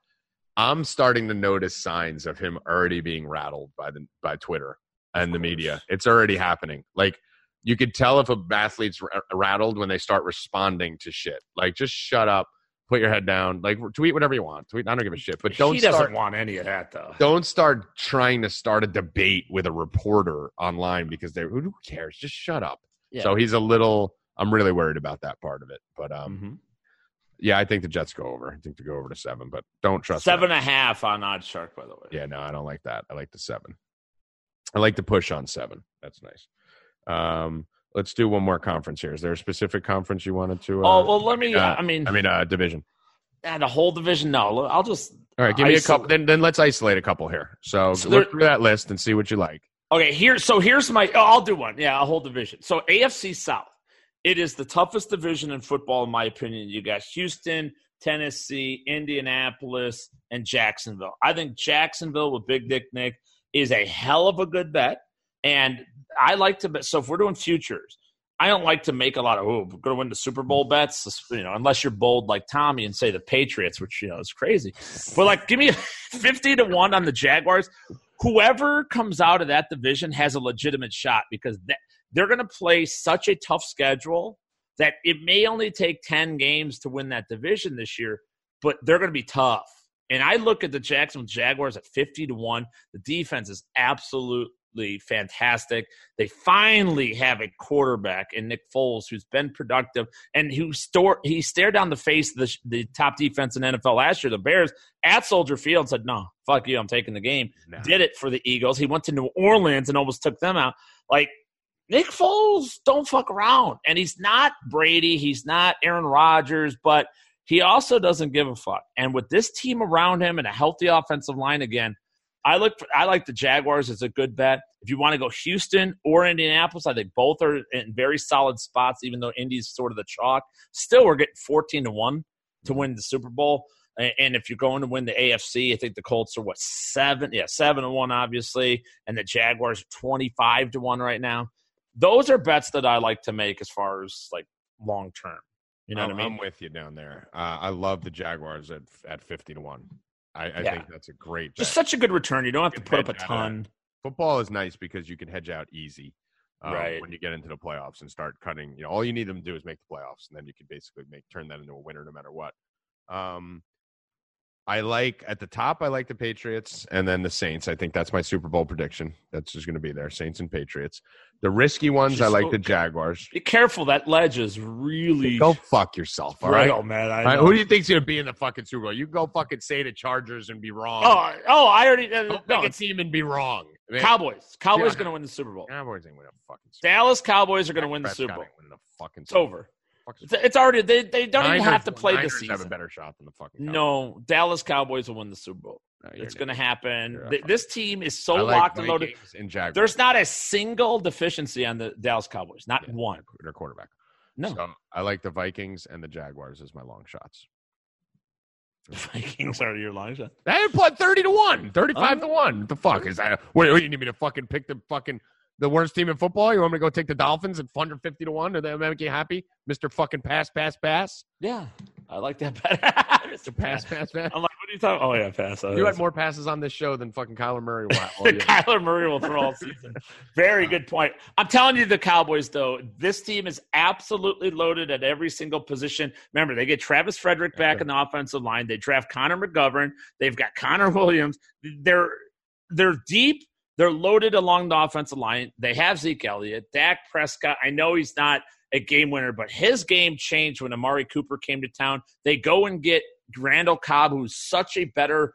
[0.56, 4.76] I'm starting to notice signs of him already being rattled by the by Twitter
[5.14, 5.80] and the media.
[5.88, 6.84] It's already happening.
[6.94, 7.18] Like
[7.64, 11.42] you could tell if a athlete's r- rattled when they start responding to shit.
[11.56, 12.46] Like just shut up,
[12.90, 13.62] put your head down.
[13.62, 14.68] Like tweet whatever you want.
[14.68, 14.86] Tweet.
[14.86, 15.40] I don't give a shit.
[15.40, 16.12] But don't he doesn't start.
[16.12, 17.14] want any of that though.
[17.18, 22.16] Don't start trying to start a debate with a reporter online because they who cares?
[22.18, 22.80] Just shut up.
[23.10, 23.22] Yeah.
[23.22, 24.14] So he's a little.
[24.36, 25.80] I'm really worried about that part of it.
[25.96, 26.58] But um, Mhm.
[27.38, 28.52] yeah, I think the Jets go over.
[28.52, 30.58] I think to go over to seven, but don't trust Seven them.
[30.58, 32.08] and a half on Odd Shark, by the way.
[32.10, 33.04] Yeah, no, I don't like that.
[33.10, 33.76] I like the seven.
[34.74, 35.84] I like the push on seven.
[36.02, 36.46] That's nice.
[37.06, 39.12] Um, let's do one more conference here.
[39.14, 40.84] Is there a specific conference you wanted to?
[40.84, 41.54] Uh, Oh well, let me.
[41.54, 42.84] uh, I mean, I mean, uh, division.
[43.42, 44.30] And a whole division.
[44.30, 45.12] No, I'll just.
[45.38, 46.06] All right, give me a couple.
[46.08, 47.58] Then, then let's isolate a couple here.
[47.62, 49.62] So, So look there- through that list and see what you like.
[49.92, 50.38] Okay, here.
[50.38, 51.08] So here's my.
[51.14, 51.76] oh, I'll do one.
[51.78, 52.62] Yeah, a whole division.
[52.62, 53.64] So AFC South.
[54.22, 56.68] It is the toughest division in football, in my opinion.
[56.68, 57.72] You got Houston,
[58.02, 61.14] Tennessee, Indianapolis, and Jacksonville.
[61.22, 63.14] I think Jacksonville with Big Dick Nick
[63.52, 64.98] is a hell of a good bet,
[65.44, 65.84] and
[66.18, 66.84] I like to bet.
[66.84, 67.96] So if we're doing futures,
[68.38, 70.42] I don't like to make a lot of oh, we're going to win the Super
[70.42, 71.22] Bowl bets.
[71.30, 74.32] You know, unless you're bold like Tommy and say the Patriots, which you know is
[74.32, 74.72] crazy.
[75.14, 77.68] But like, give me fifty to one on the Jaguars
[78.20, 81.58] whoever comes out of that division has a legitimate shot because
[82.12, 84.38] they're going to play such a tough schedule
[84.78, 88.20] that it may only take 10 games to win that division this year,
[88.62, 89.68] but they're going to be tough.
[90.10, 92.66] And I look at the Jacksonville Jaguars at 50 to 1.
[92.92, 94.52] The defense is absolutely
[94.98, 95.86] fantastic.
[96.18, 101.42] They finally have a quarterback in Nick Foles who's been productive and who store, he
[101.42, 104.72] stared down the face of the, the top defense in NFL last year, the Bears,
[105.04, 107.78] at Soldier Field said, No, fuck you, I'm taking the game No.
[107.82, 108.78] did it for the Eagles.
[108.78, 110.74] He went to New Orleans and almost took them out.
[111.10, 111.30] Like
[111.88, 113.78] Nick Foles, don't fuck around.
[113.86, 117.08] And he's not Brady, he's not Aaron Rodgers, but
[117.44, 118.84] he also doesn't give a fuck.
[118.96, 121.96] And with this team around him and a healthy offensive line again,
[122.44, 124.60] I look for, I like the Jaguars as a good bet.
[124.82, 128.58] If you want to go Houston or Indianapolis, I think both are in very solid
[128.58, 130.44] spots, even though Indy's sort of the chalk.
[130.72, 132.24] Still, we're getting 14 to 1.
[132.64, 133.64] to win the Super Bowl.
[133.98, 137.30] And if you're going to win the AFC, I think the Colts are what seven?
[137.34, 141.48] Yeah, seven to one, obviously, and the Jaguars twenty five to one right now.
[141.94, 144.46] Those are bets that I like to make as far as like
[144.80, 145.40] long term.
[145.86, 146.32] You know I'm, what I mean?
[146.32, 147.28] I'm with you down there.
[147.34, 149.82] Uh, I love the Jaguars at at fifty to one.
[150.34, 150.70] I, I Yeah.
[150.70, 151.54] think that's a great.
[151.54, 152.44] Just such a good return.
[152.44, 153.66] You don't have to put up a hedge out of ton.
[154.02, 156.14] Football is nice because you can hedge out easy.
[156.62, 157.00] um, Right.
[157.00, 159.36] When you get into the playoffs and start cutting, you know, all you need them
[159.36, 161.72] to do is make the playoffs, and then you can basically make turn that into
[161.72, 162.54] a winner no matter what.
[163.08, 163.62] Um,
[164.66, 165.78] I like at the top.
[165.82, 167.66] I like the Patriots, and then the Saints.
[167.66, 169.14] I think that's my Super Bowl prediction.
[169.32, 171.02] That's just going to be there: Saints and Patriots.
[171.42, 173.26] The risky ones, I like so- the Jaguars.
[173.32, 173.86] Be careful.
[173.86, 176.64] That ledge is really Go fuck yourself, all right?
[176.66, 177.10] brittle, man.
[177.10, 178.92] I All right, who do you think's going to be in the fucking Super Bowl?
[178.92, 181.02] You go fucking say the Chargers and be wrong.
[181.04, 182.12] Oh, oh, I already.
[182.12, 183.64] Uh, Go no, pick a team and be wrong.
[183.88, 184.56] Man, Cowboys.
[184.60, 184.98] Cowboys Yeah.
[184.98, 185.66] going to win the Super Bowl.
[185.68, 188.44] Cowboys ain't winning a fucking Super Dallas Cowboys are going to win the Super Bowl.
[188.58, 189.46] winning a fucking It's Super Bowl.
[189.48, 189.70] over.
[190.12, 190.82] Fuck It's, it's already.
[190.82, 193.32] They they don't even have to play Niners the have a better shot than the
[193.32, 193.74] fucking Cowboys.
[193.74, 195.82] No, Dallas Cowboys will win the Super Bowl.
[196.04, 197.20] No, It's going to happen.
[197.30, 199.14] Th- This team is so I like locked and loaded.
[199.38, 199.74] And Jaguars.
[199.74, 202.64] There's not a single deficiency on the Dallas Cowboys.
[202.66, 202.94] Not Yeah.
[202.94, 203.20] one.
[203.42, 203.88] their quarterback.
[204.36, 204.54] No.
[204.54, 207.46] So I like the Vikings and the Jaguars as my long shots.
[208.88, 210.30] The Vikings are your long shot.
[210.46, 212.20] They put 30 to 1, 35 Oh.
[212.20, 212.58] to 1.
[212.60, 213.40] What the fuck is that?
[213.52, 215.20] What, what, you need me to fucking pick the fucking
[215.60, 216.52] the worst team in football?
[216.52, 218.52] You want me to go take the Dolphins at 150 to 1?
[218.54, 219.44] Do that make you happy?
[219.70, 219.92] Mr.
[219.92, 221.24] fucking pass, pass, pass?
[221.40, 221.66] Yeah,
[222.08, 222.76] I like that better.
[223.30, 223.56] Mr.
[223.56, 224.30] Pass, pass, pass.
[224.34, 225.06] I'm like, what are you talking?
[225.06, 225.62] Oh yeah, pass.
[225.62, 227.86] Oh, You had more passes on this show than fucking Kyler Murray.
[227.88, 228.10] Wow.
[228.24, 229.94] Kyler Murray will throw all season.
[230.34, 231.12] Very good point.
[231.38, 236.12] I'm telling you, the Cowboys, though, this team is absolutely loaded at every single position.
[236.34, 238.66] Remember, they get Travis Frederick back in the offensive line.
[238.66, 239.92] They draft Connor McGovern.
[240.18, 241.38] They've got Connor Williams.
[241.82, 242.10] They're
[242.70, 243.44] they're deep.
[243.80, 245.52] They're loaded along the offensive line.
[245.58, 247.56] They have Zeke Elliott, Dak Prescott.
[247.64, 248.42] I know he's not
[248.74, 252.02] a game winner, but his game changed when Amari Cooper came to town.
[252.26, 253.02] They go and get
[253.38, 255.32] Randall Cobb, who's such a better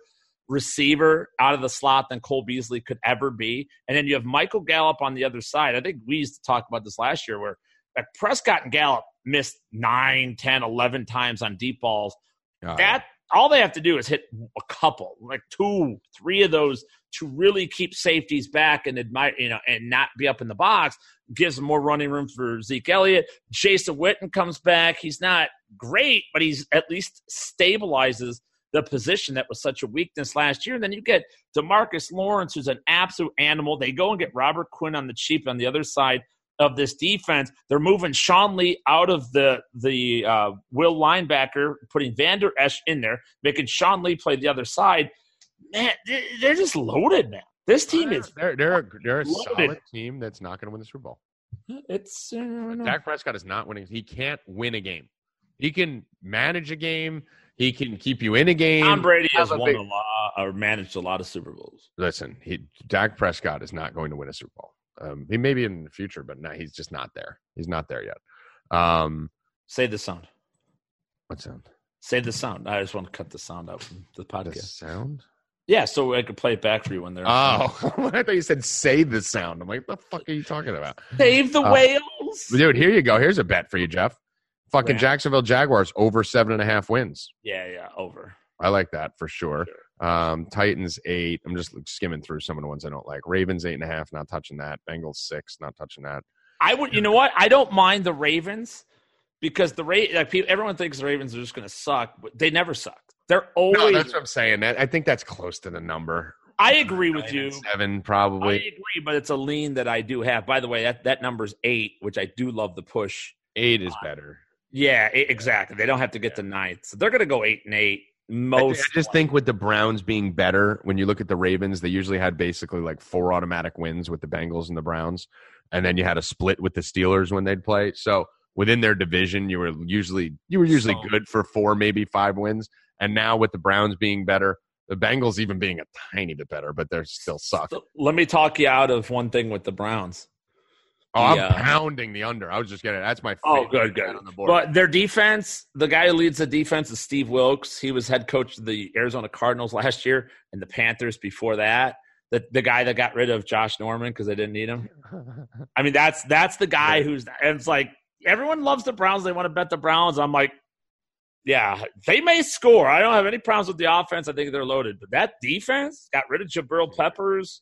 [0.48, 3.68] receiver out of the slot than Cole Beasley could ever be.
[3.88, 5.76] And then you have Michael Gallup on the other side.
[5.76, 7.58] I think we used to talk about this last year where
[7.98, 12.16] like Prescott and Gallup missed 9, 10, 11 times on deep balls.
[12.62, 16.86] That all they have to do is hit a couple, like two, three of those
[17.14, 20.56] to really keep safeties back and admire, you know, and not be up in the
[20.56, 20.98] box.
[21.34, 23.26] Gives them more running room for Zeke Elliott.
[23.52, 24.98] Jason Witten comes back.
[25.00, 28.42] He's not great, but he's at least stabilizes
[28.74, 30.76] the position that was such a weakness last year.
[30.76, 31.24] And then you get
[31.58, 33.78] Demarcus Lawrence, who's an absolute animal.
[33.78, 36.22] They go and get Robert Quinn on the cheap on the other side
[36.60, 37.52] of this defense.
[37.70, 43.02] They're moving Sean Lee out of the the uh, will linebacker, putting Vander Esch in
[43.02, 45.10] there, making Sean Lee play the other side.
[45.74, 47.42] Man, they- they're just loaded, man.
[47.68, 49.54] This team is they're they're a, they're a loaded.
[49.56, 51.20] solid team that's not going to win the Super Bowl.
[51.90, 52.86] it's uh, I don't know.
[52.86, 53.88] Dak Prescott is not winning.
[53.88, 55.10] He can't win a game.
[55.58, 57.24] He can manage a game.
[57.58, 58.84] He can keep you in a game.
[58.84, 60.04] Tom Brady has won big- a lot
[60.38, 61.90] or managed a lot of Super Bowls.
[61.98, 64.74] Listen, he Dak Prescott is not going to win a Super Bowl.
[65.02, 67.40] Um, he may be in the future, but not, he's just not there.
[67.56, 68.18] He's not there yet.
[68.72, 69.30] Um,
[69.68, 70.28] Say the sound.
[71.28, 71.68] what sound?
[72.02, 72.68] Say the sound.
[72.70, 74.78] I just want to cut the sound out from the The podcast.
[74.78, 75.24] sound?
[75.68, 77.26] Yeah, so I could play it back for you when they're.
[77.28, 77.76] Oh,
[78.14, 79.62] I thought you said say the sound.
[79.62, 81.00] I'm like, what the fuck are you talking about?
[81.18, 82.46] save the Uh, whales.
[82.52, 83.18] Dude, here you go.
[83.20, 84.16] Here's a bet for you, Jeff.
[84.72, 84.98] Fucking.
[84.98, 87.32] Jacksonville Jaguars over seven and a half wins.
[87.44, 88.36] Yeah, yeah, over.
[88.60, 89.66] I like that for sure.
[90.02, 91.42] Um, Titans eight.
[91.46, 93.22] I'm just skimming through some of the ones I don't like.
[93.26, 94.80] Ravens eight and a half, not touching that.
[94.90, 96.24] Bengals six, not touching that.
[96.62, 96.94] I would.
[96.94, 97.32] You know what?
[97.38, 98.86] I don't mind the Ravens
[99.42, 102.38] because the Ra- like people, everyone thinks the Ravens are just going to suck, but
[102.38, 103.00] they never suck.
[103.28, 103.80] They're always.
[103.80, 104.60] No, that's what I'm saying.
[104.60, 106.36] That I think that's close to the number.
[106.58, 107.52] I agree with you.
[107.72, 108.56] Seven I probably.
[108.58, 110.46] agree, but it's a lean that I do have.
[110.46, 113.34] By the way, that that number's eight, which I do love the push.
[113.56, 114.40] Eight is better.
[114.72, 115.76] Yeah, e- exactly.
[115.78, 118.04] They don't have to get to ninth, so they're going to go eight and eight.
[118.30, 118.82] I, Most.
[118.82, 121.90] I just think with the Browns being better, when you look at the Ravens, they
[121.90, 125.28] usually had basically like four automatic wins with the Bengals and the Browns,
[125.72, 127.92] and then you had a split with the Steelers when they'd play.
[127.96, 128.26] So
[128.56, 132.38] within their division, you were usually you were usually So- good for four, maybe five
[132.38, 132.70] wins.
[133.00, 134.58] And now with the Browns being better,
[134.88, 135.84] the Bengals even being a
[136.14, 137.72] tiny bit better, but they're still suck.
[137.96, 140.28] Let me talk you out of one thing with the Browns.
[141.16, 141.64] Oh, I'm Yeah.
[141.64, 142.52] pounding the under.
[142.52, 144.16] I was just getting that's my Oh, good, good.
[144.16, 144.50] on the board.
[144.50, 147.80] But their defense, the guy who leads the defense is Steve Wilks.
[147.80, 151.96] He was head coach of the Arizona Cardinals last year and the Panthers before that.
[152.32, 154.90] The the guy that got rid of Josh Norman because they didn't need him.
[155.78, 157.92] I mean, that's that's the guy who's and it's like
[158.26, 159.24] everyone loves the Browns.
[159.24, 160.18] They want to bet the Browns.
[160.20, 160.52] I'm like,
[161.46, 162.88] yeah, they may score.
[162.88, 164.28] I don't have any problems with the offense.
[164.28, 165.00] I think they're loaded.
[165.00, 167.62] But that defense got rid of Jabril Peppers.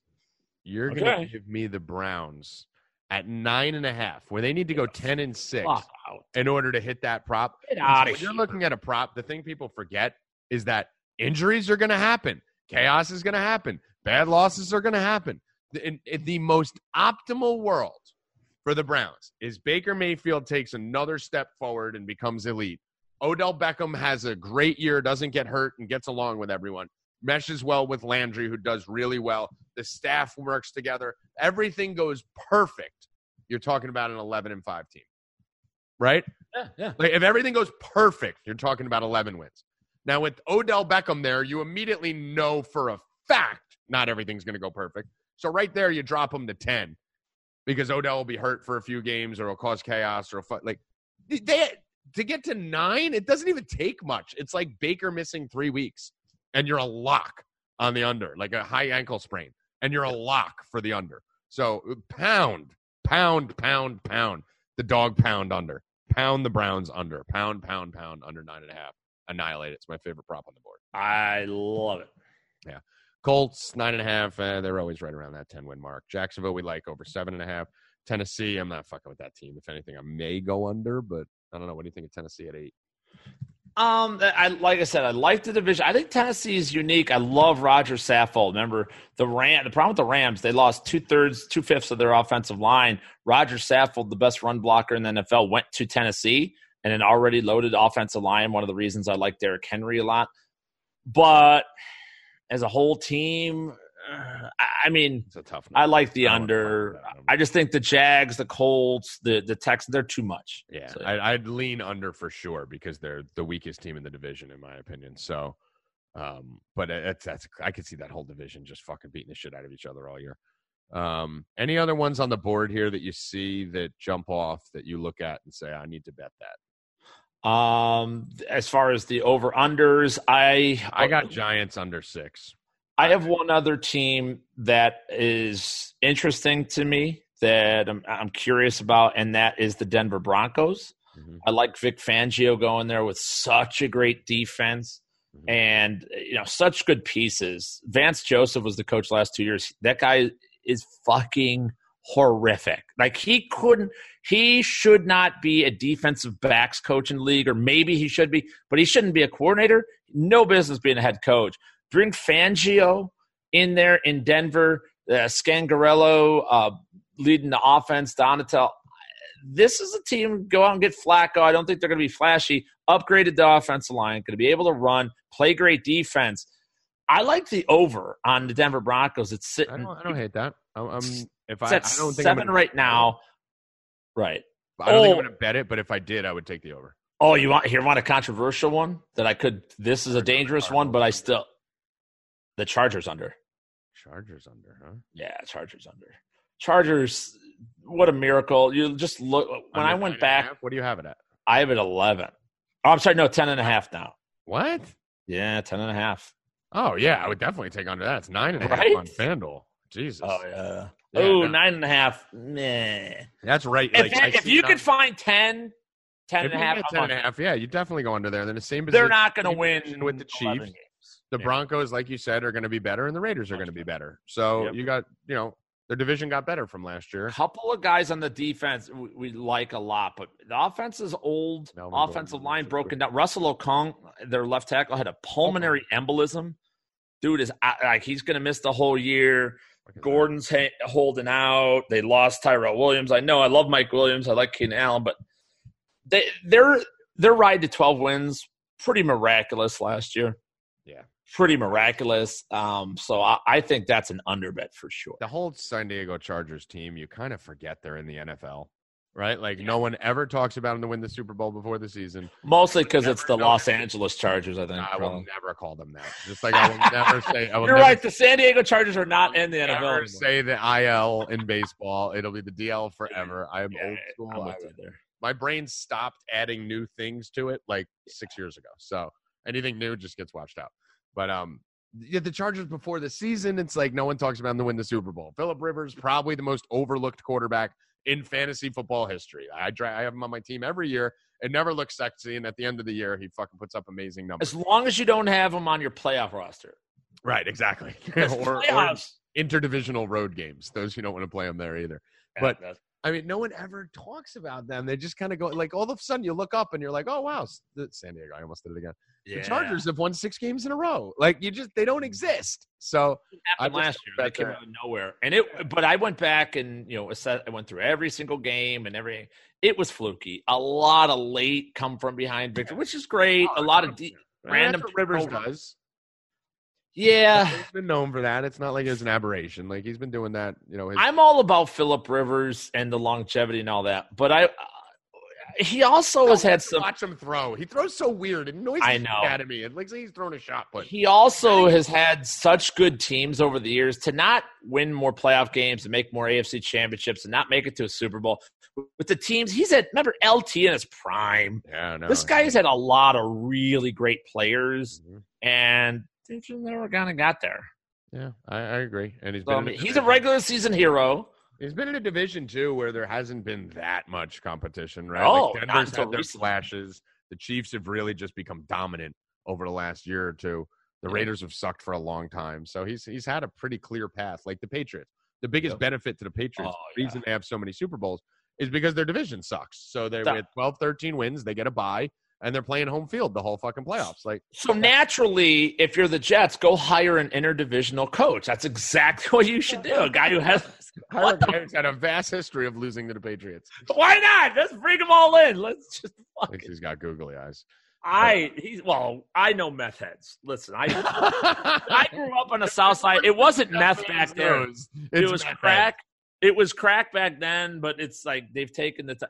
[0.63, 1.01] You're Okay.
[1.01, 2.65] gonna give me the Browns
[3.13, 5.67] at nine and a half, where they need to go ten and six.
[5.69, 5.83] Out.
[6.35, 7.59] in order to hit that prop.
[7.69, 10.15] Get And so outta when you're looking at a prop, the thing people forget
[10.49, 14.81] is that injuries are going to happen, chaos is going to happen, bad losses are
[14.81, 15.39] going to happen.
[15.83, 18.01] In, in the most optimal world
[18.63, 22.79] for the Browns is Baker Mayfield takes another step forward and becomes elite.
[23.21, 26.87] Odell Beckham has a great year, doesn't get hurt, and gets along with everyone.
[27.23, 29.49] Meshes well with Landry, who does really well.
[29.77, 31.15] The staff works together.
[31.39, 33.02] Everything goes perfect.
[33.53, 35.03] You're talking about an 11 and 5 team,
[35.99, 36.23] right?
[36.55, 36.93] Yeah, yeah.
[36.97, 39.63] Like if everything goes perfect, you're talking about 11 wins.
[40.07, 42.97] Now with Odell Beckham there, you immediately know for a
[43.27, 45.07] fact not everything's going to go perfect.
[45.35, 46.97] So right there, you drop him to 10
[47.67, 50.43] because Odell will be hurt for a few games or it'll cause chaos or a
[50.63, 50.79] like
[51.29, 51.69] they
[52.15, 53.13] to get to nine.
[53.13, 54.33] It doesn't even take much.
[54.35, 56.11] It's like Baker missing three weeks
[56.55, 57.43] and you're a lock
[57.77, 59.51] on the under, like a high ankle sprain,
[59.83, 61.21] and you're a lock for the under.
[61.49, 62.71] So pound,
[63.13, 64.43] pound, pound, pound
[64.77, 65.83] the dog pound under
[66.13, 68.93] pound the Browns under, pound, pound, pound under nine and a half.
[69.27, 69.75] Annihilate it.
[69.75, 70.79] It's my favorite prop on the board.
[70.93, 72.09] I love it.
[72.65, 72.79] Yeah.
[73.23, 74.39] Colts nine and a half.
[74.39, 76.03] Eh, they're always right around that ten win mark.
[76.09, 77.67] Jacksonville we like over seven and a half.
[78.05, 79.55] Tennessee, I'm not fucking with that team.
[79.57, 81.75] If anything, I may go under, but I don't know.
[81.75, 82.73] What do you think of Tennessee at eight?
[83.75, 85.83] Um, I like I said, I like the division.
[85.87, 87.09] I think Tennessee is unique.
[87.09, 88.53] I love Roger Saffold.
[88.53, 88.87] Remember
[89.17, 89.63] the Ram?
[89.63, 92.99] The problem with the Rams, they lost two thirds, two fifths of their offensive line.
[93.25, 97.41] Roger Saffold, the best run blocker in the NFL, went to Tennessee and an already
[97.41, 98.51] loaded offensive line.
[98.51, 100.27] One of the reasons I like Derrick Henry a lot,
[101.07, 101.65] but
[102.51, 103.73] as a whole team,
[104.11, 105.67] uh, I- I mean, It's a tough.
[105.73, 106.63] I like the I under.
[106.63, 107.31] fuck with that number.
[107.31, 110.65] I just think the Jags, the Colts, the the Texans, they're too much.
[110.69, 114.09] Yeah, So- I, I'd lean under for sure because they're the weakest team in the
[114.09, 115.15] division, in my opinion.
[115.15, 115.55] So,
[116.15, 119.53] um, but it's that's I could see that whole division just fucking beating the shit
[119.53, 120.37] out of each other all year.
[120.91, 124.85] Um, any other ones on the board here that you see that jump off that
[124.85, 127.49] you look at and say, I need to bet that?
[127.49, 132.53] Um, as far as the over unders, I I got Giants under six.
[132.97, 139.13] I have one other team that is interesting to me that I'm, I'm curious about,
[139.15, 140.93] and that is the Denver Broncos.
[141.17, 141.39] Mhm.
[141.45, 145.01] I like Vic Fangio going there with such a great defense
[145.35, 145.43] Mhm.
[145.51, 147.81] and you know such good pieces.
[147.85, 149.73] Vance Joseph was the coach last two years.
[149.81, 150.29] That guy
[150.65, 151.71] is fucking
[152.05, 152.83] horrific.
[152.99, 153.91] Like he couldn't,
[154.27, 158.29] he should not be a defensive backs coach in the league, or maybe he should
[158.29, 159.85] be, but he shouldn't be a coordinator.
[160.13, 161.55] No business being a head coach.
[161.93, 163.09] Bring Fangio
[163.53, 166.71] in there in Denver, uh, Scangarello uh,
[167.19, 168.71] leading the offense, Donatell.
[169.45, 171.37] This is a team go out and get Flacco.
[171.41, 172.65] I don't think they're going to be flashy.
[172.89, 176.45] Upgraded the offensive line, going to be able to run, play great defense.
[177.09, 179.31] I like the over on the Denver Broncos.
[179.31, 179.83] It's I sitting.
[179.83, 180.53] don't, I don't hate that.
[180.75, 181.03] I'm, I'm
[181.49, 183.19] if I, I don't think I'm seven gonna right now.
[184.15, 184.41] Right.
[184.79, 185.21] I don't think I'm Oh.
[185.21, 186.95] going to bet it, but if I did, I would take the over.
[187.19, 187.81] Oh, you want here?
[187.81, 189.61] Want a controversial one that I could?
[189.77, 191.45] This is a dangerous one, but I still
[192.57, 193.33] the Chargers under.
[193.95, 194.95] Chargers under, huh?
[195.13, 196.07] Yeah, Chargers under.
[196.59, 197.35] Chargers.
[197.85, 198.73] What a miracle!
[198.73, 200.45] You just look when I went back.
[200.45, 200.57] half?
[200.61, 201.17] What do you have it at?
[201.47, 202.27] I have it eleven.
[202.83, 204.13] Oh, I'm sorry, no, ten and a half now.
[204.45, 204.81] What?
[205.27, 206.33] Yeah, ten and a half.
[206.73, 208.17] Oh yeah, I would definitely take under that.
[208.19, 208.95] It's nine and a half Right?
[208.95, 209.61] on FanDuel.
[209.91, 210.21] Jesus.
[210.23, 210.87] Oh yeah.
[211.13, 211.47] Yeah, oh, no.
[211.47, 212.25] nine and a half.
[212.33, 213.23] Nah.
[213.43, 213.89] That's right.
[213.93, 215.71] If, Like, if you nine- could find 10,
[216.27, 218.45] 10 if and a half, 10 and a half, yeah, you definitely go under there.
[218.47, 218.85] Then the same.
[218.87, 220.71] they're not going to win with the Chiefs.
[221.31, 221.43] The Yeah.
[221.45, 223.71] Broncos, like you said, are going to be better, and the Raiders are going to
[223.73, 224.19] be better.
[224.25, 224.73] So Yep.
[224.75, 225.55] you got, you know,
[225.89, 227.27] their division got better from last year.
[227.27, 230.99] A couple of guys on the defense we, we like a lot, but the offense
[231.01, 231.71] is old.
[231.75, 233.13] Melvin Offensive is line broken down.
[233.13, 233.93] Russell Okung,
[234.27, 236.55] their left tackle, had a pulmonary embolism.
[237.21, 237.51] Dude is
[237.83, 239.57] like he's going to miss the whole year.
[239.85, 240.01] Look at that.
[240.01, 241.83] Gordon's ha- holding out.
[241.89, 243.11] They lost Tyrell Williams.
[243.11, 244.27] I know I love Mike Williams.
[244.29, 245.15] I like Keenan Allen, but
[246.05, 246.81] they their
[247.17, 248.47] their ride to twelve wins
[248.79, 250.37] pretty miraculous last year.
[251.33, 251.37] Yeah.
[251.37, 252.43] pretty miraculous.
[252.51, 255.15] Um, so I, I think that's an underbet for sure.
[255.19, 258.67] the whole San Diego Chargers team, you kind of forget they're in the NFL,
[259.15, 259.39] right?
[259.39, 262.29] Like no one ever talks about them to win the Super Bowl before the season.
[262.43, 263.37] Mostly because it's the.
[263.37, 264.57] Los Angeles Chargers.
[264.57, 264.79] I think.
[264.79, 266.05] I will never call them that.
[266.25, 267.49] Just like I will never say.
[267.49, 268.01] I will You're never right.
[268.01, 269.81] The San Diego Chargers are not in the NFL.
[269.81, 272.13] never say the IL in baseball.
[272.15, 273.47] It'll be the DL forever.
[273.51, 274.41] I am Yeah, old school.
[274.41, 274.99] I'm with you there.
[275.21, 278.69] my brain stopped adding new things to it like six years ago.
[278.77, 279.09] So
[279.47, 280.71] anything new just gets washed out.
[281.15, 281.59] But um,
[281.97, 284.75] yeah, the Chargers before the season, it's like no one talks about them to win
[284.75, 285.33] the Super Bowl.
[285.37, 287.71] Philip Rivers, probably the most overlooked quarterback
[288.05, 289.45] in fantasy football history.
[289.55, 291.13] I dra- I have him on my team every year.
[291.41, 293.85] It never looks sexy, and at the end of the year, he fucking puts up
[293.89, 294.49] amazing numbers.
[294.49, 296.75] As long as you don't have him on your playoff roster.
[297.23, 297.95] Right, exactly.
[298.17, 298.95] Or, or
[299.37, 300.71] interdivisional road games.
[300.73, 302.01] Those who don't want to play them there either.
[302.37, 304.85] Yeah, but- I mean, no one ever talks about them.
[304.85, 306.91] They just kind of go like all of a sudden you look up and you're
[306.91, 308.29] like, oh wow, the San Diego.
[308.37, 308.93] I almost did it again.
[309.25, 311.13] The Chargers have won six games in a row.
[311.17, 312.67] Like you just they don't exist.
[312.79, 313.19] So
[313.57, 314.15] happened I last year.
[314.17, 315.69] They came that- out of nowhere, and it.
[315.69, 319.29] But I went back and you know, I went through every single game and every.
[319.61, 320.43] It was fluky.
[320.49, 323.47] A lot of late come from behind victory, which is great.
[323.55, 324.15] Oh, a lot of de-
[324.45, 325.75] I mean, random Rivers does.
[326.95, 328.43] Yeah, He's been known for that.
[328.43, 329.67] It's not like it's an aberration.
[329.67, 330.55] Like he's been doing that.
[330.69, 334.31] You know, his, I'm all about Philip Rivers and the longevity and all that, but
[334.31, 334.45] I.
[334.45, 334.47] Uh,
[335.59, 336.81] he also has had some.
[336.81, 337.53] Watch him throw.
[337.53, 338.49] He throws so weird.
[338.49, 339.11] It annoys I know.
[339.23, 339.61] out of me.
[339.63, 340.87] It looks like he's throwing a shot put.
[340.87, 345.53] He also has had such good teams over the years to not win more playoff
[345.53, 348.41] games and make more AFC championships and not make it to a Super Bowl.
[348.97, 351.61] With the teams he's had, remember LT in his prime.
[351.69, 352.07] Yeah, no.
[352.07, 355.21] this guy has had a lot of really great players, Mhm.
[355.43, 357.63] and they just never kind of got there.
[358.11, 359.15] Yeah, I, I agree.
[359.21, 361.29] And he's So, been I mean, a he's a regular season hero.
[361.59, 365.25] He's been in a division too where there hasn't been that much competition, right?
[365.25, 366.39] Oh, like not Denver's had their recently.
[366.39, 367.01] flashes.
[367.31, 369.15] The Chiefs have really just become dominant
[369.47, 370.67] over the last year or two.
[371.01, 371.15] The Yeah.
[371.15, 374.41] Raiders have sucked for a long time, so he's he's had a pretty clear path.
[374.45, 375.79] Like the Patriots, the biggest Yep.
[375.79, 378.21] benefit to the Patriots, Oh, the reason they have so many Super Bowls,
[378.59, 379.79] is because their division sucks.
[379.91, 382.09] So they're That- with 12, 13 wins, they get a bye,
[382.43, 384.25] and they're playing home field the whole fucking playoffs.
[384.25, 388.45] Like So naturally, if you're the Jets, go hire an interdivisional coach.
[388.45, 389.95] That's exactly what you should do.
[389.95, 390.63] A guy who has
[391.11, 393.69] what the- He's had a vast history of losing to the Patriots.
[393.93, 394.55] why not?
[394.55, 395.57] Let's bring them all in.
[395.57, 396.69] Let's just fuck Thinks it.
[396.69, 397.65] he's got googly eyes.
[398.05, 400.37] I he's well, I know meth heads.
[400.43, 400.87] Listen, I
[401.89, 403.21] I grew up on the south side.
[403.23, 404.67] It wasn't meth back then.
[404.71, 405.99] It's It was meth crack.
[406.41, 409.29] It was crack back then, but it's like they've taken the time.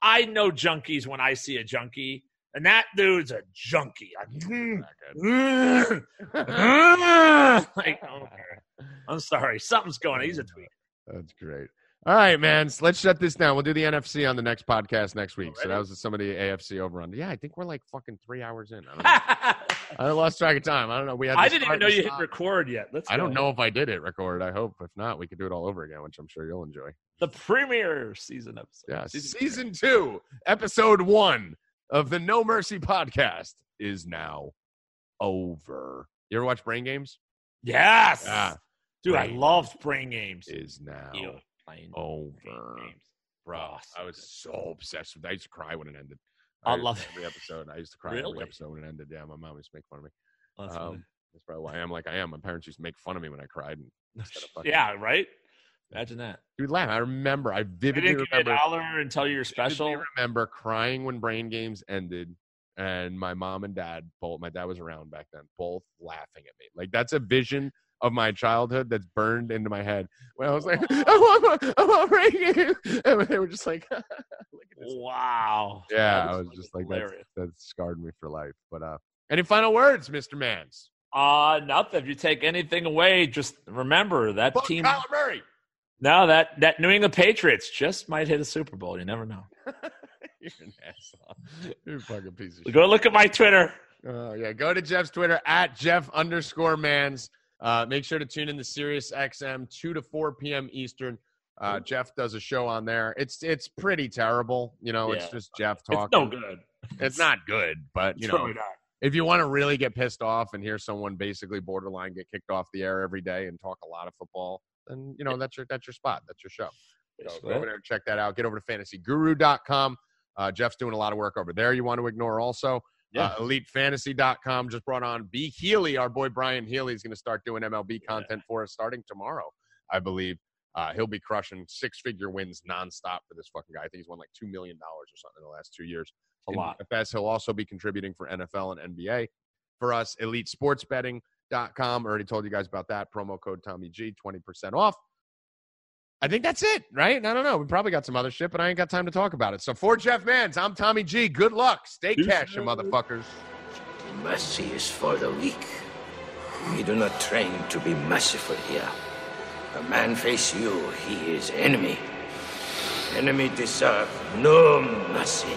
[0.00, 4.12] I know junkies when I see a junkie, and that dude's a junkie.
[4.18, 4.82] I, mm.
[7.76, 8.86] like, okay.
[9.08, 10.20] I'm sorry, something's going.
[10.20, 10.26] on.
[10.26, 10.68] He's a tweak.
[11.06, 11.68] That's great.
[12.04, 12.68] All right, man.
[12.68, 13.54] So let's shut this down.
[13.54, 15.56] We'll do the NFC on the next podcast next week.
[15.56, 17.16] So that was some of the AFC over under.
[17.16, 18.80] Yeah, I think we're like fucking three hours in.
[18.88, 19.52] I, don't know.
[20.00, 20.90] I lost track of time.
[20.90, 21.14] I don't know.
[21.14, 21.36] We had.
[21.36, 22.88] I didn't even know you hit record yet.
[22.92, 23.08] Let's.
[23.08, 23.42] I don't go.
[23.42, 24.42] know if I did it record.
[24.42, 24.74] I hope.
[24.80, 26.90] If not, we could do it all over again, which I'm sure you'll enjoy.
[27.20, 28.86] the premiere season episode.
[28.88, 31.54] Yeah, Season season, two, episode one
[31.90, 34.50] of the No Mercy podcast is now
[35.20, 36.08] over.
[36.30, 37.18] You ever watch Brain Games?
[37.62, 38.24] Yes.
[38.26, 38.54] Yeah,
[39.04, 40.48] Dude, I Brain loved brain games.
[40.48, 41.34] is now Ew,
[41.66, 42.30] playing over.
[42.44, 43.02] brain games.
[43.44, 45.26] Bro, so I was so obsessed with.
[45.26, 46.18] I used to cry when it ended.
[46.64, 47.08] I used- love it.
[47.12, 47.68] every episode.
[47.68, 49.08] I used to cry every episode when it ended.
[49.10, 50.10] Yeah, my mom used to make fun of me.
[50.58, 50.76] That's.
[50.76, 52.30] Um, that's probably why I am like I am.
[52.30, 53.78] My parents used to make fun of me when I cried.
[53.78, 55.26] And instead of fucking- yeah, right.
[55.92, 56.40] Imagine that.
[56.58, 56.88] dude, laugh.
[56.88, 57.52] I remember.
[57.52, 59.94] I vividly didn't give a dollar and tell you you're special.
[60.16, 62.34] remember crying when Brain Games ended,
[62.76, 64.40] and my mom and dad both.
[64.40, 66.66] My dad was around back then, both laughing at me.
[66.74, 67.70] Like that's a vision
[68.00, 70.06] of my childhood that's burned into my head.
[70.36, 73.86] When I was like, I want, I want Brain Games, and they were just like,
[73.90, 74.92] look at this.
[74.96, 75.84] Wow.
[75.90, 77.26] Yeah, That I was just like that's hilarious.
[77.36, 78.54] that scarred me for life.
[78.70, 78.98] But uh,
[79.30, 80.88] any final words, Mister Mans?
[81.14, 82.00] Uh nothing.
[82.02, 84.84] If you take anything away, just remember that Fuck team.
[84.84, 85.42] Kyler Murray.
[86.02, 88.98] No, that that New England Patriots just might hit a Super Bowl.
[88.98, 89.44] You never know.
[90.40, 91.36] You're an asshole.
[91.86, 92.74] You're a fucking piece of shit.
[92.74, 93.72] Go look at my Twitter.
[94.06, 97.30] Oh yeah, go to Jeff's Twitter at Jeff underscore Mans.
[97.60, 100.68] Uh, make sure to tune in to Sirius XM two to four p.m.
[100.72, 101.16] Eastern.
[101.60, 103.14] Uh, Jeff does a show on there.
[103.16, 104.74] It's it's pretty terrible.
[104.82, 106.18] You know, it's just Jeff It's talking.
[106.18, 106.58] no good.
[106.98, 108.52] It's not good, but you It's know,
[109.02, 112.50] if you want to really get pissed off and hear someone basically borderline get kicked
[112.50, 115.56] off the air every day and talk a lot of football, then you know that's
[115.56, 116.22] your that's your spot.
[116.26, 116.68] That's your show.
[117.28, 118.36] So go over there and check that out.
[118.36, 119.96] Get over to fantasyguru.com.
[120.36, 121.72] Uh, Jeff's doing a lot of work over there.
[121.72, 122.80] You want to ignore also.
[123.12, 123.26] Yeah.
[123.26, 125.52] Uh, EliteFantasy.com just brought on B.
[125.54, 125.96] Healy.
[125.96, 129.44] Our boy Brian Healy is going to start doing MLB content for us starting tomorrow,
[129.92, 130.38] I believe.
[130.74, 133.80] Uh, he'll be crushing six figure wins nonstop for this fucking guy.
[133.80, 136.10] I think he's won like $2 million or something in the last two years.
[136.48, 136.80] A in lot.
[136.90, 137.12] DFS.
[137.12, 139.26] He'll also be contributing for NFL and NBA.
[139.78, 140.16] For us,
[141.52, 142.06] EliteSportsBetting.com.
[142.06, 143.12] Already told you guys about that.
[143.12, 144.96] Promo code Tommy G, 20% off.
[146.20, 147.24] I think that's it, right?
[147.24, 147.56] I don't know.
[147.56, 149.60] We probably got some other shit, but I ain't got time to talk about it.
[149.60, 151.28] So for Jeff Mans, I'm Tommy G.
[151.28, 151.86] Good luck.
[151.86, 153.24] Stay Peace cash, you motherfuckers.
[154.22, 155.66] Mercy is for the weak.
[156.76, 158.88] We do not train to be merciful here.
[159.76, 161.98] A man face you, he is enemy.
[163.16, 164.08] Enemy deserve
[164.38, 164.80] no
[165.12, 165.56] mercy.